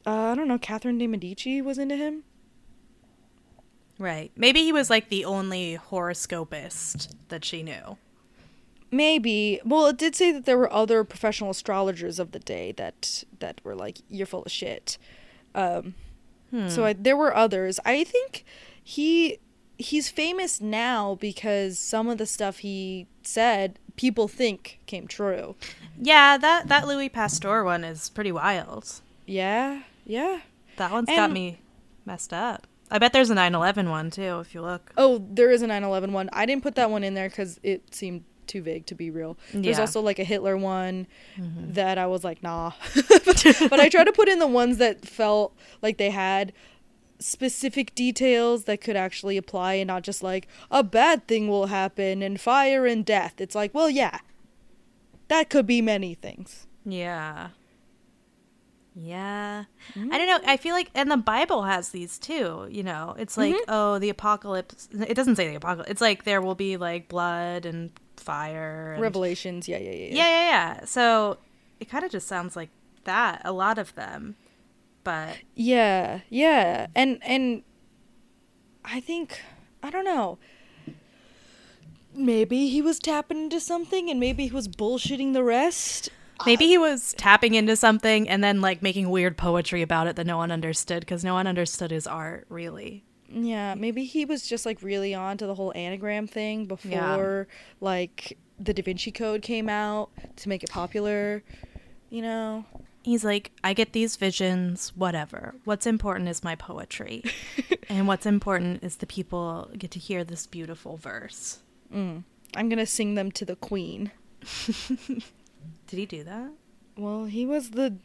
Uh, 0.05 0.33
I 0.33 0.35
don't 0.35 0.49
know. 0.49 0.59
Catherine 0.59 0.99
de 0.99 1.07
Medici 1.07 1.63
was 1.63 1.79
into 1.79 1.97
him. 1.97 2.25
Right. 3.99 4.31
Maybe 4.37 4.63
he 4.63 4.73
was 4.73 4.91
like 4.91 5.09
the 5.09 5.25
only 5.25 5.75
horoscopist 5.75 7.15
that 7.29 7.45
she 7.45 7.63
knew. 7.63 7.97
Maybe. 8.91 9.61
Well, 9.65 9.87
it 9.87 9.99
did 9.99 10.15
say 10.15 10.33
that 10.33 10.45
there 10.45 10.59
were 10.59 10.73
other 10.73 11.03
professional 11.05 11.51
astrologers 11.51 12.19
of 12.19 12.33
the 12.33 12.39
day 12.39 12.73
that 12.73 13.25
that 13.41 13.61
were 13.65 13.75
like, 13.75 13.99
"You're 14.09 14.27
full 14.27 14.43
of 14.45 14.53
shit." 14.53 14.99
Um, 15.55 15.95
So 16.69 16.85
I, 16.85 16.93
there 16.93 17.17
were 17.17 17.35
others. 17.35 17.81
I 17.85 18.05
think 18.05 18.45
he 18.83 19.39
he's 19.79 20.09
famous 20.09 20.61
now 20.61 21.17
because 21.21 21.79
some 21.79 22.09
of 22.09 22.19
the 22.19 22.27
stuff 22.27 22.59
he 22.59 23.07
said 23.23 23.79
people 23.97 24.29
think 24.29 24.79
came 24.87 25.07
true. 25.09 25.57
Yeah, 26.01 26.39
that 26.39 26.69
that 26.69 26.87
Louis 26.87 27.09
Pasteur 27.09 27.65
one 27.65 27.83
is 27.83 28.09
pretty 28.11 28.33
wild. 28.33 29.01
Yeah, 29.27 29.83
yeah. 30.05 30.41
That 30.77 30.93
one's 30.93 31.09
got 31.17 31.33
me 31.33 31.59
messed 32.05 32.33
up. 32.33 32.67
I 32.91 32.99
bet 32.99 33.13
there's 33.13 33.31
a 33.31 33.35
9/11 33.35 33.91
one 33.91 34.11
too 34.11 34.41
if 34.41 34.55
you 34.55 34.63
look. 34.63 34.93
Oh, 34.97 35.25
there 35.31 35.51
is 35.51 35.63
a 35.63 35.67
9/11 35.67 36.13
one. 36.13 36.31
I 36.33 36.47
didn't 36.47 36.63
put 36.63 36.75
that 36.77 36.91
one 36.91 37.03
in 37.03 37.15
there 37.15 37.29
because 37.29 37.59
it 37.63 37.95
seemed 37.95 38.25
too 38.47 38.63
vague 38.63 38.87
to 38.87 38.95
be 38.95 39.11
real. 39.11 39.37
There's 39.53 39.77
Yeah. 39.77 39.81
also 39.81 40.01
like 40.01 40.19
a 40.19 40.25
Hitler 40.25 40.57
one 40.57 41.07
mm-hmm. 41.37 41.73
that 41.73 41.99
I 41.99 42.07
was 42.07 42.23
like, 42.23 42.43
nah. 42.43 42.73
but 43.25 43.81
I 43.81 43.89
tried 43.89 44.05
to 44.05 44.13
put 44.13 44.29
in 44.29 44.39
the 44.39 44.47
ones 44.47 44.79
that 44.79 45.05
felt 45.05 45.57
like 45.83 45.99
they 45.99 46.11
had 46.11 46.53
specific 47.19 47.95
details 47.95 48.65
that 48.65 48.81
could 48.81 48.97
actually 48.97 49.37
apply 49.37 49.75
and 49.75 49.89
not 49.89 50.03
just 50.03 50.23
like 50.23 50.47
a 50.71 50.83
bad 50.83 51.27
thing 51.27 51.49
will 51.49 51.67
happen 51.67 52.23
and 52.23 52.41
fire 52.41 52.87
and 52.87 53.05
death. 53.05 53.41
It's 53.41 53.55
like, 53.55 53.75
well, 53.75 53.91
yeah. 53.91 54.19
That 55.29 55.51
could 55.51 55.67
be 55.67 55.83
many 55.83 56.15
things. 56.15 56.69
Yeah. 56.85 57.49
Yeah. 58.99 59.65
Mm-hmm. 59.95 60.13
I 60.13 60.19
don't 60.19 60.27
know. 60.27 60.51
I 60.51 60.57
feel 60.57 60.75
like 60.75 60.91
and 60.95 61.11
the 61.11 61.19
Bible 61.19 61.65
has 61.65 61.91
these 61.91 62.19
too, 62.19 62.67
you 62.71 62.83
know. 62.83 63.15
It's 63.19 63.37
like, 63.37 63.55
mm-hmm. 63.55 63.65
oh, 63.71 63.99
the 63.99 64.09
apocalypse. 64.09 64.89
It 64.93 65.15
doesn't 65.15 65.37
say 65.37 65.49
the 65.49 65.57
apocalypse. 65.57 65.91
It's 65.91 66.01
like 66.01 66.25
there 66.25 66.41
will 66.41 66.55
be 66.55 66.79
like 66.79 67.09
blood 67.09 67.67
and 67.67 67.91
fire 68.17 68.93
and 68.95 69.03
Revelations. 69.03 69.69
Yeah, 69.69 69.79
yeah, 69.79 69.91
yeah. 69.91 70.09
Yeah, 70.09 70.29
yeah, 70.29 70.49
yeah. 70.49 70.85
So 70.87 71.37
it 71.79 71.91
kind 71.91 72.05
of 72.05 72.11
just 72.11 72.27
sounds 72.27 72.57
like 72.57 72.71
that 73.05 73.43
a 73.45 73.53
lot 73.53 73.77
of 73.77 73.95
them. 73.95 74.35
But 75.05 75.37
Yeah, 75.55 76.21
yeah. 76.31 76.87
And 76.95 77.19
and 77.23 77.63
I 78.83 79.01
think 79.01 79.41
I 79.83 79.91
don't 79.91 80.07
know. 80.07 80.39
Maybe 82.15 82.71
he 82.71 82.81
was 82.81 82.99
tapping 82.99 83.45
into 83.45 83.61
something 83.61 84.09
and 84.09 84.19
maybe 84.19 84.47
he 84.47 84.55
was 84.55 84.69
bullshitting 84.69 85.35
the 85.35 85.45
rest. 85.45 86.09
Maybe 86.45 86.67
he 86.67 86.79
was 86.79 87.15
tapping 87.17 87.55
into 87.55 87.77
something 87.77 88.29
and 88.29 88.43
then 88.43 88.61
like 88.61 88.83
making 88.83 89.09
weird 89.09 89.37
poetry 89.37 89.83
about 89.83 90.07
it 90.07 90.17
that 90.17 90.27
no 90.27 90.37
one 90.37 90.51
understood 90.51 91.01
because 91.01 91.25
no 91.25 91.35
one 91.35 91.47
understood 91.47 91.91
his 91.91 92.07
art 92.07 92.47
really. 92.49 93.05
Yeah, 93.29 93.75
maybe 93.75 94.05
he 94.05 94.25
was 94.25 94.47
just 94.47 94.67
like 94.67 94.83
really 94.83 95.15
on 95.15 95.39
to 95.39 95.47
the 95.47 95.55
whole 95.55 95.73
anagram 95.75 96.27
thing 96.27 96.67
before 96.67 97.49
like 97.81 98.39
the 98.59 98.73
Da 98.73 98.83
Vinci 98.83 99.11
Code 99.11 99.43
came 99.43 99.69
out 99.69 100.11
to 100.37 100.49
make 100.49 100.63
it 100.63 100.71
popular. 100.71 101.43
You 102.11 102.23
know? 102.23 102.65
He's 103.03 103.25
like, 103.25 103.53
I 103.63 103.73
get 103.73 103.93
these 103.93 104.17
visions, 104.17 104.93
whatever. 104.97 105.55
What's 105.65 105.87
important 105.87 106.29
is 106.29 106.43
my 106.43 106.57
poetry. 106.57 107.23
and 107.89 108.09
what's 108.09 108.27
important 108.27 108.83
is 108.83 108.97
the 108.97 109.07
people 109.07 109.71
get 109.79 109.93
to 109.93 109.99
hear 109.99 110.25
this 110.25 110.47
beautiful 110.47 110.97
verse. 110.97 111.61
Mm. 111.95 112.25
I'm 112.57 112.69
going 112.69 112.79
to 112.79 112.87
sing 112.87 113.15
them 113.15 113.31
to 113.33 113.45
the 113.45 113.57
queen. 113.57 114.11
Did 115.87 115.99
he 115.99 116.07
do 116.07 116.25
that? 116.25 116.51
Well, 116.97 117.25
he 117.27 117.45
was 117.47 117.71
the 117.71 117.97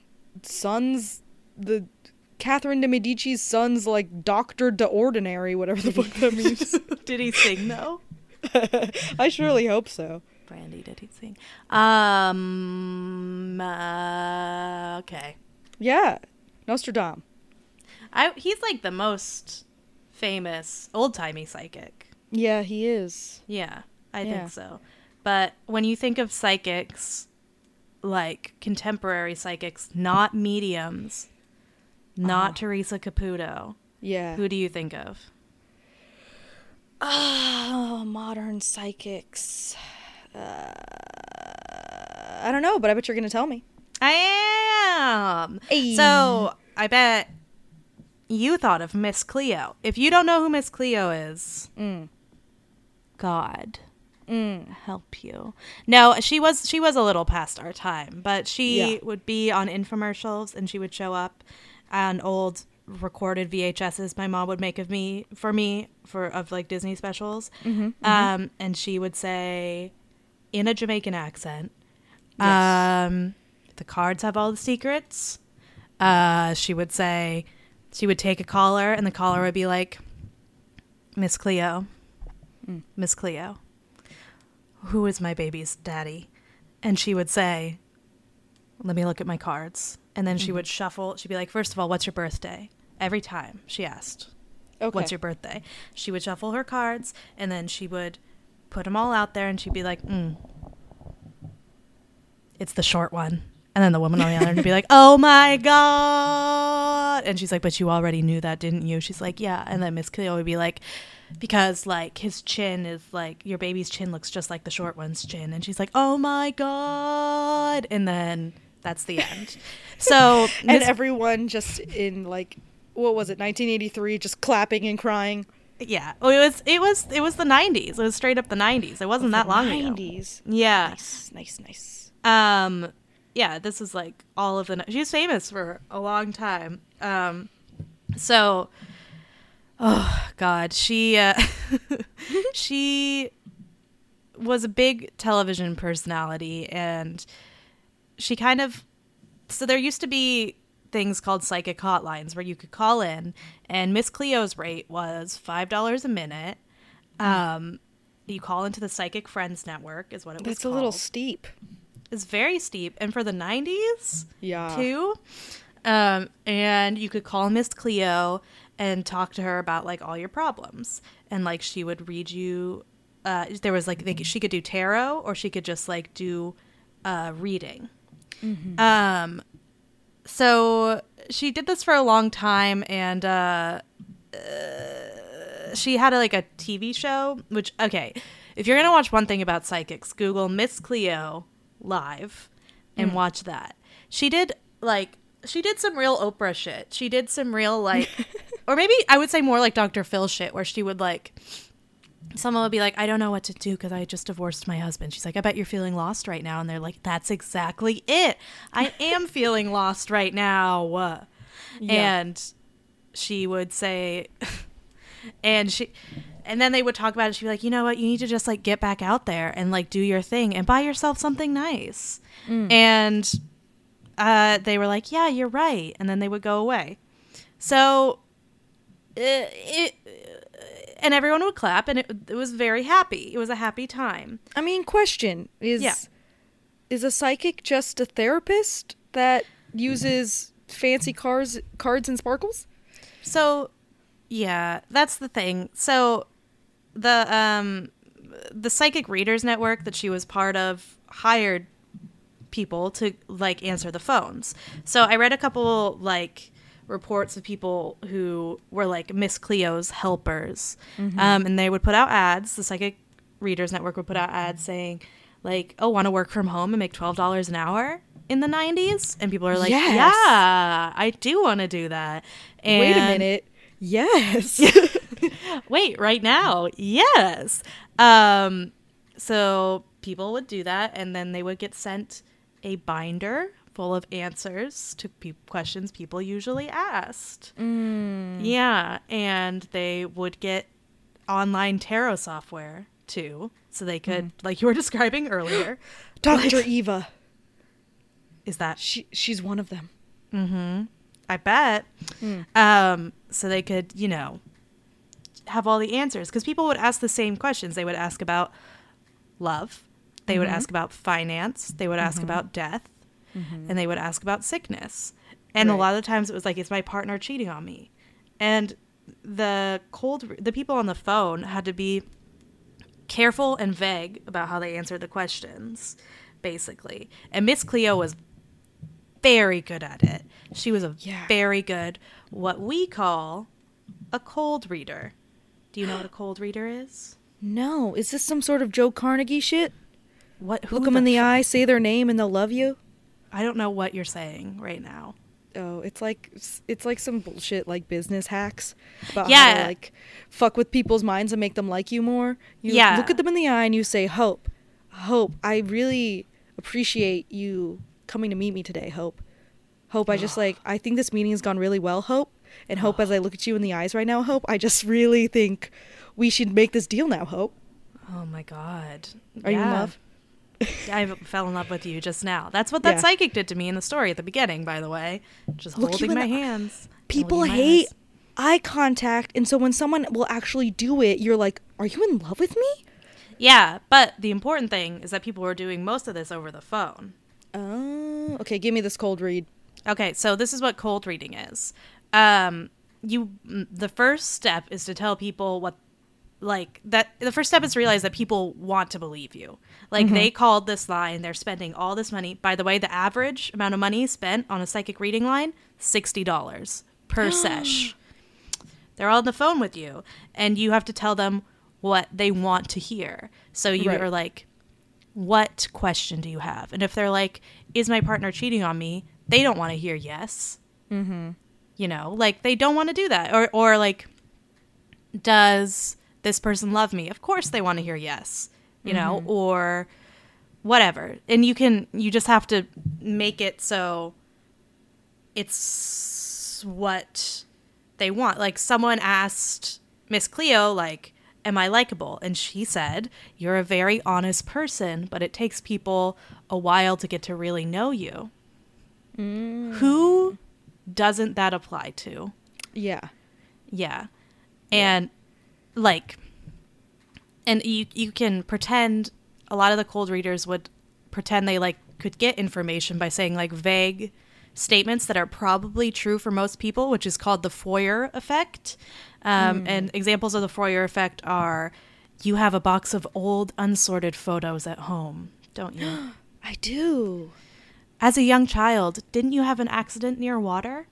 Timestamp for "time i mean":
233.88-234.84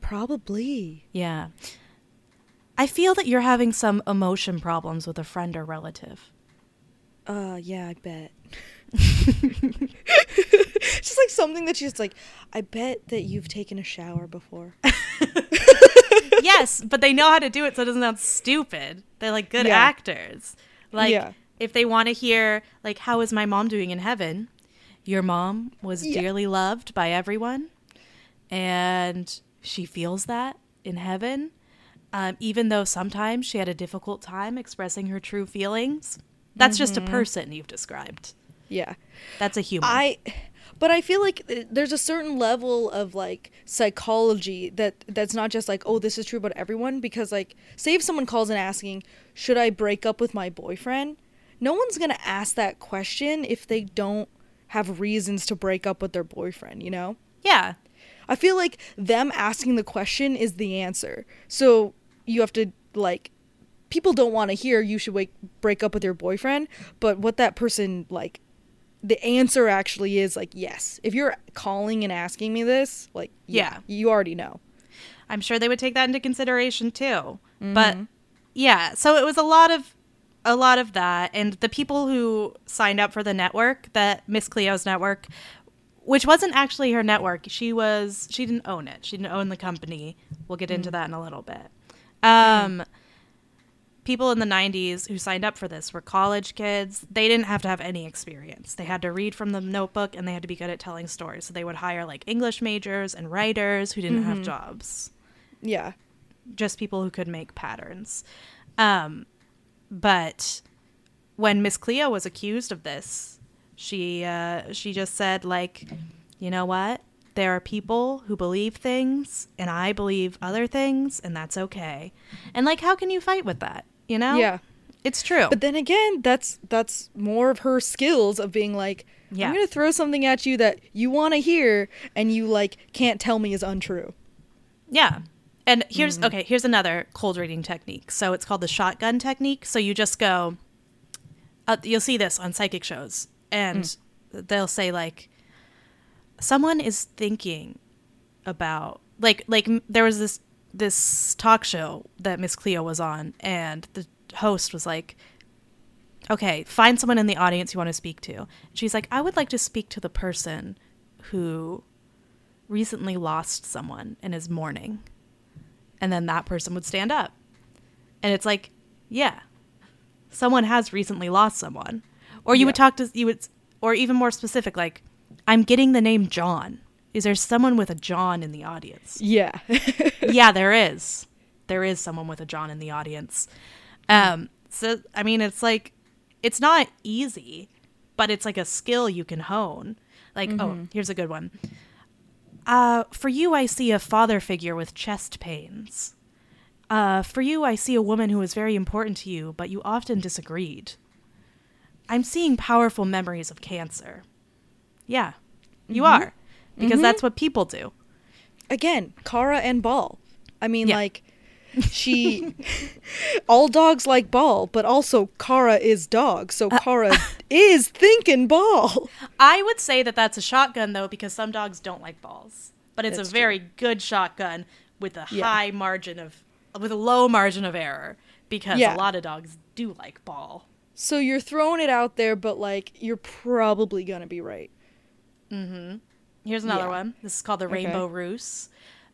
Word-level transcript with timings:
Probably. 0.00 1.04
Yeah. 1.12 1.48
I 2.78 2.86
feel 2.86 3.12
that 3.14 3.26
you're 3.26 3.40
having 3.42 3.72
some 3.72 4.02
emotion 4.06 4.60
problems 4.60 5.06
with 5.06 5.18
a 5.18 5.24
friend 5.24 5.56
or 5.56 5.64
relative. 5.64 6.30
Uh, 7.26 7.58
yeah, 7.60 7.88
I 7.88 7.94
bet. 7.94 8.30
just 11.02 11.18
like 11.18 11.28
something 11.28 11.64
that 11.66 11.76
she's 11.76 11.98
like, 11.98 12.14
I 12.52 12.60
bet 12.62 13.08
that 13.08 13.22
you've 13.22 13.48
taken 13.48 13.78
a 13.78 13.82
shower 13.82 14.26
before. 14.26 14.76
yes, 16.42 16.80
but 16.84 17.00
they 17.00 17.12
know 17.12 17.28
how 17.30 17.38
to 17.38 17.50
do 17.50 17.64
it 17.64 17.76
so 17.76 17.82
it 17.82 17.86
doesn't 17.86 18.00
sound 18.02 18.18
stupid. 18.18 19.02
They're 19.18 19.32
like 19.32 19.50
good 19.50 19.66
Yeah. 19.66 19.76
actors. 19.76 20.56
Like 20.92 21.10
Yeah. 21.10 21.32
if 21.58 21.72
they 21.72 21.84
want 21.84 22.06
to 22.08 22.12
hear 22.12 22.62
like 22.84 22.98
how 22.98 23.20
is 23.20 23.32
my 23.32 23.44
mom 23.46 23.68
doing 23.68 23.90
in 23.90 23.98
heaven? 23.98 24.48
Your 25.04 25.22
mom 25.22 25.72
was 25.82 26.06
Yeah. 26.06 26.20
dearly 26.20 26.46
loved 26.46 26.94
by 26.94 27.10
everyone 27.10 27.68
and 28.50 29.40
she 29.60 29.84
feels 29.84 30.26
that 30.26 30.56
in 30.84 30.96
heaven. 30.96 31.50
Um, 32.12 32.36
even 32.40 32.68
though 32.70 32.84
sometimes 32.84 33.44
she 33.46 33.58
had 33.58 33.68
a 33.68 33.74
difficult 33.74 34.22
time 34.22 34.56
expressing 34.56 35.08
her 35.08 35.20
true 35.20 35.46
feelings. 35.46 36.18
That's 36.56 36.78
just 36.78 36.94
Mm-hmm. 36.94 37.06
a 37.06 37.10
person 37.10 37.52
you've 37.52 37.66
described. 37.66 38.34
Yeah. 38.68 38.94
That's 39.38 39.56
a 39.56 39.60
human. 39.60 39.88
I 39.88 40.18
but 40.78 40.90
I 40.90 41.00
feel 41.00 41.20
like 41.20 41.42
uh, 41.50 41.62
there's 41.70 41.92
a 41.92 41.98
certain 41.98 42.38
level 42.38 42.90
of 42.90 43.14
like 43.14 43.50
psychology 43.64 44.70
that 44.70 45.04
that's 45.08 45.34
not 45.34 45.50
just 45.50 45.68
like 45.68 45.82
oh 45.86 45.98
this 45.98 46.18
is 46.18 46.26
true 46.26 46.36
about 46.36 46.52
everyone 46.56 47.00
because 47.00 47.32
like 47.32 47.56
say 47.76 47.94
if 47.94 48.02
someone 48.02 48.26
calls 48.26 48.50
and 48.50 48.58
asking 48.58 49.02
should 49.34 49.56
I 49.58 49.70
break 49.70 50.04
up 50.06 50.20
with 50.20 50.34
my 50.34 50.50
boyfriend 50.50 51.16
no 51.60 51.72
one's 51.74 51.98
going 51.98 52.10
to 52.10 52.26
ask 52.28 52.54
that 52.56 52.78
question 52.78 53.44
if 53.44 53.66
they 53.66 53.82
don't 53.82 54.28
have 54.68 55.00
reasons 55.00 55.46
to 55.46 55.56
break 55.56 55.86
up 55.86 56.02
with 56.02 56.12
their 56.12 56.24
boyfriend 56.24 56.82
you 56.82 56.90
know 56.90 57.16
yeah. 57.42 57.74
I 58.28 58.36
feel 58.36 58.56
like 58.56 58.76
them 58.98 59.32
asking 59.34 59.76
the 59.76 59.82
question 59.84 60.36
is 60.36 60.54
the 60.54 60.80
answer. 60.80 61.24
So 61.46 61.94
you 62.28 62.40
have 62.40 62.52
to 62.54 62.72
like 62.94 63.30
people 63.90 64.12
don't 64.12 64.32
want 64.32 64.50
to 64.50 64.54
hear 64.54 64.80
you 64.80 64.98
should 64.98 65.14
wake, 65.14 65.32
break 65.60 65.82
up 65.82 65.94
with 65.94 66.04
your 66.04 66.14
boyfriend, 66.14 66.68
but 67.00 67.18
what 67.18 67.36
that 67.36 67.56
person 67.56 68.06
like 68.10 68.40
the 69.02 69.22
answer 69.22 69.68
actually 69.68 70.18
is 70.18 70.36
like 70.36 70.50
yes. 70.52 71.00
If 71.02 71.14
you're 71.14 71.36
calling 71.54 72.04
and 72.04 72.12
asking 72.12 72.52
me 72.52 72.62
this, 72.62 73.08
like 73.14 73.30
yeah, 73.46 73.78
you 73.86 74.10
already 74.10 74.34
know. 74.34 74.60
I'm 75.28 75.40
sure 75.40 75.58
they 75.58 75.68
would 75.68 75.78
take 75.78 75.94
that 75.94 76.04
into 76.04 76.20
consideration 76.20 76.90
too. 76.90 77.04
Mm-hmm. 77.04 77.74
But 77.74 77.96
yeah, 78.54 78.94
so 78.94 79.16
it 79.16 79.24
was 79.24 79.36
a 79.36 79.42
lot 79.42 79.70
of 79.70 79.94
a 80.44 80.56
lot 80.56 80.78
of 80.78 80.92
that 80.94 81.30
and 81.34 81.54
the 81.54 81.68
people 81.68 82.08
who 82.08 82.54
signed 82.64 83.00
up 83.00 83.12
for 83.12 83.22
the 83.22 83.34
network, 83.34 83.92
that 83.92 84.26
Miss 84.28 84.48
Cleo's 84.48 84.86
network, 84.86 85.26
which 86.00 86.26
wasn't 86.26 86.54
actually 86.54 86.92
her 86.92 87.02
network. 87.02 87.44
She 87.48 87.72
was 87.72 88.28
she 88.30 88.46
didn't 88.46 88.66
own 88.66 88.88
it. 88.88 89.04
She 89.04 89.16
didn't 89.16 89.32
own 89.32 89.48
the 89.48 89.56
company. 89.56 90.16
We'll 90.46 90.56
get 90.56 90.70
into 90.70 90.88
mm. 90.88 90.92
that 90.92 91.08
in 91.08 91.14
a 91.14 91.20
little 91.20 91.42
bit. 91.42 91.68
Um 92.22 92.82
people 94.04 94.30
in 94.30 94.38
the 94.38 94.46
90s 94.46 95.06
who 95.08 95.18
signed 95.18 95.44
up 95.44 95.58
for 95.58 95.68
this 95.68 95.92
were 95.92 96.00
college 96.00 96.54
kids. 96.54 97.06
They 97.10 97.28
didn't 97.28 97.44
have 97.44 97.60
to 97.62 97.68
have 97.68 97.80
any 97.82 98.06
experience. 98.06 98.74
They 98.74 98.84
had 98.84 99.02
to 99.02 99.12
read 99.12 99.34
from 99.34 99.50
the 99.50 99.60
notebook 99.60 100.16
and 100.16 100.26
they 100.26 100.32
had 100.32 100.40
to 100.40 100.48
be 100.48 100.56
good 100.56 100.70
at 100.70 100.78
telling 100.78 101.06
stories. 101.08 101.44
So 101.44 101.52
they 101.52 101.62
would 101.62 101.76
hire 101.76 102.06
like 102.06 102.24
English 102.26 102.62
majors 102.62 103.14
and 103.14 103.30
writers 103.30 103.92
who 103.92 104.00
didn't 104.00 104.22
have 104.24 104.40
jobs 104.40 105.10
Yeah. 105.60 105.92
just 106.54 106.78
people 106.78 107.02
who 107.02 107.10
could 107.10 107.28
make 107.28 107.54
patterns. 107.54 108.24
Um, 108.78 109.26
but 109.90 110.62
when 111.36 111.60
Miss 111.60 111.76
Cleo 111.76 112.08
was 112.08 112.24
accused 112.24 112.72
of 112.72 112.84
this, 112.84 113.38
she 113.76 114.24
uh, 114.24 114.72
she 114.72 114.94
just 114.94 115.16
said 115.16 115.44
like, 115.44 115.84
you 116.38 116.50
know 116.50 116.64
what? 116.64 117.02
There 117.38 117.54
are 117.54 117.60
people 117.60 118.24
who 118.26 118.36
believe 118.36 118.74
things, 118.74 119.46
and 119.56 119.70
I 119.70 119.92
believe 119.92 120.36
other 120.42 120.66
things, 120.66 121.20
and 121.20 121.36
that's 121.36 121.56
okay. 121.56 122.12
And 122.52 122.66
like, 122.66 122.80
how 122.80 122.96
can 122.96 123.10
you 123.10 123.20
fight 123.20 123.44
with 123.44 123.60
that? 123.60 123.84
You 124.08 124.18
know? 124.18 124.34
Yeah. 124.38 124.58
it's 125.04 125.22
true. 125.22 125.46
But 125.48 125.60
then 125.60 125.76
again, 125.76 126.20
that's 126.22 126.58
that's 126.68 127.10
more 127.14 127.50
of 127.50 127.60
her 127.60 127.78
skills 127.78 128.40
of 128.40 128.50
being 128.50 128.74
like 128.74 129.06
Yeah. 129.30 129.46
I'm 129.46 129.54
going 129.54 129.64
to 129.64 129.72
throw 129.72 129.92
something 129.92 130.26
at 130.26 130.46
you 130.46 130.56
that 130.56 130.80
you 130.92 131.12
want 131.12 131.32
to 131.34 131.38
hear 131.38 131.88
and 132.16 132.32
you 132.34 132.44
like 132.48 132.76
can't 132.92 133.20
tell 133.20 133.38
me 133.38 133.54
is 133.54 133.62
untrue. 133.62 134.14
Yeah. 134.90 135.20
And 135.64 135.84
here's 135.90 136.20
okay, 136.20 136.42
here's 136.42 136.64
another 136.64 137.06
cold 137.14 137.36
reading 137.36 137.62
technique. 137.62 138.10
So 138.10 138.32
it's 138.32 138.44
called 138.44 138.62
the 138.62 138.68
shotgun 138.68 139.20
technique. 139.20 139.64
So 139.64 139.78
you 139.78 139.94
just 139.94 140.18
go 140.18 140.56
uh, 141.68 141.76
you'll 141.84 142.00
see 142.00 142.16
this 142.16 142.40
on 142.40 142.52
psychic 142.52 142.82
shows 142.82 143.28
and 143.52 143.96
they'll 144.32 144.66
say 144.66 144.90
like 144.90 145.28
someone 146.40 146.80
is 146.80 147.04
thinking 147.04 147.78
about 148.46 149.00
like 149.20 149.44
like 149.46 149.68
there 149.88 150.04
was 150.04 150.18
this 150.18 150.40
this 150.72 151.34
talk 151.34 151.64
show 151.64 152.04
that 152.20 152.38
Miss 152.38 152.54
Cleo 152.54 152.82
was 152.82 153.00
on 153.00 153.34
and 153.40 153.86
the 153.94 154.06
host 154.34 154.72
was 154.72 154.86
like 154.86 155.16
okay, 156.30 156.64
find 156.64 157.00
someone 157.00 157.18
in 157.18 157.26
the 157.26 157.36
audience 157.36 157.72
you 157.72 157.78
want 157.78 157.88
to 157.88 157.92
speak 157.94 158.20
to. 158.22 158.46
She's 158.74 158.94
like, 158.94 159.08
I 159.10 159.20
would 159.20 159.36
like 159.36 159.48
to 159.50 159.58
speak 159.58 159.88
to 159.90 160.00
the 160.00 160.10
person 160.10 160.76
who 161.30 161.84
recently 162.68 163.16
lost 163.16 163.64
someone 163.64 164.16
and 164.22 164.34
is 164.34 164.48
mourning. 164.48 165.00
And 166.00 166.12
then 166.12 166.26
that 166.26 166.46
person 166.46 166.74
would 166.74 166.84
stand 166.84 167.10
up. 167.10 167.32
And 168.22 168.32
it's 168.32 168.46
like, 168.46 168.70
yeah, 169.08 169.40
someone 170.30 170.64
has 170.64 170.92
recently 170.92 171.28
lost 171.28 171.56
someone. 171.56 172.02
Or 172.44 172.54
you 172.54 172.66
would 172.66 172.74
talk 172.74 172.96
to, 172.96 173.10
you 173.14 173.26
would, 173.26 173.46
or 173.80 173.94
even 173.94 174.16
more 174.16 174.30
specific, 174.30 174.76
like, 174.76 175.02
I'm 175.48 175.62
getting 175.62 175.92
the 175.92 176.00
name 176.00 176.28
John. 176.28 176.80
Is 177.14 177.24
there 177.24 177.34
someone 177.34 177.76
with 177.76 177.88
a 177.90 177.94
John 177.94 178.42
in 178.42 178.52
the 178.52 178.64
audience? 178.64 179.18
Yeah. 179.20 179.58
yeah, 180.22 180.52
there 180.52 180.72
is. 180.72 181.26
There 181.66 181.82
is 181.82 181.98
someone 181.98 182.28
with 182.28 182.40
a 182.40 182.46
John 182.46 182.70
in 182.70 182.78
the 182.78 182.90
audience. 182.90 183.48
Um, 184.10 184.50
so 184.68 185.00
I 185.14 185.22
mean, 185.22 185.40
it's 185.40 185.62
like 185.62 185.92
it's 186.42 186.60
not 186.60 186.88
easy, 187.02 187.70
but 188.16 188.30
it's 188.30 188.44
like 188.44 188.58
a 188.58 188.64
skill 188.64 189.08
you 189.08 189.24
can 189.24 189.40
hone. 189.40 189.98
Like, 190.36 190.50
oh, 190.60 190.86
here's 190.92 191.10
a 191.10 191.14
good 191.14 191.30
one. 191.30 191.50
Uh, 192.66 193.04
for 193.10 193.30
you, 193.30 193.54
I 193.54 193.64
see 193.66 193.90
a 193.90 193.98
father 193.98 194.40
figure 194.40 194.76
with 194.76 194.94
chest 194.94 195.40
pains. 195.40 196.14
Uh, 196.90 197.22
for 197.22 197.40
you, 197.40 197.64
I 197.64 197.74
see 197.74 197.94
a 197.94 198.02
woman 198.02 198.30
who 198.30 198.42
is 198.42 198.54
very 198.54 198.76
important 198.76 199.16
to 199.18 199.30
you, 199.30 199.54
but 199.56 199.70
you 199.70 199.80
often 199.84 200.20
disagreed. 200.20 200.92
I'm 202.08 202.22
seeing 202.22 202.56
powerful 202.56 203.04
memories 203.04 203.50
of 203.50 203.60
cancer. 203.60 204.22
Yeah, 205.08 205.32
you 205.88 206.04
are, 206.04 206.32
because 206.78 207.00
that's 207.00 207.22
what 207.22 207.34
people 207.34 207.64
do. 207.64 207.92
Again, 208.70 209.14
Kara 209.24 209.58
and 209.58 209.82
Ball. 209.82 210.18
I 210.62 210.68
mean, 210.68 210.88
Yeah. 210.88 210.96
like, 210.96 211.22
she. 211.90 212.54
all 213.48 213.68
dogs 213.68 214.06
like 214.06 214.30
Ball, 214.30 214.66
but 214.66 214.84
also 214.84 215.30
Kara 215.38 215.76
is 215.76 216.06
dog, 216.06 216.52
so 216.52 216.68
Uh, 216.70 216.78
Kara 216.78 217.16
is 217.50 217.88
thinking 217.88 218.46
Ball. 218.46 219.08
I 219.40 219.62
would 219.62 219.80
say 219.80 220.02
that 220.02 220.14
that's 220.14 220.36
a 220.36 220.42
shotgun 220.42 220.92
though, 220.92 221.08
because 221.08 221.32
some 221.32 221.50
dogs 221.50 221.80
don't 221.80 222.02
like 222.02 222.20
balls. 222.20 222.72
But 222.94 223.04
it's 223.06 223.16
That's 223.16 223.28
a 223.28 223.32
true. 223.32 223.40
very 223.40 223.58
good 223.76 224.02
shotgun 224.02 224.66
with 225.00 225.16
a 225.16 225.26
Yeah. 225.30 225.44
high 225.44 225.70
margin 225.70 226.18
of, 226.18 226.42
with 226.78 226.90
a 226.90 226.96
low 226.96 227.28
margin 227.28 227.64
of 227.64 227.74
error, 227.74 228.16
because 228.48 228.78
Yeah. 228.78 228.94
a 228.94 228.98
lot 228.98 229.14
of 229.14 229.22
dogs 229.22 229.56
do 229.74 229.94
like 229.98 230.22
ball. 230.24 230.66
So 230.94 231.18
you're 231.18 231.38
throwing 231.40 231.80
it 231.80 231.88
out 231.90 232.16
there, 232.16 232.34
but 232.34 232.58
like, 232.58 232.90
you're 233.00 233.16
probably 233.16 234.02
gonna 234.04 234.26
be 234.26 234.40
right. 234.40 234.70
Here's 235.50 236.64
another 236.64 236.84
Yeah. 236.84 236.88
one. 236.88 237.14
This 237.22 237.36
is 237.36 237.42
called 237.42 237.60
the 237.60 237.66
Okay. 237.66 237.74
Rainbow 237.74 238.06
Ruse. 238.06 238.68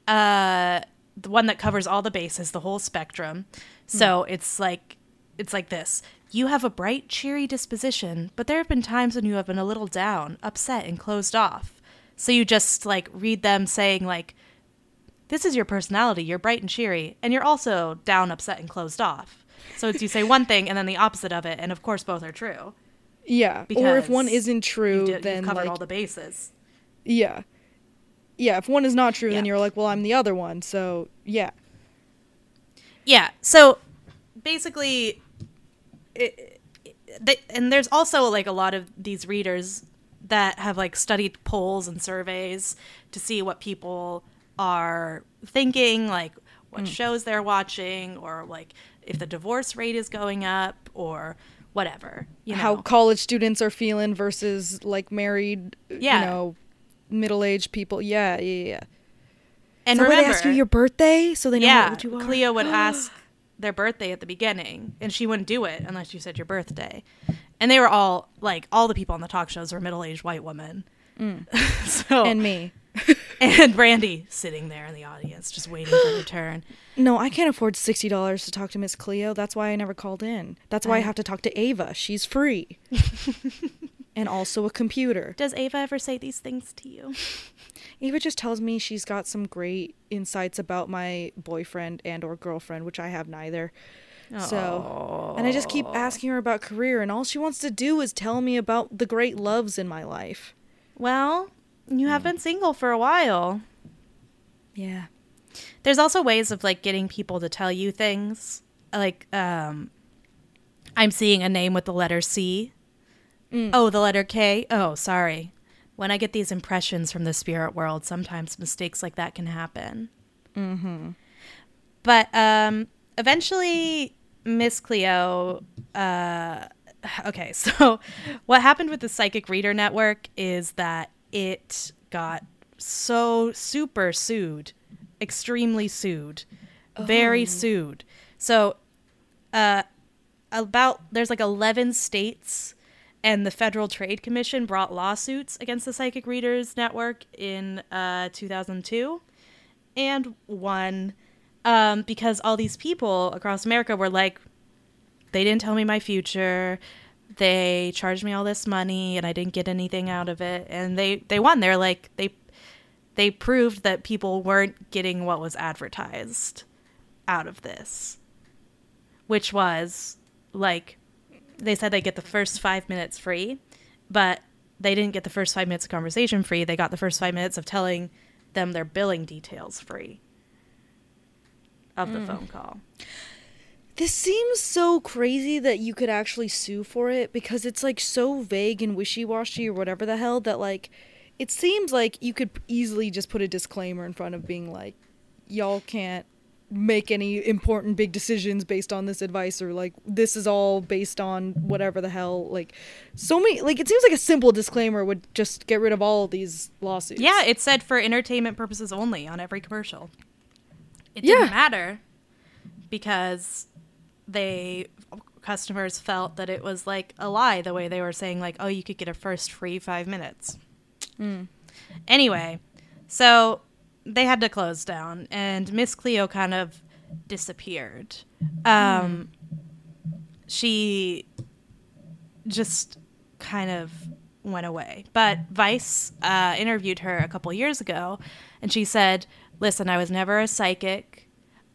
Uh, 0.06 0.80
the 1.16 1.30
one 1.30 1.46
that 1.46 1.58
covers 1.58 1.86
all 1.86 2.02
the 2.02 2.10
bases, 2.10 2.50
the 2.50 2.60
whole 2.60 2.78
spectrum. 2.78 3.46
So 3.86 4.24
it's 4.24 4.58
like 4.58 4.96
it's 5.38 5.52
like 5.52 5.68
this. 5.68 6.02
You 6.30 6.46
have 6.48 6.62
a 6.64 6.70
bright, 6.70 7.08
cheery 7.08 7.46
disposition, 7.46 8.30
but 8.36 8.46
there 8.46 8.58
have 8.58 8.68
been 8.68 8.82
times 8.82 9.16
when 9.16 9.24
you 9.24 9.34
have 9.34 9.46
been 9.46 9.58
a 9.58 9.64
little 9.64 9.86
down, 9.86 10.38
upset, 10.42 10.84
and 10.86 10.98
closed 10.98 11.34
off. 11.34 11.80
So 12.16 12.30
you 12.32 12.44
just 12.44 12.86
like 12.86 13.08
read 13.12 13.42
them 13.42 13.66
saying 13.66 14.04
like 14.06 14.34
this 15.28 15.44
is 15.44 15.56
your 15.56 15.64
personality, 15.64 16.22
you're 16.22 16.38
bright 16.38 16.60
and 16.60 16.68
cheery, 16.68 17.16
and 17.22 17.32
you're 17.32 17.42
also 17.44 17.98
down, 18.04 18.30
upset, 18.30 18.60
and 18.60 18.68
closed 18.68 19.00
off. 19.00 19.44
So 19.76 19.88
it's 19.88 20.02
you 20.02 20.08
say 20.08 20.22
one 20.22 20.44
thing 20.46 20.68
and 20.68 20.76
then 20.78 20.86
the 20.86 20.96
opposite 20.96 21.32
of 21.32 21.46
it, 21.46 21.58
and 21.60 21.72
of 21.72 21.82
course 21.82 22.04
both 22.04 22.22
are 22.22 22.32
true. 22.32 22.74
Yeah. 23.26 23.64
or 23.74 23.96
if 23.96 24.08
one 24.08 24.28
isn't 24.28 24.62
true, 24.62 25.00
You 25.00 25.06
did, 25.06 25.22
then 25.22 25.36
you've 25.36 25.44
covered 25.46 25.62
like, 25.62 25.70
all 25.70 25.76
the 25.76 25.86
bases. 25.86 26.52
yeah, 27.04 27.42
yeah. 28.36 28.58
If 28.58 28.68
one 28.68 28.84
is 28.84 28.94
not 28.94 29.14
true, 29.14 29.30
then 29.30 29.44
you're 29.44 29.58
like, 29.58 29.76
well, 29.76 29.86
I'm 29.86 30.02
the 30.02 30.14
other 30.14 30.34
one. 30.34 30.62
So 30.62 31.08
yeah, 31.24 31.50
Yeah. 33.04 33.30
So 33.40 33.78
basically, 34.42 35.22
it, 36.14 36.60
they, 37.20 37.36
and 37.50 37.72
there's 37.72 37.88
also 37.90 38.24
like 38.24 38.46
a 38.46 38.52
lot 38.52 38.74
of 38.74 38.90
these 38.96 39.26
readers 39.26 39.84
that 40.26 40.58
have 40.58 40.76
like 40.76 40.96
studied 40.96 41.42
polls 41.44 41.86
and 41.86 42.02
surveys 42.02 42.76
to 43.12 43.20
see 43.20 43.42
what 43.42 43.60
people 43.60 44.24
are 44.58 45.22
thinking, 45.46 46.08
like 46.08 46.32
what 46.70 46.84
mm. 46.84 46.86
shows 46.86 47.24
they're 47.24 47.42
watching, 47.42 48.16
or 48.16 48.44
like 48.48 48.72
if 49.02 49.18
the 49.18 49.26
divorce 49.26 49.76
rate 49.76 49.94
is 49.94 50.08
going 50.08 50.44
up, 50.44 50.90
or 50.94 51.36
whatever. 51.74 52.26
You 52.44 52.54
know. 52.54 52.62
how 52.62 52.76
college 52.76 53.18
students 53.18 53.60
are 53.60 53.70
feeling 53.70 54.14
versus 54.14 54.82
like 54.82 55.12
married, 55.12 55.76
Yeah. 55.90 56.20
you 56.20 56.26
know, 56.26 56.56
middle-aged 57.10 57.70
people. 57.72 58.00
Yeah, 58.00 58.40
yeah, 58.40 58.64
yeah. 58.64 58.80
and 59.84 59.98
that 59.98 60.04
remember, 60.04 60.22
they 60.22 60.28
ask 60.30 60.44
you 60.44 60.52
your 60.52 60.64
birthday 60.66 61.34
so 61.34 61.50
they 61.50 61.58
know 61.58 61.66
yeah, 61.66 61.90
what 61.90 62.02
you 62.02 62.16
are? 62.16 62.24
Cleo 62.24 62.52
would 62.54 62.66
ask 62.86 63.12
their 63.58 63.72
birthday 63.72 64.10
at 64.12 64.20
the 64.20 64.26
beginning, 64.26 64.94
and 65.00 65.12
she 65.12 65.26
wouldn't 65.26 65.46
do 65.46 65.64
it 65.64 65.84
unless 65.86 66.14
you 66.14 66.20
said 66.20 66.38
your 66.38 66.44
birthday. 66.46 67.02
And 67.60 67.70
they 67.70 67.78
were 67.78 67.88
all 67.88 68.28
like, 68.40 68.66
all 68.72 68.88
the 68.88 68.94
people 68.94 69.14
on 69.14 69.20
the 69.20 69.28
talk 69.28 69.48
shows 69.50 69.72
were 69.72 69.80
middle-aged 69.80 70.24
white 70.24 70.42
women. 70.42 70.84
Mm. 71.20 71.46
so 71.86 72.24
and 72.24 72.42
me. 72.42 72.72
And 73.52 73.74
Brandy 73.74 74.26
sitting 74.28 74.68
there 74.68 74.86
in 74.86 74.94
the 74.94 75.04
audience, 75.04 75.50
just 75.50 75.68
waiting 75.68 75.92
for 75.94 76.08
her 76.16 76.22
turn. 76.26 76.64
No, 76.96 77.18
I 77.18 77.28
can't 77.30 77.48
afford 77.48 77.76
sixty 77.76 78.08
dollars 78.08 78.44
to 78.44 78.50
talk 78.50 78.70
to 78.72 78.78
Miss 78.78 78.94
Cleo. 78.94 79.34
That's 79.34 79.54
why 79.56 79.68
I 79.70 79.76
never 79.76 79.94
called 79.94 80.22
in. 80.22 80.56
That's 80.70 80.86
why 80.86 80.96
I 80.96 80.98
I- 80.98 81.02
have 81.02 81.14
to 81.16 81.22
talk 81.22 81.40
to 81.42 81.58
Ava. 81.58 81.94
She's 81.94 82.24
free. 82.24 82.78
and 84.16 84.28
also 84.28 84.64
a 84.64 84.70
computer. 84.70 85.34
Does 85.36 85.54
Ava 85.54 85.78
ever 85.78 85.98
say 85.98 86.18
these 86.18 86.38
things 86.38 86.72
to 86.74 86.88
you? 86.88 87.14
Ava 88.00 88.20
just 88.20 88.38
tells 88.38 88.60
me 88.60 88.78
she's 88.78 89.04
got 89.04 89.26
some 89.26 89.46
great 89.46 89.96
insights 90.10 90.58
about 90.58 90.88
my 90.88 91.32
boyfriend 91.36 92.00
and 92.04 92.22
or 92.22 92.36
girlfriend, 92.36 92.84
which 92.84 93.00
I 93.00 93.08
have 93.08 93.28
neither. 93.28 93.72
So, 94.38 95.34
and 95.38 95.46
I 95.46 95.52
just 95.52 95.68
keep 95.68 95.86
asking 95.86 96.30
her 96.30 96.38
about 96.38 96.60
career 96.60 97.02
and 97.02 97.12
all 97.12 97.22
she 97.24 97.38
wants 97.38 97.58
to 97.58 97.70
do 97.70 98.00
is 98.00 98.12
tell 98.12 98.40
me 98.40 98.56
about 98.56 98.98
the 98.98 99.06
great 99.06 99.36
loves 99.36 99.78
in 99.78 99.86
my 99.86 100.02
life. 100.02 100.54
Well, 100.98 101.50
you 101.88 102.08
have 102.08 102.22
been 102.22 102.38
single 102.38 102.72
for 102.72 102.90
a 102.90 102.98
while. 102.98 103.60
Yeah. 104.74 105.06
There's 105.82 105.98
also 105.98 106.22
ways 106.22 106.50
of 106.50 106.64
like 106.64 106.82
getting 106.82 107.08
people 107.08 107.40
to 107.40 107.48
tell 107.48 107.70
you 107.70 107.92
things. 107.92 108.62
Like, 108.92 109.26
um, 109.32 109.90
I'm 110.96 111.10
seeing 111.10 111.42
a 111.42 111.48
name 111.48 111.74
with 111.74 111.84
the 111.84 111.92
letter 111.92 112.20
C. 112.20 112.72
Oh, 113.72 113.88
the 113.88 114.00
letter 114.00 114.24
K. 114.24 114.66
Oh, 114.68 114.96
sorry. 114.96 115.52
When 115.96 116.10
I 116.10 116.16
get 116.16 116.32
these 116.32 116.50
impressions 116.50 117.12
from 117.12 117.22
the 117.22 117.32
spirit 117.32 117.74
world, 117.74 118.04
sometimes 118.04 118.58
mistakes 118.58 119.00
like 119.00 119.14
that 119.14 119.34
can 119.34 119.46
happen. 119.46 120.08
Mm-hmm. 120.56 121.10
But 122.02 122.28
um, 122.34 122.88
eventually, 123.16 124.16
Miss 124.44 124.80
Cleo. 124.80 125.62
Uh, 125.94 126.66
okay, 127.26 127.52
so 127.54 128.00
what 128.46 128.60
happened 128.60 128.90
with 128.90 129.00
the 129.00 129.08
Psychic 129.08 129.48
Reader 129.48 129.72
Network 129.72 130.28
is 130.36 130.72
that 130.72 131.10
it 131.34 131.92
got 132.08 132.44
so 132.78 133.52
super 133.52 134.12
sued, 134.12 134.72
extremely 135.20 135.88
sued, 135.88 136.44
very 136.98 137.44
sued. 137.44 138.04
So, 138.38 138.76
uh, 139.52 139.82
about 140.52 141.02
there's 141.12 141.30
like 141.30 141.40
11 141.40 141.92
states 141.92 142.74
and 143.24 143.44
the 143.44 143.50
Federal 143.50 143.88
Trade 143.88 144.22
Commission 144.22 144.66
brought 144.66 144.94
lawsuits 144.94 145.58
against 145.60 145.84
the 145.84 145.92
Psychic 145.92 146.26
Readers 146.26 146.76
Network 146.76 147.24
in 147.36 147.80
uh, 147.90 148.28
2002 148.32 149.20
and 149.96 150.34
won 150.46 151.14
um, 151.64 152.02
because 152.02 152.40
all 152.44 152.56
these 152.56 152.76
people 152.76 153.32
across 153.32 153.64
America 153.64 153.96
were 153.96 154.10
like, 154.10 154.40
they 155.32 155.42
didn't 155.42 155.62
tell 155.62 155.74
me 155.74 155.84
my 155.84 155.98
future. 155.98 156.78
They 157.36 157.92
charged 157.94 158.24
me 158.24 158.32
all 158.32 158.44
this 158.44 158.66
money 158.66 159.16
and 159.16 159.26
I 159.26 159.32
didn't 159.32 159.52
get 159.54 159.68
anything 159.68 160.08
out 160.08 160.28
of 160.28 160.40
it. 160.40 160.66
And 160.70 160.98
they, 160.98 161.16
they 161.28 161.40
won. 161.40 161.60
They're 161.60 161.76
like, 161.76 162.10
they, 162.16 162.34
they 163.14 163.30
proved 163.30 163.82
that 163.82 164.04
people 164.04 164.42
weren't 164.42 164.90
getting 164.90 165.24
what 165.24 165.40
was 165.40 165.56
advertised 165.56 166.64
out 167.26 167.46
of 167.46 167.62
this, 167.62 168.18
which 169.26 169.52
was 169.52 170.16
like, 170.52 170.98
they 171.58 171.74
said 171.74 171.92
they 171.92 172.00
get 172.00 172.16
the 172.16 172.22
first 172.22 172.60
five 172.60 172.88
minutes 172.88 173.18
free, 173.18 173.58
but 174.10 174.40
they 174.80 174.94
didn't 174.94 175.12
get 175.12 175.24
the 175.24 175.30
first 175.30 175.54
five 175.54 175.68
minutes 175.68 175.84
of 175.84 175.90
conversation 175.90 176.42
free. 176.42 176.64
They 176.64 176.76
got 176.76 176.90
the 176.90 176.96
first 176.96 177.20
five 177.20 177.34
minutes 177.34 177.56
of 177.56 177.64
telling 177.64 178.10
them 178.54 178.72
their 178.72 178.84
billing 178.84 179.24
details 179.24 179.80
free 179.80 180.20
of 181.96 182.12
the 182.12 182.20
hmm. 182.20 182.26
phone 182.26 182.46
call. 182.46 182.80
This 183.96 184.12
seems 184.12 184.60
so 184.60 185.00
crazy 185.00 185.58
that 185.60 185.78
you 185.78 185.94
could 185.94 186.08
actually 186.08 186.48
sue 186.48 186.82
for 186.82 187.10
it 187.10 187.32
because 187.32 187.64
it's 187.64 187.82
like 187.82 188.00
so 188.00 188.42
vague 188.42 188.82
and 188.82 188.96
wishy-washy 188.96 189.68
or 189.68 189.72
whatever 189.72 190.04
the 190.04 190.16
hell 190.16 190.40
that 190.40 190.58
like 190.58 190.90
it 191.38 191.50
seems 191.50 191.92
like 191.92 192.20
you 192.20 192.34
could 192.34 192.50
easily 192.66 193.10
just 193.10 193.28
put 193.28 193.40
a 193.42 193.48
disclaimer 193.48 194.04
in 194.04 194.12
front 194.12 194.34
of 194.34 194.46
being 194.46 194.72
like 194.72 194.94
y'all 195.46 195.80
can't 195.86 196.26
make 196.70 197.10
any 197.10 197.46
important 197.46 197.94
big 197.96 198.10
decisions 198.10 198.64
based 198.64 198.92
on 198.92 199.06
this 199.06 199.22
advice 199.22 199.62
or 199.62 199.72
like 199.72 199.92
this 200.06 200.34
is 200.34 200.46
all 200.46 200.80
based 200.80 201.20
on 201.20 201.52
whatever 201.52 202.00
the 202.00 202.08
hell 202.08 202.48
like 202.48 202.72
so 203.14 203.38
many 203.38 203.60
like 203.60 203.78
it 203.78 203.86
seems 203.86 204.02
like 204.02 204.12
a 204.12 204.16
simple 204.16 204.50
disclaimer 204.50 205.04
would 205.04 205.24
just 205.34 205.66
get 205.68 205.80
rid 205.80 205.92
of 205.92 206.02
all 206.02 206.26
these 206.26 206.72
lawsuits 206.80 207.20
Yeah, 207.20 207.44
it 207.44 207.60
said 207.60 207.82
for 207.82 207.98
entertainment 207.98 208.56
purposes 208.56 208.92
only 208.92 209.28
on 209.28 209.38
every 209.38 209.60
commercial. 209.60 210.10
It 211.14 211.20
didn't 211.20 211.50
matter 211.50 212.00
because 212.90 213.68
they 214.26 214.86
customers 215.42 215.98
felt 215.98 216.36
that 216.36 216.48
it 216.48 216.62
was 216.62 216.86
like 216.86 217.14
a 217.18 217.28
lie 217.28 217.60
the 217.60 217.74
way 217.74 217.88
they 217.88 218.00
were 218.00 218.12
saying 218.12 218.40
like, 218.40 218.56
"Oh, 218.60 218.66
you 218.68 218.82
could 218.82 218.96
get 218.98 219.08
a 219.08 219.14
first 219.14 219.52
free 219.52 219.78
5 219.78 220.06
minutes." 220.06 220.58
Anyway, 222.08 222.60
so 223.08 223.60
they 224.06 224.24
had 224.24 224.40
to 224.40 224.48
close 224.48 224.84
down 224.84 225.28
and 225.30 225.72
Miss 225.72 225.94
Cleo 225.94 226.26
kind 226.26 226.54
of 226.54 226.82
disappeared. 227.26 228.16
Um 228.64 229.28
she 230.46 231.26
just 232.46 232.98
kind 233.38 233.70
of 233.70 233.90
went 234.42 234.66
away. 234.66 235.04
But 235.12 235.38
Vice 235.50 236.12
uh, 236.22 236.54
interviewed 236.58 237.00
her 237.00 237.18
a 237.18 237.28
couple 237.28 237.52
years 237.52 237.80
ago, 237.80 238.18
and 238.62 238.72
she 238.72 238.84
said, 238.84 239.26
"Listen, 239.60 239.88
I 239.88 239.96
was 239.96 240.10
never 240.10 240.38
a 240.38 240.46
psychic. 240.46 241.28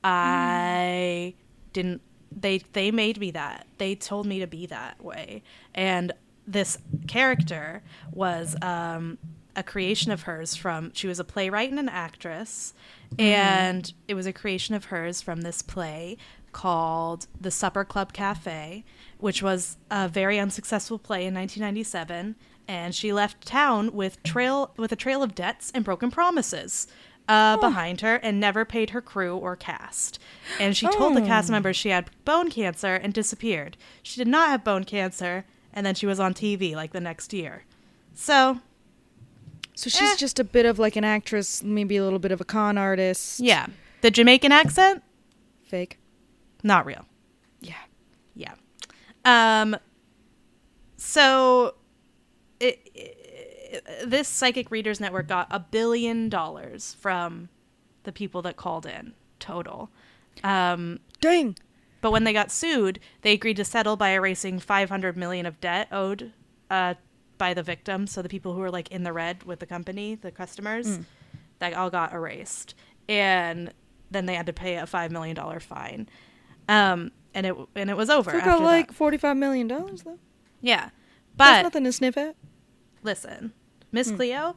I 0.03 1.33
didn't. 1.73 2.01
They 2.39 2.59
they 2.73 2.91
made 2.91 3.19
me 3.19 3.31
that. 3.31 3.67
They 3.77 3.95
told 3.95 4.25
me 4.25 4.39
to 4.39 4.47
be 4.47 4.65
that 4.67 5.03
way. 5.03 5.43
And 5.73 6.11
this 6.47 6.77
character 7.07 7.83
was 8.11 8.55
um, 8.61 9.17
a 9.55 9.63
creation 9.63 10.11
of 10.11 10.23
hers 10.23 10.55
from. 10.55 10.91
She 10.93 11.07
was 11.07 11.19
a 11.19 11.23
playwright 11.23 11.69
and 11.69 11.79
an 11.79 11.89
actress, 11.89 12.73
and 13.17 13.91
it 14.07 14.13
was 14.13 14.25
a 14.25 14.33
creation 14.33 14.75
of 14.75 14.85
hers 14.85 15.21
from 15.21 15.41
this 15.41 15.61
play." 15.61 16.17
Called 16.51 17.27
The 17.39 17.51
Supper 17.51 17.85
Club 17.85 18.11
Cafe, 18.11 18.83
which 19.19 19.43
was 19.43 19.77
a 19.91 20.09
very 20.09 20.39
unsuccessful 20.39 20.97
play 20.97 21.27
in 21.27 21.35
1997, 21.35 22.35
and 22.67 22.95
she 22.95 23.13
left 23.13 23.45
town 23.45 23.93
with 23.93 24.23
trail 24.23 24.71
with 24.75 24.91
a 24.91 24.95
trail 24.95 25.21
of 25.21 25.35
debts 25.35 25.71
and 25.75 25.85
broken 25.85 26.09
promises 26.09 26.87
uh, 27.29 27.55
behind 27.57 28.01
her, 28.01 28.15
and 28.15 28.39
never 28.39 28.65
paid 28.65 28.89
her 28.89 29.01
crew 29.01 29.37
or 29.37 29.55
cast. 29.55 30.19
And 30.59 30.75
she 30.75 30.87
told 30.87 31.15
the 31.15 31.21
cast 31.21 31.49
Oh. 31.49 31.53
members 31.53 31.77
she 31.77 31.89
had 31.89 32.09
bone 32.25 32.49
cancer 32.49 32.95
and 32.95 33.13
disappeared. 33.13 33.77
She 34.03 34.17
did 34.19 34.27
not 34.27 34.49
have 34.49 34.63
bone 34.65 34.83
cancer, 34.83 35.45
and 35.71 35.85
then 35.85 35.95
she 35.95 36.05
was 36.07 36.19
on 36.19 36.33
TV 36.33 36.75
like 36.75 36.91
the 36.91 36.99
next 36.99 37.31
year. 37.31 37.63
So 38.13 38.59
so 39.75 39.89
she's 39.89 40.11
Eh. 40.11 40.15
just 40.17 40.39
a 40.39 40.43
bit 40.43 40.65
of 40.65 40.77
like 40.79 40.95
an 40.97 41.05
actress 41.05 41.63
maybe 41.63 41.95
a 41.95 42.03
little 42.03 42.19
bit 42.19 42.33
of 42.33 42.41
a 42.41 42.43
con 42.45 42.77
artist 42.77 43.39
yeah, 43.39 43.67
the 44.01 44.11
Jamaican 44.11 44.51
accent 44.51 45.01
fake 45.63 45.97
not 46.63 46.85
real. 46.85 47.05
yeah 47.61 47.75
Yeah. 48.35 48.55
Um. 49.23 49.77
So, 50.97 51.75
it, 52.59 52.79
it, 52.93 53.18
this 54.05 54.27
Psychic 54.27 54.71
Readers 54.71 54.99
Network 54.99 55.27
got 55.27 55.47
a 55.51 55.59
billion 55.59 56.29
dollars 56.29 56.95
from 56.99 57.49
the 58.03 58.11
people 58.11 58.41
that 58.43 58.57
called 58.57 58.85
in 58.85 59.13
total. 59.39 59.89
Um, 60.43 60.99
dang 61.21 61.55
but 62.01 62.11
when 62.11 62.23
they 62.23 62.33
got 62.33 62.51
sued, 62.51 62.99
they 63.21 63.33
agreed 63.33 63.57
to 63.57 63.65
settle 63.65 63.95
by 63.95 64.11
erasing 64.11 64.59
500 64.59 65.17
million 65.17 65.45
of 65.45 65.59
debt 65.59 65.87
owed 65.91 66.31
uh, 66.69 66.93
by 67.37 67.53
the 67.53 67.63
victims. 67.63 68.11
So 68.11 68.21
the 68.21 68.29
people 68.29 68.53
who 68.53 68.59
were 68.59 68.71
like 68.71 68.89
in 68.89 69.03
the 69.03 69.13
red 69.13 69.43
with 69.43 69.59
the 69.59 69.65
company, 69.65 70.15
the 70.15 70.31
customers, 70.31 70.99
that 71.59 71.73
all 71.73 71.89
got 71.89 72.13
erased, 72.13 72.75
and 73.07 73.73
then 74.11 74.25
they 74.25 74.35
had 74.35 74.45
to 74.45 74.53
pay 74.53 74.75
a 74.77 74.85
five 74.85 75.11
million 75.11 75.35
dollar 75.35 75.59
fine. 75.59 76.07
Um, 76.67 77.11
and 77.33 77.45
it 77.45 77.55
and 77.75 77.89
it 77.89 77.97
was 77.97 78.09
over. 78.09 78.31
After 78.31 78.63
like 78.63 78.87
that. 78.87 78.93
45 78.93 79.37
million 79.37 79.67
dollars 79.67 80.03
though 80.03 80.19
yeah, 80.61 80.89
that's 81.35 81.59
but 81.59 81.63
nothing 81.63 81.83
to 81.83 81.91
sniff 81.91 82.17
at 82.17 82.35
listen, 83.03 83.53
Miss 83.91 84.09
hmm. 84.09 84.15
Cleo 84.15 84.55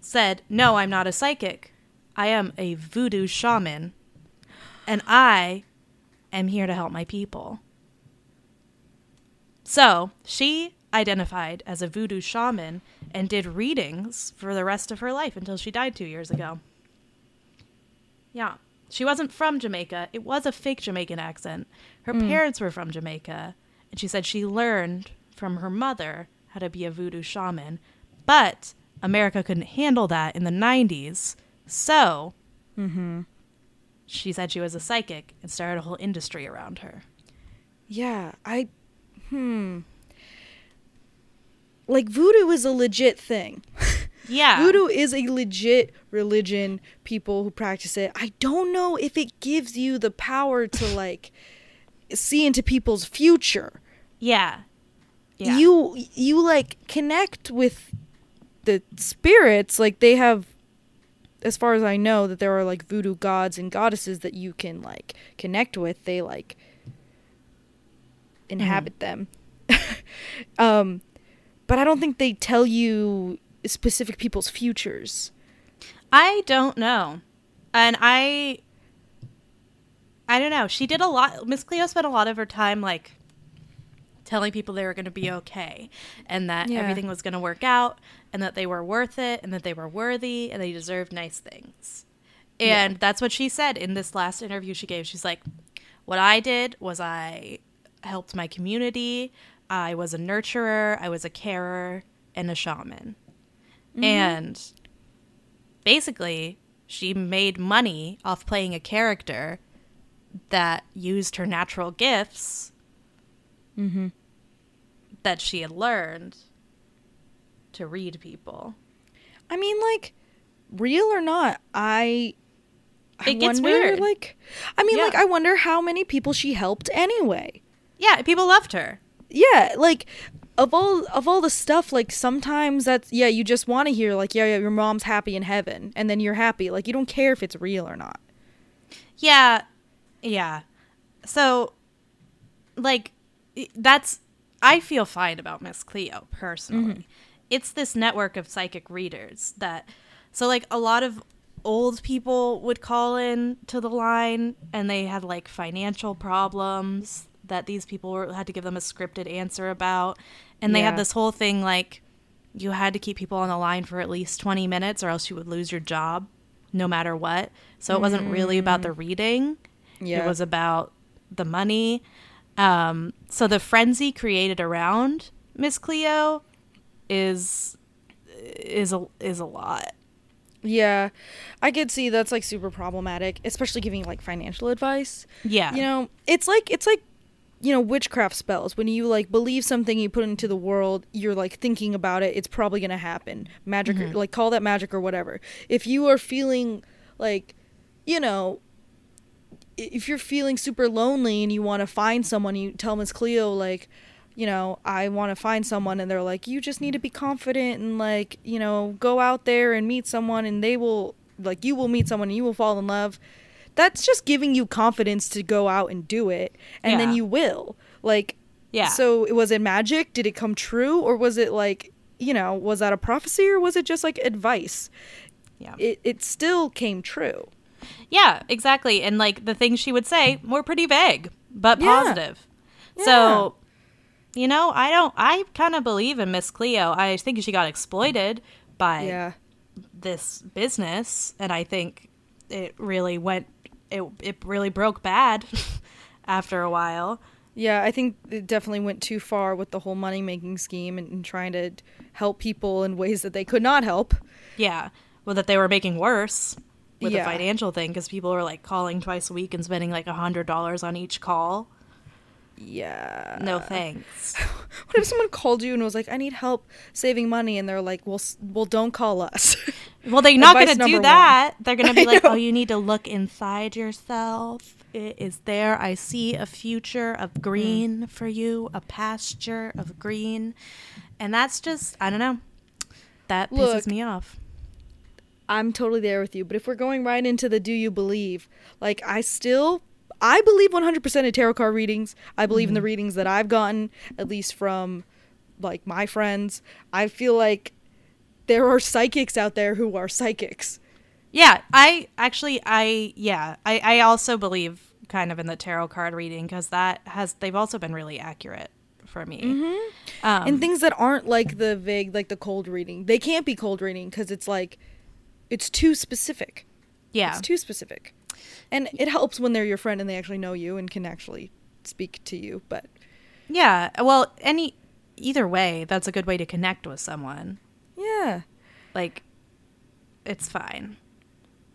said, 0.00 0.42
"No, 0.48 0.76
I'm 0.76 0.90
not 0.90 1.06
a 1.06 1.12
psychic. 1.12 1.72
I 2.16 2.26
am 2.26 2.52
a 2.58 2.74
voodoo 2.74 3.26
shaman, 3.26 3.92
and 4.86 5.02
I 5.06 5.64
am 6.32 6.48
here 6.48 6.66
to 6.66 6.74
help 6.74 6.92
my 6.92 7.04
people." 7.04 7.60
So 9.64 10.10
she 10.24 10.74
identified 10.92 11.62
as 11.66 11.82
a 11.82 11.88
voodoo 11.88 12.20
shaman 12.20 12.82
and 13.14 13.28
did 13.28 13.46
readings 13.46 14.32
for 14.36 14.54
the 14.54 14.64
rest 14.64 14.90
of 14.90 15.00
her 15.00 15.12
life 15.12 15.36
until 15.36 15.56
she 15.56 15.70
died 15.70 15.96
two 15.96 16.04
years 16.04 16.30
ago. 16.30 16.60
Yeah. 18.32 18.54
She 18.90 19.04
wasn't 19.04 19.32
from 19.32 19.58
Jamaica. 19.58 20.08
It 20.12 20.22
was 20.22 20.44
a 20.44 20.52
fake 20.52 20.82
Jamaican 20.82 21.18
accent. 21.18 21.66
Her 22.02 22.12
hmm. 22.12 22.28
parents 22.28 22.60
were 22.60 22.70
from 22.70 22.90
Jamaica. 22.90 23.54
And 23.90 24.00
she 24.00 24.08
said 24.08 24.26
she 24.26 24.44
learned 24.44 25.10
from 25.34 25.58
her 25.58 25.70
mother 25.70 26.28
how 26.48 26.60
to 26.60 26.68
be 26.68 26.84
a 26.84 26.90
voodoo 26.90 27.22
shaman. 27.22 27.78
But 28.26 28.74
America 29.02 29.42
couldn't 29.42 29.66
handle 29.66 30.08
that 30.08 30.36
in 30.36 30.44
the 30.44 30.50
90s. 30.50 31.36
So 31.66 32.34
mm-hmm. 32.78 33.22
she 34.06 34.32
said 34.32 34.52
she 34.52 34.60
was 34.60 34.74
a 34.74 34.80
psychic 34.80 35.34
and 35.42 35.50
started 35.50 35.80
a 35.80 35.82
whole 35.82 35.96
industry 36.00 36.46
around 36.46 36.80
her. 36.80 37.02
Yeah, 37.88 38.32
I 38.44 38.68
hmm. 39.28 39.80
Like 41.86 42.08
voodoo 42.08 42.48
is 42.50 42.64
a 42.64 42.70
legit 42.70 43.18
thing. 43.18 43.62
Yeah. 44.28 44.62
Voodoo 44.62 44.86
is 44.86 45.12
a 45.14 45.26
legit 45.26 45.92
religion, 46.10 46.80
people 47.04 47.44
who 47.44 47.50
practice 47.50 47.96
it. 47.96 48.12
I 48.14 48.32
don't 48.38 48.72
know 48.72 48.96
if 48.96 49.16
it 49.16 49.38
gives 49.40 49.76
you 49.76 49.98
the 49.98 50.10
power 50.10 50.66
to 50.66 50.86
like 50.94 51.32
see 52.12 52.46
into 52.46 52.62
people's 52.62 53.04
future. 53.04 53.80
Yeah. 54.18 54.60
Yeah. 55.38 55.58
You 55.58 55.96
you 56.14 56.42
like 56.42 56.76
connect 56.86 57.50
with 57.50 57.90
the 58.64 58.82
spirits 58.96 59.78
like 59.78 60.00
they 60.00 60.16
have 60.16 60.46
as 61.42 61.56
far 61.56 61.74
as 61.74 61.82
I 61.82 61.96
know 61.96 62.26
that 62.26 62.38
there 62.38 62.56
are 62.56 62.64
like 62.64 62.86
voodoo 62.86 63.16
gods 63.16 63.58
and 63.58 63.70
goddesses 63.70 64.20
that 64.20 64.34
you 64.34 64.52
can 64.52 64.80
like 64.80 65.14
connect 65.38 65.76
with. 65.76 66.04
They 66.04 66.22
like 66.22 66.56
inhabit 68.48 69.00
them. 69.00 69.28
um 70.58 71.00
but 71.66 71.78
I 71.78 71.84
don't 71.84 72.00
think 72.00 72.18
they 72.18 72.34
tell 72.34 72.66
you 72.66 73.38
specific 73.64 74.18
people's 74.18 74.48
futures. 74.48 75.32
I 76.12 76.42
don't 76.46 76.76
know. 76.76 77.20
And 77.72 77.96
I 78.00 78.58
I 80.28 80.38
don't 80.38 80.50
know. 80.50 80.68
She 80.68 80.86
did 80.86 81.00
a 81.00 81.08
lot 81.08 81.46
Miss 81.46 81.64
Cleo 81.64 81.86
spent 81.86 82.06
a 82.06 82.10
lot 82.10 82.28
of 82.28 82.36
her 82.36 82.46
time 82.46 82.80
like 82.80 83.12
telling 84.32 84.50
people 84.50 84.72
they 84.72 84.84
were 84.86 84.94
going 84.94 85.04
to 85.04 85.10
be 85.10 85.30
okay 85.30 85.90
and 86.24 86.48
that 86.48 86.70
Yeah. 86.70 86.80
everything 86.80 87.06
was 87.06 87.20
going 87.20 87.34
to 87.34 87.38
work 87.38 87.62
out 87.62 87.98
and 88.32 88.42
that 88.42 88.54
they 88.54 88.64
were 88.64 88.82
worth 88.82 89.18
it 89.18 89.40
and 89.42 89.52
that 89.52 89.62
they 89.62 89.74
were 89.74 89.86
worthy 89.86 90.50
and 90.50 90.62
they 90.62 90.72
deserved 90.72 91.12
nice 91.12 91.38
things. 91.38 92.06
And 92.58 92.96
that's 92.96 93.20
what 93.20 93.30
she 93.30 93.50
said 93.50 93.76
in 93.76 93.92
this 93.92 94.14
last 94.14 94.40
interview 94.40 94.72
she 94.72 94.86
gave. 94.86 95.06
She's 95.06 95.22
like, 95.22 95.40
What 96.06 96.18
I 96.18 96.40
did 96.40 96.76
was 96.80 96.98
I 96.98 97.58
helped 98.04 98.34
my 98.34 98.46
community. 98.46 99.34
I 99.68 99.94
was 99.94 100.14
a 100.14 100.18
nurturer, 100.18 100.98
I 100.98 101.10
was 101.10 101.26
a 101.26 101.30
carer, 101.30 102.04
and 102.34 102.50
a 102.50 102.54
shaman. 102.54 103.16
Mm-hmm. 103.94 104.04
And 104.04 104.72
basically, 105.84 106.58
she 106.86 107.12
made 107.12 107.58
money 107.58 108.18
off 108.24 108.46
playing 108.46 108.74
a 108.74 108.80
character 108.80 109.60
that 110.48 110.84
used 110.94 111.36
her 111.36 111.44
natural 111.44 111.90
gifts 111.90 112.72
mm-hmm. 113.78 114.08
That 115.22 115.40
she 115.40 115.60
had 115.62 115.70
learned 115.70 116.36
to 117.72 117.86
read 117.86 118.18
people. 118.20 118.74
I 119.50 119.56
mean 119.56 119.80
like 119.80 120.14
real 120.70 121.04
or 121.06 121.20
not, 121.20 121.60
I 121.74 122.34
I 123.18 123.30
It 123.30 123.34
gets 123.40 123.60
wonder 123.60 123.78
weird. 123.78 124.00
like 124.00 124.36
I 124.76 124.84
mean 124.84 124.98
like 124.98 125.14
I 125.14 125.24
wonder 125.24 125.56
how 125.56 125.80
many 125.80 126.04
people 126.04 126.32
she 126.32 126.54
helped 126.54 126.88
anyway. 126.92 127.62
Yeah, 127.98 128.20
people 128.22 128.46
loved 128.46 128.72
her. 128.72 129.00
yeah 129.30 129.74
like 129.76 130.06
of 130.58 130.74
all 130.74 131.06
of 131.14 131.26
all 131.26 131.40
the 131.40 131.48
stuff 131.48 131.92
like 131.92 132.12
sometimes 132.12 132.84
that's 132.84 133.10
yeah 133.12 133.26
you 133.28 133.42
just 133.42 133.66
want 133.66 133.88
to 133.88 133.94
hear 133.94 134.14
like 134.14 134.34
yeah, 134.34 134.44
yeah 134.44 134.58
your 134.58 134.70
mom's 134.70 135.04
happy 135.04 135.34
in 135.34 135.42
heaven 135.44 135.92
and 135.96 136.10
then 136.10 136.20
you're 136.20 136.34
happy 136.34 136.68
like 136.70 136.86
you 136.86 136.92
don't 136.92 137.06
care 137.06 137.32
if 137.32 137.42
it's 137.42 137.56
real 137.56 137.88
or 137.88 137.96
not 137.96 138.20
Yeah. 139.16 139.62
Yeah. 140.22 140.62
So 141.24 141.72
like 142.76 143.12
that's 143.74 144.20
I 144.62 144.80
feel 144.80 145.04
fine 145.04 145.38
about 145.38 145.60
Miss 145.60 145.82
Cleo 145.82 146.28
personally. 146.30 146.92
Mm-hmm. 146.92 147.00
It's 147.50 147.72
this 147.72 147.94
network 147.94 148.36
of 148.36 148.48
psychic 148.48 148.88
readers 148.88 149.54
that 149.58 149.88
so 150.30 150.46
like 150.46 150.64
a 150.70 150.78
lot 150.78 151.02
of 151.02 151.22
old 151.64 152.02
people 152.02 152.60
would 152.62 152.80
call 152.80 153.16
in 153.16 153.56
to 153.66 153.80
the 153.80 153.90
line 153.90 154.54
and 154.72 154.88
they 154.88 155.04
had 155.04 155.24
like 155.24 155.48
financial 155.48 156.14
problems 156.14 157.28
that 157.44 157.66
these 157.66 157.84
people 157.84 158.12
were, 158.12 158.32
had 158.32 158.46
to 158.46 158.52
give 158.52 158.64
them 158.64 158.76
a 158.76 158.80
scripted 158.80 159.30
answer 159.30 159.68
about 159.68 160.18
and 160.60 160.74
they 160.74 160.80
Yeah. 160.80 160.86
had 160.90 160.98
this 160.98 161.12
whole 161.12 161.32
thing 161.32 161.62
like 161.62 162.02
you 162.54 162.70
had 162.70 162.92
to 162.92 162.98
keep 162.98 163.16
people 163.16 163.38
on 163.38 163.48
the 163.48 163.56
line 163.56 163.84
for 163.84 164.00
at 164.00 164.08
least 164.08 164.40
20 164.40 164.66
minutes 164.66 165.02
or 165.02 165.08
else 165.08 165.28
you 165.28 165.36
would 165.36 165.48
lose 165.48 165.70
your 165.72 165.80
job 165.80 166.26
no 166.72 166.88
matter 166.88 167.14
what. 167.16 167.50
So 167.78 167.94
it 167.94 168.00
wasn't 168.00 168.30
really 168.30 168.58
about 168.58 168.82
the 168.82 168.90
mm. 168.90 168.98
reading. 168.98 169.56
Yeah. 170.00 170.24
It 170.24 170.26
was 170.26 170.40
about 170.40 170.92
the 171.30 171.44
money. 171.44 172.02
Um, 172.56 173.12
so 173.28 173.46
the 173.46 173.58
frenzy 173.58 174.12
created 174.12 174.60
around 174.60 175.30
Miss 175.56 175.78
Cleo 175.78 176.42
is 177.08 177.76
is 178.42 178.92
a 178.92 179.06
is 179.20 179.40
a 179.40 179.44
lot. 179.44 179.94
Yeah, 180.62 181.08
I 181.60 181.70
could 181.72 181.90
see 181.90 182.08
that's 182.08 182.30
like 182.30 182.44
super 182.44 182.70
problematic, 182.70 183.40
especially 183.44 183.80
giving 183.80 184.04
like 184.04 184.20
financial 184.20 184.68
advice. 184.68 185.26
Yeah. 185.44 185.74
You 185.74 185.82
know, 185.82 186.08
it's 186.26 186.46
like 186.46 186.70
it's 186.70 186.86
like 186.86 187.02
you 187.60 187.72
know 187.72 187.80
witchcraft 187.80 188.34
spells. 188.34 188.76
When 188.76 188.88
you 188.88 189.06
like 189.06 189.30
believe 189.30 189.64
something, 189.64 189.98
you 189.98 190.08
put 190.08 190.24
into 190.24 190.46
the 190.46 190.56
world. 190.56 191.06
You're 191.12 191.34
like 191.34 191.54
thinking 191.54 191.94
about 191.94 192.22
it. 192.22 192.36
It's 192.36 192.46
probably 192.46 192.80
gonna 192.80 192.98
happen. 192.98 193.48
Magic, 193.66 193.98
or, 194.00 194.08
like 194.08 194.30
call 194.30 194.50
that 194.50 194.62
magic 194.62 194.94
or 194.94 195.00
whatever. 195.00 195.40
If 195.68 195.86
you 195.86 196.06
are 196.06 196.18
feeling 196.18 196.84
like, 197.18 197.54
you 198.06 198.20
know, 198.20 198.60
if 199.76 200.08
you're 200.08 200.18
feeling 200.18 200.56
super 200.56 200.88
lonely 200.88 201.42
and 201.42 201.52
you 201.52 201.62
want 201.62 201.80
to 201.80 201.86
find 201.86 202.26
someone, 202.26 202.56
you 202.56 202.72
tell 202.72 202.96
Miss 202.96 203.12
Cleo 203.12 203.52
like. 203.52 203.88
You 204.34 204.46
know, 204.46 204.78
I 204.82 205.10
want 205.10 205.28
to 205.28 205.36
find 205.36 205.66
someone, 205.66 206.00
and 206.00 206.10
they're 206.10 206.22
like, 206.22 206.46
you 206.46 206.62
just 206.62 206.80
need 206.80 206.92
to 206.92 206.98
be 206.98 207.10
confident 207.10 207.82
and, 207.82 207.98
like, 207.98 208.38
you 208.42 208.58
know, 208.58 208.96
go 208.98 209.20
out 209.20 209.44
there 209.44 209.74
and 209.74 209.86
meet 209.86 210.06
someone, 210.06 210.46
and 210.46 210.64
they 210.64 210.78
will, 210.78 211.14
like, 211.38 211.66
you 211.66 211.76
will 211.76 211.86
meet 211.86 212.08
someone 212.08 212.30
and 212.30 212.36
you 212.36 212.42
will 212.42 212.54
fall 212.54 212.78
in 212.78 212.86
love 212.86 213.20
that's 213.74 214.04
just 214.04 214.24
giving 214.24 214.54
you 214.54 214.66
confidence 214.66 215.28
to 215.30 215.42
go 215.42 215.68
out 215.68 215.90
and 215.90 216.06
do 216.06 216.30
it 216.30 216.56
and 216.82 217.00
then 217.00 217.12
you 217.12 217.24
will 217.24 217.76
like 218.02 218.36
yeah. 218.72 218.88
so 218.88 219.32
was 219.34 219.50
it 219.50 219.60
magic 219.60 220.12
did 220.12 220.26
it 220.26 220.32
come 220.32 220.54
true 220.54 221.00
or 221.00 221.16
was 221.16 221.36
it 221.36 221.52
like 221.52 221.92
you 222.18 222.34
know 222.34 222.54
was 222.54 222.80
that 222.80 222.92
a 222.92 222.96
prophecy 222.96 223.48
or 223.48 223.58
was 223.58 223.76
it 223.76 223.84
just 223.84 224.04
like 224.04 224.18
advice 224.18 224.90
yeah. 225.58 225.74
it, 225.78 226.00
it 226.04 226.22
still 226.22 226.68
came 226.68 227.02
true 227.02 227.48
Yeah, 228.10 228.42
exactly. 228.48 229.02
And 229.02 229.18
like 229.18 229.44
the 229.44 229.54
things 229.54 229.80
she 229.80 229.92
would 229.92 230.06
say 230.06 230.40
were 230.46 230.62
pretty 230.62 230.86
vague, 230.86 231.30
but 231.50 231.80
Yeah. 231.80 231.86
positive. 232.02 232.46
So, 233.04 233.54
you 234.34 234.46
know, 234.48 234.70
I 234.74 234.90
don't, 234.90 235.14
I 235.16 235.44
kind 235.54 235.74
of 235.74 235.82
believe 235.84 236.18
in 236.18 236.30
Miss 236.30 236.50
Cleo. 236.50 236.92
I 236.96 237.16
think 237.16 237.42
she 237.42 237.52
got 237.52 237.68
exploited 237.68 238.40
by 238.78 239.02
yeah 239.06 239.32
this 239.94 240.42
business. 240.54 241.32
And 241.38 241.50
I 241.52 241.64
think 241.64 242.10
it 242.50 242.74
really 242.78 243.16
went, 243.18 243.46
it, 243.90 244.02
it 244.22 244.36
really 244.44 244.68
broke 244.68 245.02
bad 245.02 245.44
after 246.26 246.60
a 246.62 246.70
while. 246.70 247.20
yeah 247.54 247.82
i 247.82 247.90
think 247.90 248.16
it 248.30 248.46
definitely 248.46 248.80
went 248.80 249.00
too 249.02 249.18
far 249.20 249.54
with 249.54 249.70
the 249.70 249.78
whole 249.80 249.94
money 249.94 250.22
making 250.22 250.56
scheme 250.58 250.96
and, 250.98 251.10
and 251.10 251.24
trying 251.24 251.52
to 251.52 251.70
help 252.12 252.38
people 252.38 252.84
in 252.84 252.96
ways 252.96 253.22
that 253.22 253.32
they 253.32 253.44
could 253.44 253.62
not 253.62 253.84
help 253.84 254.14
Yeah. 254.56 254.88
Well, 255.24 255.34
that 255.34 255.46
they 255.46 255.56
were 255.56 255.68
making 255.68 255.96
worse 255.98 256.56
with 257.02 257.12
Yeah. 257.12 257.24
the 257.24 257.30
financial 257.30 257.72
thing 257.72 257.90
because 257.90 258.08
people 258.08 258.30
were 258.32 258.42
like 258.42 258.62
calling 258.62 259.00
twice 259.00 259.30
a 259.30 259.32
week 259.32 259.54
and 259.54 259.64
spending 259.64 259.90
like 259.90 260.06
a 260.06 260.12
hundred 260.14 260.46
dollars 260.46 260.82
on 260.82 260.96
each 260.96 261.20
call. 261.20 261.68
yeah 262.56 263.38
No 263.40 263.58
thanks. 263.74 264.36
what 264.36 264.96
if 264.96 265.04
someone 265.04 265.28
called 265.30 265.62
you 265.62 265.74
and 265.74 265.82
was 265.82 265.94
like 265.94 266.08
i 266.08 266.16
need 266.16 266.32
help 266.34 266.68
saving 266.92 267.28
money 267.28 267.58
and 267.58 267.68
they're 267.68 267.80
like 267.82 268.02
well 268.06 268.20
well 268.40 268.64
don't 268.66 268.92
call 268.92 269.22
us 269.22 269.56
Well, 270.04 270.20
they're 270.20 270.36
not 270.36 270.54
going 270.56 270.66
to 270.76 270.84
do 270.84 271.00
that. 271.02 271.54
They're 271.60 271.76
going 271.76 271.86
to 271.86 271.94
be 271.94 272.00
I 272.08 272.12
like, 272.14 272.24
know. 272.24 272.30
"Oh, 272.30 272.34
you 272.34 272.50
need 272.52 272.66
to 272.66 272.76
look 272.76 273.06
inside 273.06 273.76
yourself. 273.76 274.74
It 274.92 275.14
is 275.16 275.38
there. 275.44 275.80
I 275.80 275.94
see 275.94 276.34
a 276.34 276.44
future 276.44 277.12
of 277.12 277.32
Mm. 277.34 277.40
green 277.40 278.06
for 278.08 278.26
you, 278.26 278.68
a 278.74 278.80
pasture 278.80 279.70
of 279.78 280.00
green." 280.00 280.54
And 281.20 281.32
that's 281.32 281.60
just, 281.60 281.96
I 282.00 282.10
don't 282.10 282.18
know. 282.18 282.38
That 283.28 283.52
pisses 283.52 283.56
Look. 283.74 283.86
me 283.86 284.02
off. 284.02 284.40
I'm 285.48 285.72
totally 285.72 286.00
there 286.00 286.20
with 286.20 286.34
you. 286.34 286.44
But 286.44 286.56
if 286.56 286.66
we're 286.66 286.74
going 286.74 287.04
right 287.04 287.24
into 287.24 287.48
the 287.48 287.60
do 287.60 287.72
you 287.72 287.90
believe, 287.90 288.48
like 288.80 289.02
I 289.04 289.20
still 289.20 289.82
I 290.20 290.40
believe 290.42 290.70
100% 290.70 291.24
in 291.24 291.32
tarot 291.32 291.54
card 291.54 291.74
readings. 291.74 292.14
I 292.38 292.46
believe 292.46 292.68
in 292.68 292.74
the 292.74 292.82
readings 292.82 293.16
that 293.16 293.26
I've 293.26 293.48
gotten 293.48 293.90
at 294.16 294.28
least 294.28 294.54
from 294.54 295.04
like 295.60 295.86
my 295.86 296.06
friends. 296.06 296.62
I 296.92 297.08
feel 297.08 297.36
like 297.36 297.72
there 298.46 298.68
are 298.68 298.80
psychics 298.80 299.36
out 299.36 299.54
there 299.54 299.74
who 299.74 299.96
are 299.96 300.08
psychics. 300.08 300.78
Yeah, 301.32 301.62
I 301.72 302.08
actually 302.18 302.60
I 302.64 303.12
yeah, 303.16 303.56
I 303.64 303.80
I 303.82 304.00
also 304.00 304.36
believe 304.36 304.92
kind 305.08 305.32
of 305.32 305.38
in 305.38 305.46
the 305.46 305.56
tarot 305.56 305.88
card 305.88 306.14
reading 306.14 306.46
cuz 306.48 306.68
that 306.68 307.00
has 307.04 307.34
they've 307.34 307.56
also 307.56 307.78
been 307.78 307.92
really 307.92 308.18
accurate 308.18 308.70
for 309.06 309.26
me. 309.26 309.42
Mm-hmm. 309.42 310.26
Um, 310.26 310.48
and 310.48 310.60
things 310.60 310.80
that 310.80 310.98
aren't 310.98 311.26
like 311.26 311.58
the 311.58 311.76
vague 311.76 312.14
like 312.14 312.28
the 312.28 312.36
cold 312.36 312.68
reading. 312.68 313.06
They 313.06 313.18
can't 313.18 313.46
be 313.46 313.54
cold 313.54 313.80
reading 313.80 314.10
cuz 314.10 314.30
it's 314.30 314.46
like 314.46 314.78
it's 315.52 315.68
too 315.70 315.94
specific. 315.94 316.66
yeah. 317.12 317.30
It's 317.32 317.40
too 317.46 317.56
specific. 317.56 318.14
And 318.70 318.88
it 318.94 319.08
helps 319.08 319.38
when 319.38 319.52
they're 319.52 319.64
your 319.72 319.76
friend 319.76 320.00
and 320.00 320.08
they 320.08 320.16
actually 320.16 320.38
know 320.38 320.54
you 320.54 320.76
and 320.78 320.90
can 320.90 321.04
actually 321.06 321.50
speak 321.84 322.20
to 322.24 322.36
you, 322.36 322.62
but 322.68 322.86
Yeah, 323.48 323.90
well, 324.02 324.32
any 324.40 324.74
either 325.16 325.46
way, 325.46 325.84
that's 325.84 326.08
a 326.08 326.12
good 326.12 326.26
way 326.26 326.36
to 326.38 326.46
connect 326.46 326.86
with 326.86 327.00
someone. 327.00 327.58
yeah. 327.96 328.42
Like 328.94 329.22
it's 330.24 330.48
fine. 330.48 330.96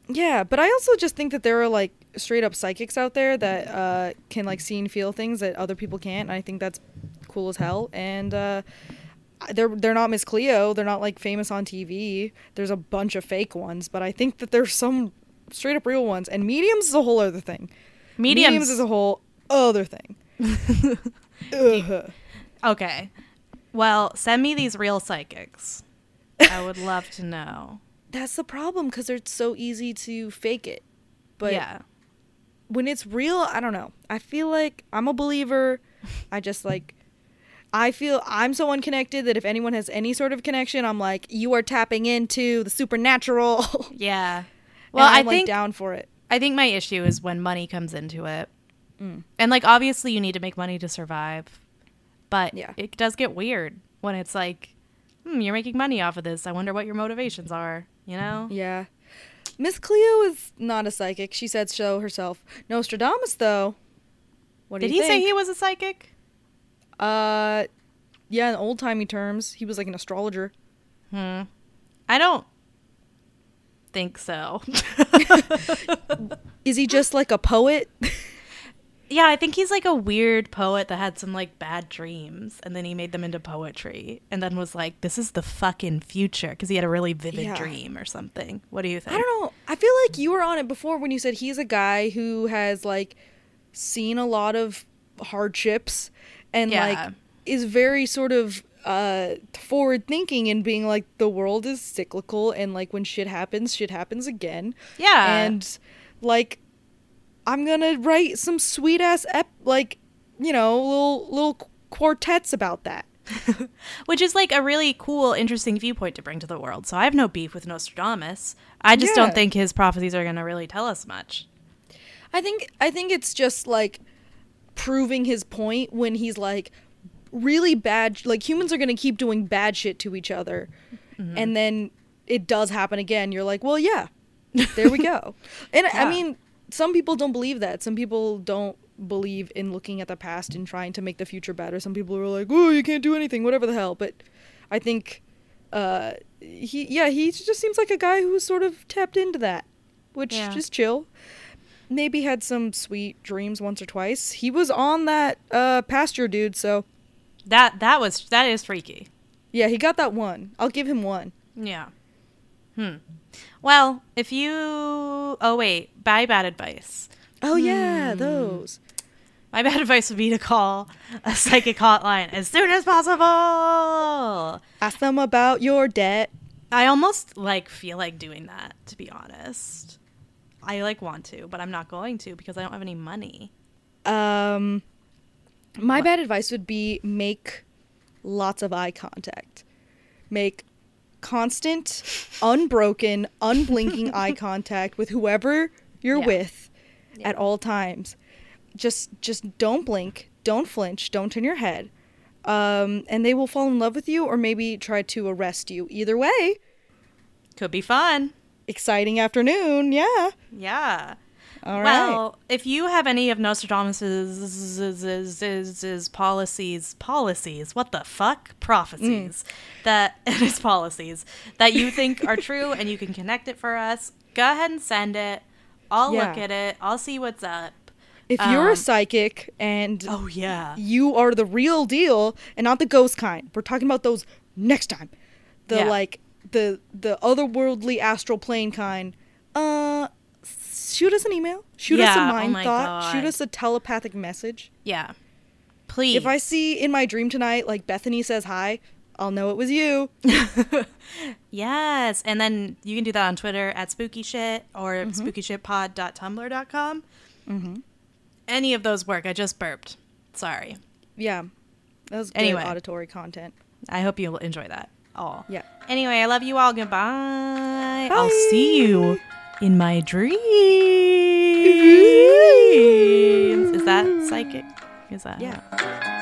Yeah, 0.10 0.44
but 0.44 0.60
I 0.60 0.68
also 0.72 0.96
just 0.96 1.16
think 1.16 1.32
that 1.34 1.44
there 1.44 1.62
are 1.62 1.68
like 1.68 1.92
straight 2.16 2.44
up 2.44 2.56
psychics 2.56 2.98
out 2.98 3.14
there 3.14 3.38
that 3.38 3.68
uh, 3.68 4.14
can 4.30 4.46
like 4.46 4.60
see 4.62 4.80
and 4.80 4.90
feel 4.92 5.12
things 5.12 5.40
that 5.42 5.56
other 5.56 5.76
people 5.76 6.00
can't. 6.00 6.30
And 6.30 6.36
I 6.38 6.42
think 6.42 6.60
that's 6.60 6.80
cool 7.28 7.50
as 7.50 7.58
hell. 7.58 7.90
And 7.94 8.34
uh, 8.34 8.62
they're 9.52 9.70
they're 9.70 9.94
not 9.94 10.10
Miss 10.10 10.26
Cleo. 10.26 10.74
They're 10.74 10.86
not 10.86 11.02
like 11.02 11.20
famous 11.20 11.52
on 11.52 11.66
TV. 11.66 12.32
There's 12.56 12.70
a 12.70 12.76
bunch 12.76 13.16
of 13.16 13.24
fake 13.24 13.56
ones, 13.56 13.88
but 13.88 14.02
I 14.02 14.12
think 14.12 14.38
that 14.40 14.52
there's 14.52 14.74
some 14.74 15.12
straight 15.52 15.76
up 15.76 15.86
real 15.86 16.06
ones. 16.06 16.28
And 16.28 16.46
mediums 16.46 16.88
is 16.88 16.94
a 16.94 17.02
whole 17.02 17.20
other 17.20 17.40
thing. 17.40 17.70
Mediums, 18.18 18.70
is 18.70 18.80
a 18.80 18.88
whole 18.88 19.22
other 19.50 19.86
thing. 19.86 20.16
Okay. 22.64 23.12
Well, 23.74 24.16
send 24.16 24.42
me 24.42 24.56
these 24.56 24.76
real 24.76 25.00
psychics. 25.00 25.84
I 26.40 26.64
would 26.64 26.78
love 26.78 27.10
to 27.12 27.24
know. 27.24 27.80
That's 28.12 28.36
the 28.36 28.44
problem 28.44 28.88
because 28.88 29.10
it's 29.10 29.32
so 29.32 29.56
easy 29.56 29.94
to 29.94 30.32
fake 30.32 30.66
it. 30.66 30.84
But 31.38 31.54
yeah. 31.54 31.80
when 32.68 32.88
it's 32.88 33.06
real, 33.06 33.38
I 33.38 33.60
don't 33.60 33.74
know. 33.74 33.92
I 34.10 34.18
feel 34.18 34.50
like 34.50 34.84
I'm 34.92 35.08
a 35.08 35.14
believer. 35.14 35.80
I 36.32 36.40
just 36.40 36.66
like 36.66 36.96
I 37.74 37.92
feel 37.92 38.22
I'm 38.26 38.54
so 38.54 38.72
unconnected 38.72 39.26
that 39.26 39.38
if 39.38 39.46
anyone 39.46 39.74
has 39.74 39.90
any 39.90 40.14
sort 40.14 40.32
of 40.34 40.42
connection, 40.44 40.86
I'm 40.86 41.00
like, 41.00 41.26
you 41.30 41.54
are 41.54 41.62
tapping 41.62 42.06
into 42.06 42.64
the 42.64 42.70
supernatural. 42.70 43.66
Yeah. 43.92 44.44
well, 44.92 45.04
Well, 45.04 45.14
I 45.14 45.20
I'm 45.20 45.26
like 45.26 45.34
think 45.36 45.48
down 45.48 45.72
for 45.74 45.94
it. 45.94 46.08
I 46.32 46.40
think 46.40 46.56
my 46.56 46.66
issue 46.66 47.04
is 47.04 47.22
when 47.22 47.42
money 47.42 47.68
comes 47.68 47.94
into 47.94 48.26
it. 48.26 48.50
Mm. 49.02 49.24
And 49.38 49.52
like 49.52 49.64
obviously 49.66 50.12
you 50.12 50.22
need 50.22 50.34
to 50.34 50.40
make 50.40 50.58
money 50.58 50.80
to 50.80 50.88
survive. 50.90 51.60
But 52.30 52.54
Yeah. 52.54 52.74
it 52.78 52.96
does 52.98 53.16
get 53.16 53.36
weird 53.36 53.80
when 54.02 54.16
it's 54.16 54.34
like, 54.36 54.70
hmm, 55.26 55.42
you're 55.42 55.54
making 55.54 55.78
money 55.78 56.02
off 56.02 56.18
of 56.18 56.24
this. 56.24 56.48
I 56.48 56.52
wonder 56.52 56.74
what 56.74 56.86
your 56.86 56.96
motivations 56.96 57.52
are, 57.52 57.86
you 58.06 58.18
know? 58.18 58.48
Yeah. 58.50 58.86
Miss 59.58 59.80
Cleo 59.80 60.22
is 60.24 60.52
not 60.58 60.86
a 60.88 60.92
psychic. 60.92 61.34
She 61.34 61.48
said 61.48 61.70
so 61.70 62.00
herself. 62.00 62.44
Nostradamus, 62.70 63.36
though. 63.36 63.76
What 64.68 64.82
do 64.82 64.88
Did 64.88 64.94
he 64.94 65.00
think? 65.02 65.12
say 65.12 65.20
he 65.22 65.34
was 65.34 65.50
a 65.50 65.56
psychic? 65.56 66.14
Uh, 67.00 67.66
yeah, 68.30 68.50
in 68.50 68.56
old 68.56 68.80
timey 68.80 69.06
terms, 69.06 69.54
he 69.54 69.66
was 69.66 69.78
like 69.78 69.88
an 69.88 69.96
astrologer. 69.96 70.52
Hmm. 71.12 71.44
I 72.10 72.18
don't 72.18 72.46
think 73.94 74.18
so. 74.18 74.62
Is 76.66 76.76
he 76.76 76.88
just 76.88 77.14
like 77.14 77.32
a 77.32 77.38
poet? 77.38 77.90
yeah, 79.10 79.26
I 79.28 79.36
think 79.38 79.56
he's 79.56 79.72
like 79.72 79.86
a 79.86 79.96
weird 79.96 80.52
poet 80.52 80.88
that 80.90 80.98
had 80.98 81.18
some 81.18 81.34
like 81.34 81.58
bad 81.60 81.88
dreams 81.90 82.60
and 82.64 82.76
then 82.76 82.84
he 82.86 82.94
made 82.94 83.12
them 83.14 83.24
into 83.24 83.40
poetry 83.40 84.22
and 84.30 84.44
then 84.44 84.56
was 84.58 84.76
like, 84.76 85.00
this 85.02 85.18
is 85.18 85.32
the 85.32 85.42
fucking 85.42 86.02
future 86.02 86.50
because 86.50 86.70
he 86.70 86.76
had 86.76 86.84
a 86.84 86.90
really 86.90 87.14
vivid 87.14 87.46
Yeah. 87.46 87.56
dream 87.56 87.98
or 87.98 88.06
something. 88.06 88.62
What 88.70 88.82
do 88.82 88.90
you 88.90 89.00
think? 89.00 89.16
I 89.16 89.20
don't 89.22 89.42
know. 89.42 89.54
I 89.68 89.76
feel 89.76 89.94
like 90.06 90.18
you 90.18 90.32
were 90.32 90.42
on 90.42 90.58
it 90.58 90.68
before 90.68 90.98
when 90.98 91.12
you 91.12 91.20
said 91.20 91.36
he's 91.36 91.58
a 91.58 91.66
guy 91.66 92.10
who 92.10 92.48
has 92.48 92.84
like 92.84 93.16
seen 93.72 94.18
a 94.18 94.26
lot 94.26 94.56
of 94.56 94.86
hardships 95.22 96.12
and 96.58 96.72
Yeah. 96.72 96.88
like 96.88 97.14
is 97.46 97.64
very 97.66 98.06
sort 98.06 98.32
of 98.32 98.64
uh 98.86 99.36
forward 99.54 100.08
thinking 100.08 100.48
and 100.50 100.64
being 100.64 100.86
like 100.88 101.06
the 101.18 101.28
world 101.30 101.66
is 101.66 101.82
cyclical 101.82 102.52
and 102.52 102.74
like 102.74 102.94
when 102.94 103.04
shit 103.04 103.28
happens 103.28 103.76
shit 103.76 103.90
happens 103.92 104.28
again 104.28 104.74
Yeah. 104.98 105.42
and 105.46 105.78
like 106.22 106.60
i'm 107.46 107.66
gonna 107.66 107.98
write 108.00 108.38
some 108.40 108.60
sweet 108.60 109.02
ass 109.02 109.26
ep 109.34 109.48
like 109.66 109.98
you 110.40 110.54
know 110.54 110.76
little 110.82 111.30
little 111.30 111.54
qu- 111.56 111.68
quartets 111.90 112.54
about 112.54 112.84
that 112.84 113.06
Which 114.06 114.22
is 114.22 114.34
like 114.36 114.54
a 114.54 114.62
really 114.62 114.96
cool, 114.98 115.34
interesting 115.34 115.78
viewpoint 115.78 116.16
to 116.16 116.22
bring 116.22 116.40
to 116.40 116.48
the 116.48 116.58
world. 116.58 116.88
So 116.88 116.96
I 116.96 117.04
have 117.04 117.14
no 117.14 117.28
beef 117.28 117.54
with 117.54 117.68
Nostradamus. 117.68 118.56
I 118.80 118.96
just 118.96 119.12
Yeah. 119.18 119.26
don't 119.26 119.36
think 119.36 119.54
his 119.54 119.74
prophecies 119.74 120.16
are 120.16 120.24
going 120.24 120.38
to 120.38 120.44
really 120.44 120.66
tell 120.66 120.86
us 120.86 121.06
much. 121.06 121.46
I 122.32 122.40
think 122.40 122.70
I 122.80 122.90
think 122.90 123.12
it's 123.12 123.34
just 123.34 123.68
like 123.68 124.00
proving 124.78 125.26
his 125.26 125.44
point 125.44 125.92
when 125.92 126.16
he's 126.16 126.38
like 126.38 126.72
really 127.32 127.76
bad 127.76 128.26
like 128.26 128.48
humans 128.48 128.72
are 128.72 128.78
going 128.78 128.88
to 128.88 128.94
keep 128.96 129.18
doing 129.18 129.46
bad 129.46 129.76
shit 129.76 130.00
to 130.00 130.16
each 130.16 130.32
other 130.32 130.70
Mm-hmm. 131.20 131.36
and 131.36 131.56
then 131.58 131.90
it 132.28 132.46
does 132.46 132.70
happen 132.70 133.00
again 133.00 133.32
you're 133.32 133.44
like 133.44 133.64
well 133.64 133.80
yeah 133.80 134.08
there 134.76 134.90
we 134.90 135.00
go. 135.00 135.34
And 135.74 135.86
Yeah. 135.92 136.04
I 136.06 136.10
mean, 136.10 136.38
some 136.72 136.94
people 136.94 137.16
don't 137.16 137.32
believe 137.32 137.60
that. 137.60 137.84
Some 137.84 137.96
people 137.96 138.38
don't 138.40 138.78
believe 139.08 139.52
in 139.56 139.72
looking 139.74 140.00
at 140.02 140.08
the 140.08 140.16
past 140.16 140.56
and 140.56 140.66
trying 140.66 140.94
to 140.94 141.02
make 141.02 141.18
the 141.18 141.26
future 141.26 141.54
better. 141.54 141.80
Some 141.80 141.94
people 141.94 142.16
are 142.18 142.28
like, 142.28 142.48
"Oh, 142.50 142.70
you 142.70 142.82
can't 142.82 143.04
do 143.04 143.16
anything, 143.16 143.44
whatever 143.44 143.66
the 143.68 143.74
hell." 143.74 143.94
But 143.94 144.14
I 144.72 144.80
think 144.80 145.22
uh 145.74 146.14
he 146.40 146.88
yeah, 146.90 147.10
he 147.10 147.32
just 147.32 147.60
seems 147.60 147.78
like 147.78 147.92
a 147.92 147.98
guy 147.98 148.22
who's 148.22 148.44
sort 148.46 148.64
of 148.64 148.88
tapped 148.88 149.18
into 149.18 149.38
that, 149.40 149.66
which 150.14 150.34
Yeah. 150.34 150.56
is 150.56 150.70
chill. 150.70 151.06
Maybe 151.90 152.22
had 152.24 152.44
some 152.44 152.74
sweet 152.74 153.22
dreams 153.24 153.62
once 153.62 153.82
or 153.82 153.86
twice. 153.86 154.32
He 154.34 154.52
was 154.52 154.70
on 154.70 155.06
that 155.06 155.38
uh 155.52 155.82
pasture 155.84 156.28
dude, 156.28 156.56
so 156.56 156.84
That 157.46 157.80
that 157.80 158.00
was 158.02 158.26
that 158.30 158.44
is 158.46 158.64
freaky. 158.66 159.08
yeah, 159.52 159.68
he 159.70 159.78
got 159.78 159.98
that 159.98 160.14
one. 160.14 160.52
I'll 160.60 160.70
give 160.70 160.88
him 160.88 161.02
one. 161.04 161.32
Yeah. 161.56 161.88
Hmm. 162.76 162.96
Well, 163.62 164.04
if 164.16 164.32
you 164.32 164.52
oh 164.54 165.56
wait, 165.58 166.04
buy 166.04 166.26
bad 166.26 166.46
advice. 166.46 167.10
Oh 167.42 167.56
yeah, 167.56 168.14
those. 168.16 168.80
My 169.54 169.64
bad 169.64 169.80
advice 169.86 170.10
would 170.10 170.18
be 170.18 170.30
to 170.30 170.38
call 170.38 170.90
a 171.24 171.34
psychic 171.36 171.78
hotline 171.78 172.32
as 172.34 172.48
soon 172.50 172.70
as 172.70 172.84
possible. 172.84 174.62
Ask 174.82 175.00
them 175.00 175.18
about 175.18 175.62
your 175.62 175.88
debt. 175.88 176.30
I 176.72 176.86
almost 176.88 177.38
like 177.38 177.70
feel 177.70 177.98
like 177.98 178.20
doing 178.20 178.48
that, 178.48 178.74
to 178.88 178.98
be 178.98 179.10
honest. 179.10 180.00
I 180.64 180.82
like 180.82 181.02
want 181.02 181.26
to, 181.26 181.48
but 181.48 181.62
I'm 181.62 181.72
not 181.72 181.88
going 181.88 182.18
to 182.20 182.36
because 182.36 182.58
I 182.58 182.62
don't 182.64 182.72
have 182.72 182.82
any 182.82 182.96
money. 182.96 183.52
Um, 184.06 184.82
my 185.78 185.98
What? 186.00 186.06
bad 186.06 186.20
advice 186.20 186.52
would 186.52 186.66
be 186.68 187.00
make 187.04 187.64
lots 188.24 188.62
of 188.62 188.74
eye 188.74 188.92
contact. 188.92 189.64
Make 190.30 190.66
constant, 191.22 192.04
unbroken, 192.42 193.28
unblinking 193.42 194.14
eye 194.14 194.32
contact 194.48 194.98
with 194.98 195.10
whoever 195.10 195.72
you're 196.02 196.20
Yeah. 196.20 196.26
with 196.26 196.70
Yeah. 197.18 197.30
at 197.30 197.36
all 197.36 197.58
times. 197.58 198.16
Just 198.76 199.10
just 199.22 199.58
don't 199.58 199.86
blink, 199.86 200.30
don't 200.44 200.68
flinch, 200.68 201.10
don't 201.12 201.32
turn 201.32 201.44
your 201.44 201.56
head. 201.56 201.90
Um, 202.46 203.04
and 203.10 203.26
they 203.26 203.34
will 203.34 203.48
fall 203.48 203.68
in 203.68 203.78
love 203.80 203.94
with 203.96 204.08
you 204.08 204.26
or 204.26 204.38
maybe 204.38 204.78
try 204.78 205.02
to 205.02 205.28
arrest 205.28 205.70
you. 205.72 205.88
Either 205.90 206.18
way, 206.18 206.58
Could 207.58 207.72
be 207.72 207.82
fun. 207.82 208.34
Exciting 208.68 209.20
afternoon. 209.20 209.92
Yeah. 209.92 210.32
Yeah. 210.52 211.16
All 211.64 211.82
right. 211.82 211.84
well, 211.84 212.38
if 212.48 212.66
you 212.66 212.88
have 212.88 213.08
any 213.08 213.30
of 213.30 213.40
Nostradamus's 213.40 214.80
policies, 216.10 216.94
policies, 216.96 217.76
what 217.76 217.92
the 217.92 218.04
fuck, 218.06 218.60
prophecies 218.60 219.44
that 219.84 220.20
his 220.26 220.60
policies 220.60 221.26
that 221.58 221.74
you 221.74 221.92
think 221.92 222.26
are 222.26 222.38
true, 222.38 222.72
and 222.72 222.90
you 222.90 222.98
can 222.98 223.14
connect 223.14 223.48
it 223.48 223.58
for 223.58 223.76
us, 223.76 224.14
go 224.34 224.52
ahead 224.52 224.72
and 224.72 224.82
send 224.82 225.16
it. 225.16 225.42
I'll 225.90 226.14
look 226.14 226.38
at 226.38 226.52
it. 226.52 226.78
I'll 226.82 226.98
see 226.98 227.20
what's 227.20 227.44
up. 227.44 227.74
if 228.30 228.40
you're 228.52 228.68
a 228.68 228.72
um, 228.72 228.76
psychic 228.76 229.54
and 229.60 230.06
Oh 230.08 230.28
yeah, 230.28 230.76
you 230.78 231.16
are 231.16 231.34
the 231.34 231.46
real 231.46 231.86
deal 231.86 232.36
and 232.56 232.66
not 232.66 232.80
the 232.80 232.86
ghost 232.86 233.18
kind. 233.18 233.50
We're 233.56 233.62
talking 233.62 233.88
about 233.88 234.04
those 234.04 234.26
next 234.56 234.88
time. 234.88 235.10
The 235.68 235.78
Yeah. 235.78 235.90
like 235.90 236.20
the 236.52 236.80
the 236.94 237.18
otherworldly 237.22 238.00
astral 238.00 238.38
plane 238.38 238.72
kind. 238.72 239.16
Uh 239.56 240.08
shoot 240.44 241.14
us 241.14 241.26
an 241.26 241.34
email. 241.34 241.64
Shoot 241.78 242.00
us 242.00 242.16
a 242.16 242.20
Yeah, 242.20 242.30
oh 242.30 242.34
mind 242.34 242.54
my 242.54 242.64
thought. 242.64 243.12
Shoot 243.12 243.26
us 243.26 243.40
a 243.42 243.48
telepathic 243.48 244.14
message. 244.16 244.72
yeah. 244.84 245.12
Please. 245.88 246.18
If 246.18 246.26
I 246.28 246.38
see 246.38 246.74
in 246.78 246.92
my 246.92 247.06
dream 247.06 247.30
tonight 247.30 247.66
like 247.66 247.88
Bethany 247.88 248.22
says 248.22 248.44
hi, 248.44 248.80
I'll 249.18 249.32
know 249.32 249.50
it 249.52 249.58
was 249.58 249.72
you. 249.72 250.10
yes, 251.50 252.22
and 252.26 252.40
then 252.40 252.76
you 252.84 252.96
can 252.96 253.04
do 253.04 253.12
that 253.14 253.28
on 253.28 253.36
Twitter 253.36 253.70
at 253.70 253.92
spooky 253.92 254.22
shit 254.22 254.66
or 254.76 254.94
Mm-hmm. 254.96 255.28
spookyshitpod.tumblr.com. 255.28 257.04
Mm-hmm. 257.50 257.76
Any 258.48 258.74
of 258.74 258.84
those 258.84 259.08
work. 259.08 259.26
I 259.26 259.34
just 259.34 259.60
burped. 259.60 259.98
Sorry. 260.34 260.78
Yeah. 261.16 261.44
That 262.12 262.18
was 262.18 262.30
good 262.32 262.40
Anyway. 262.40 262.64
auditory 262.64 263.08
content. 263.08 263.54
I 263.90 264.02
hope 264.02 264.20
you'll 264.20 264.38
enjoy 264.38 264.68
that 264.68 264.90
all. 265.18 265.46
Yeah. 265.50 265.64
Anyway, 265.90 266.16
I 266.16 266.26
love 266.26 266.44
you 266.44 266.58
all. 266.58 266.74
Goodbye. 266.74 268.08
Bye. 268.10 268.16
I'll 268.16 268.30
see 268.50 268.78
you 268.82 269.20
in 269.62 269.78
my 269.78 270.02
dreams. 270.02 270.38
Is 273.76 273.86
that 273.86 274.06
psychic? 274.30 274.66
Is 275.10 275.24
that? 275.24 275.40
Yeah. 275.42 276.14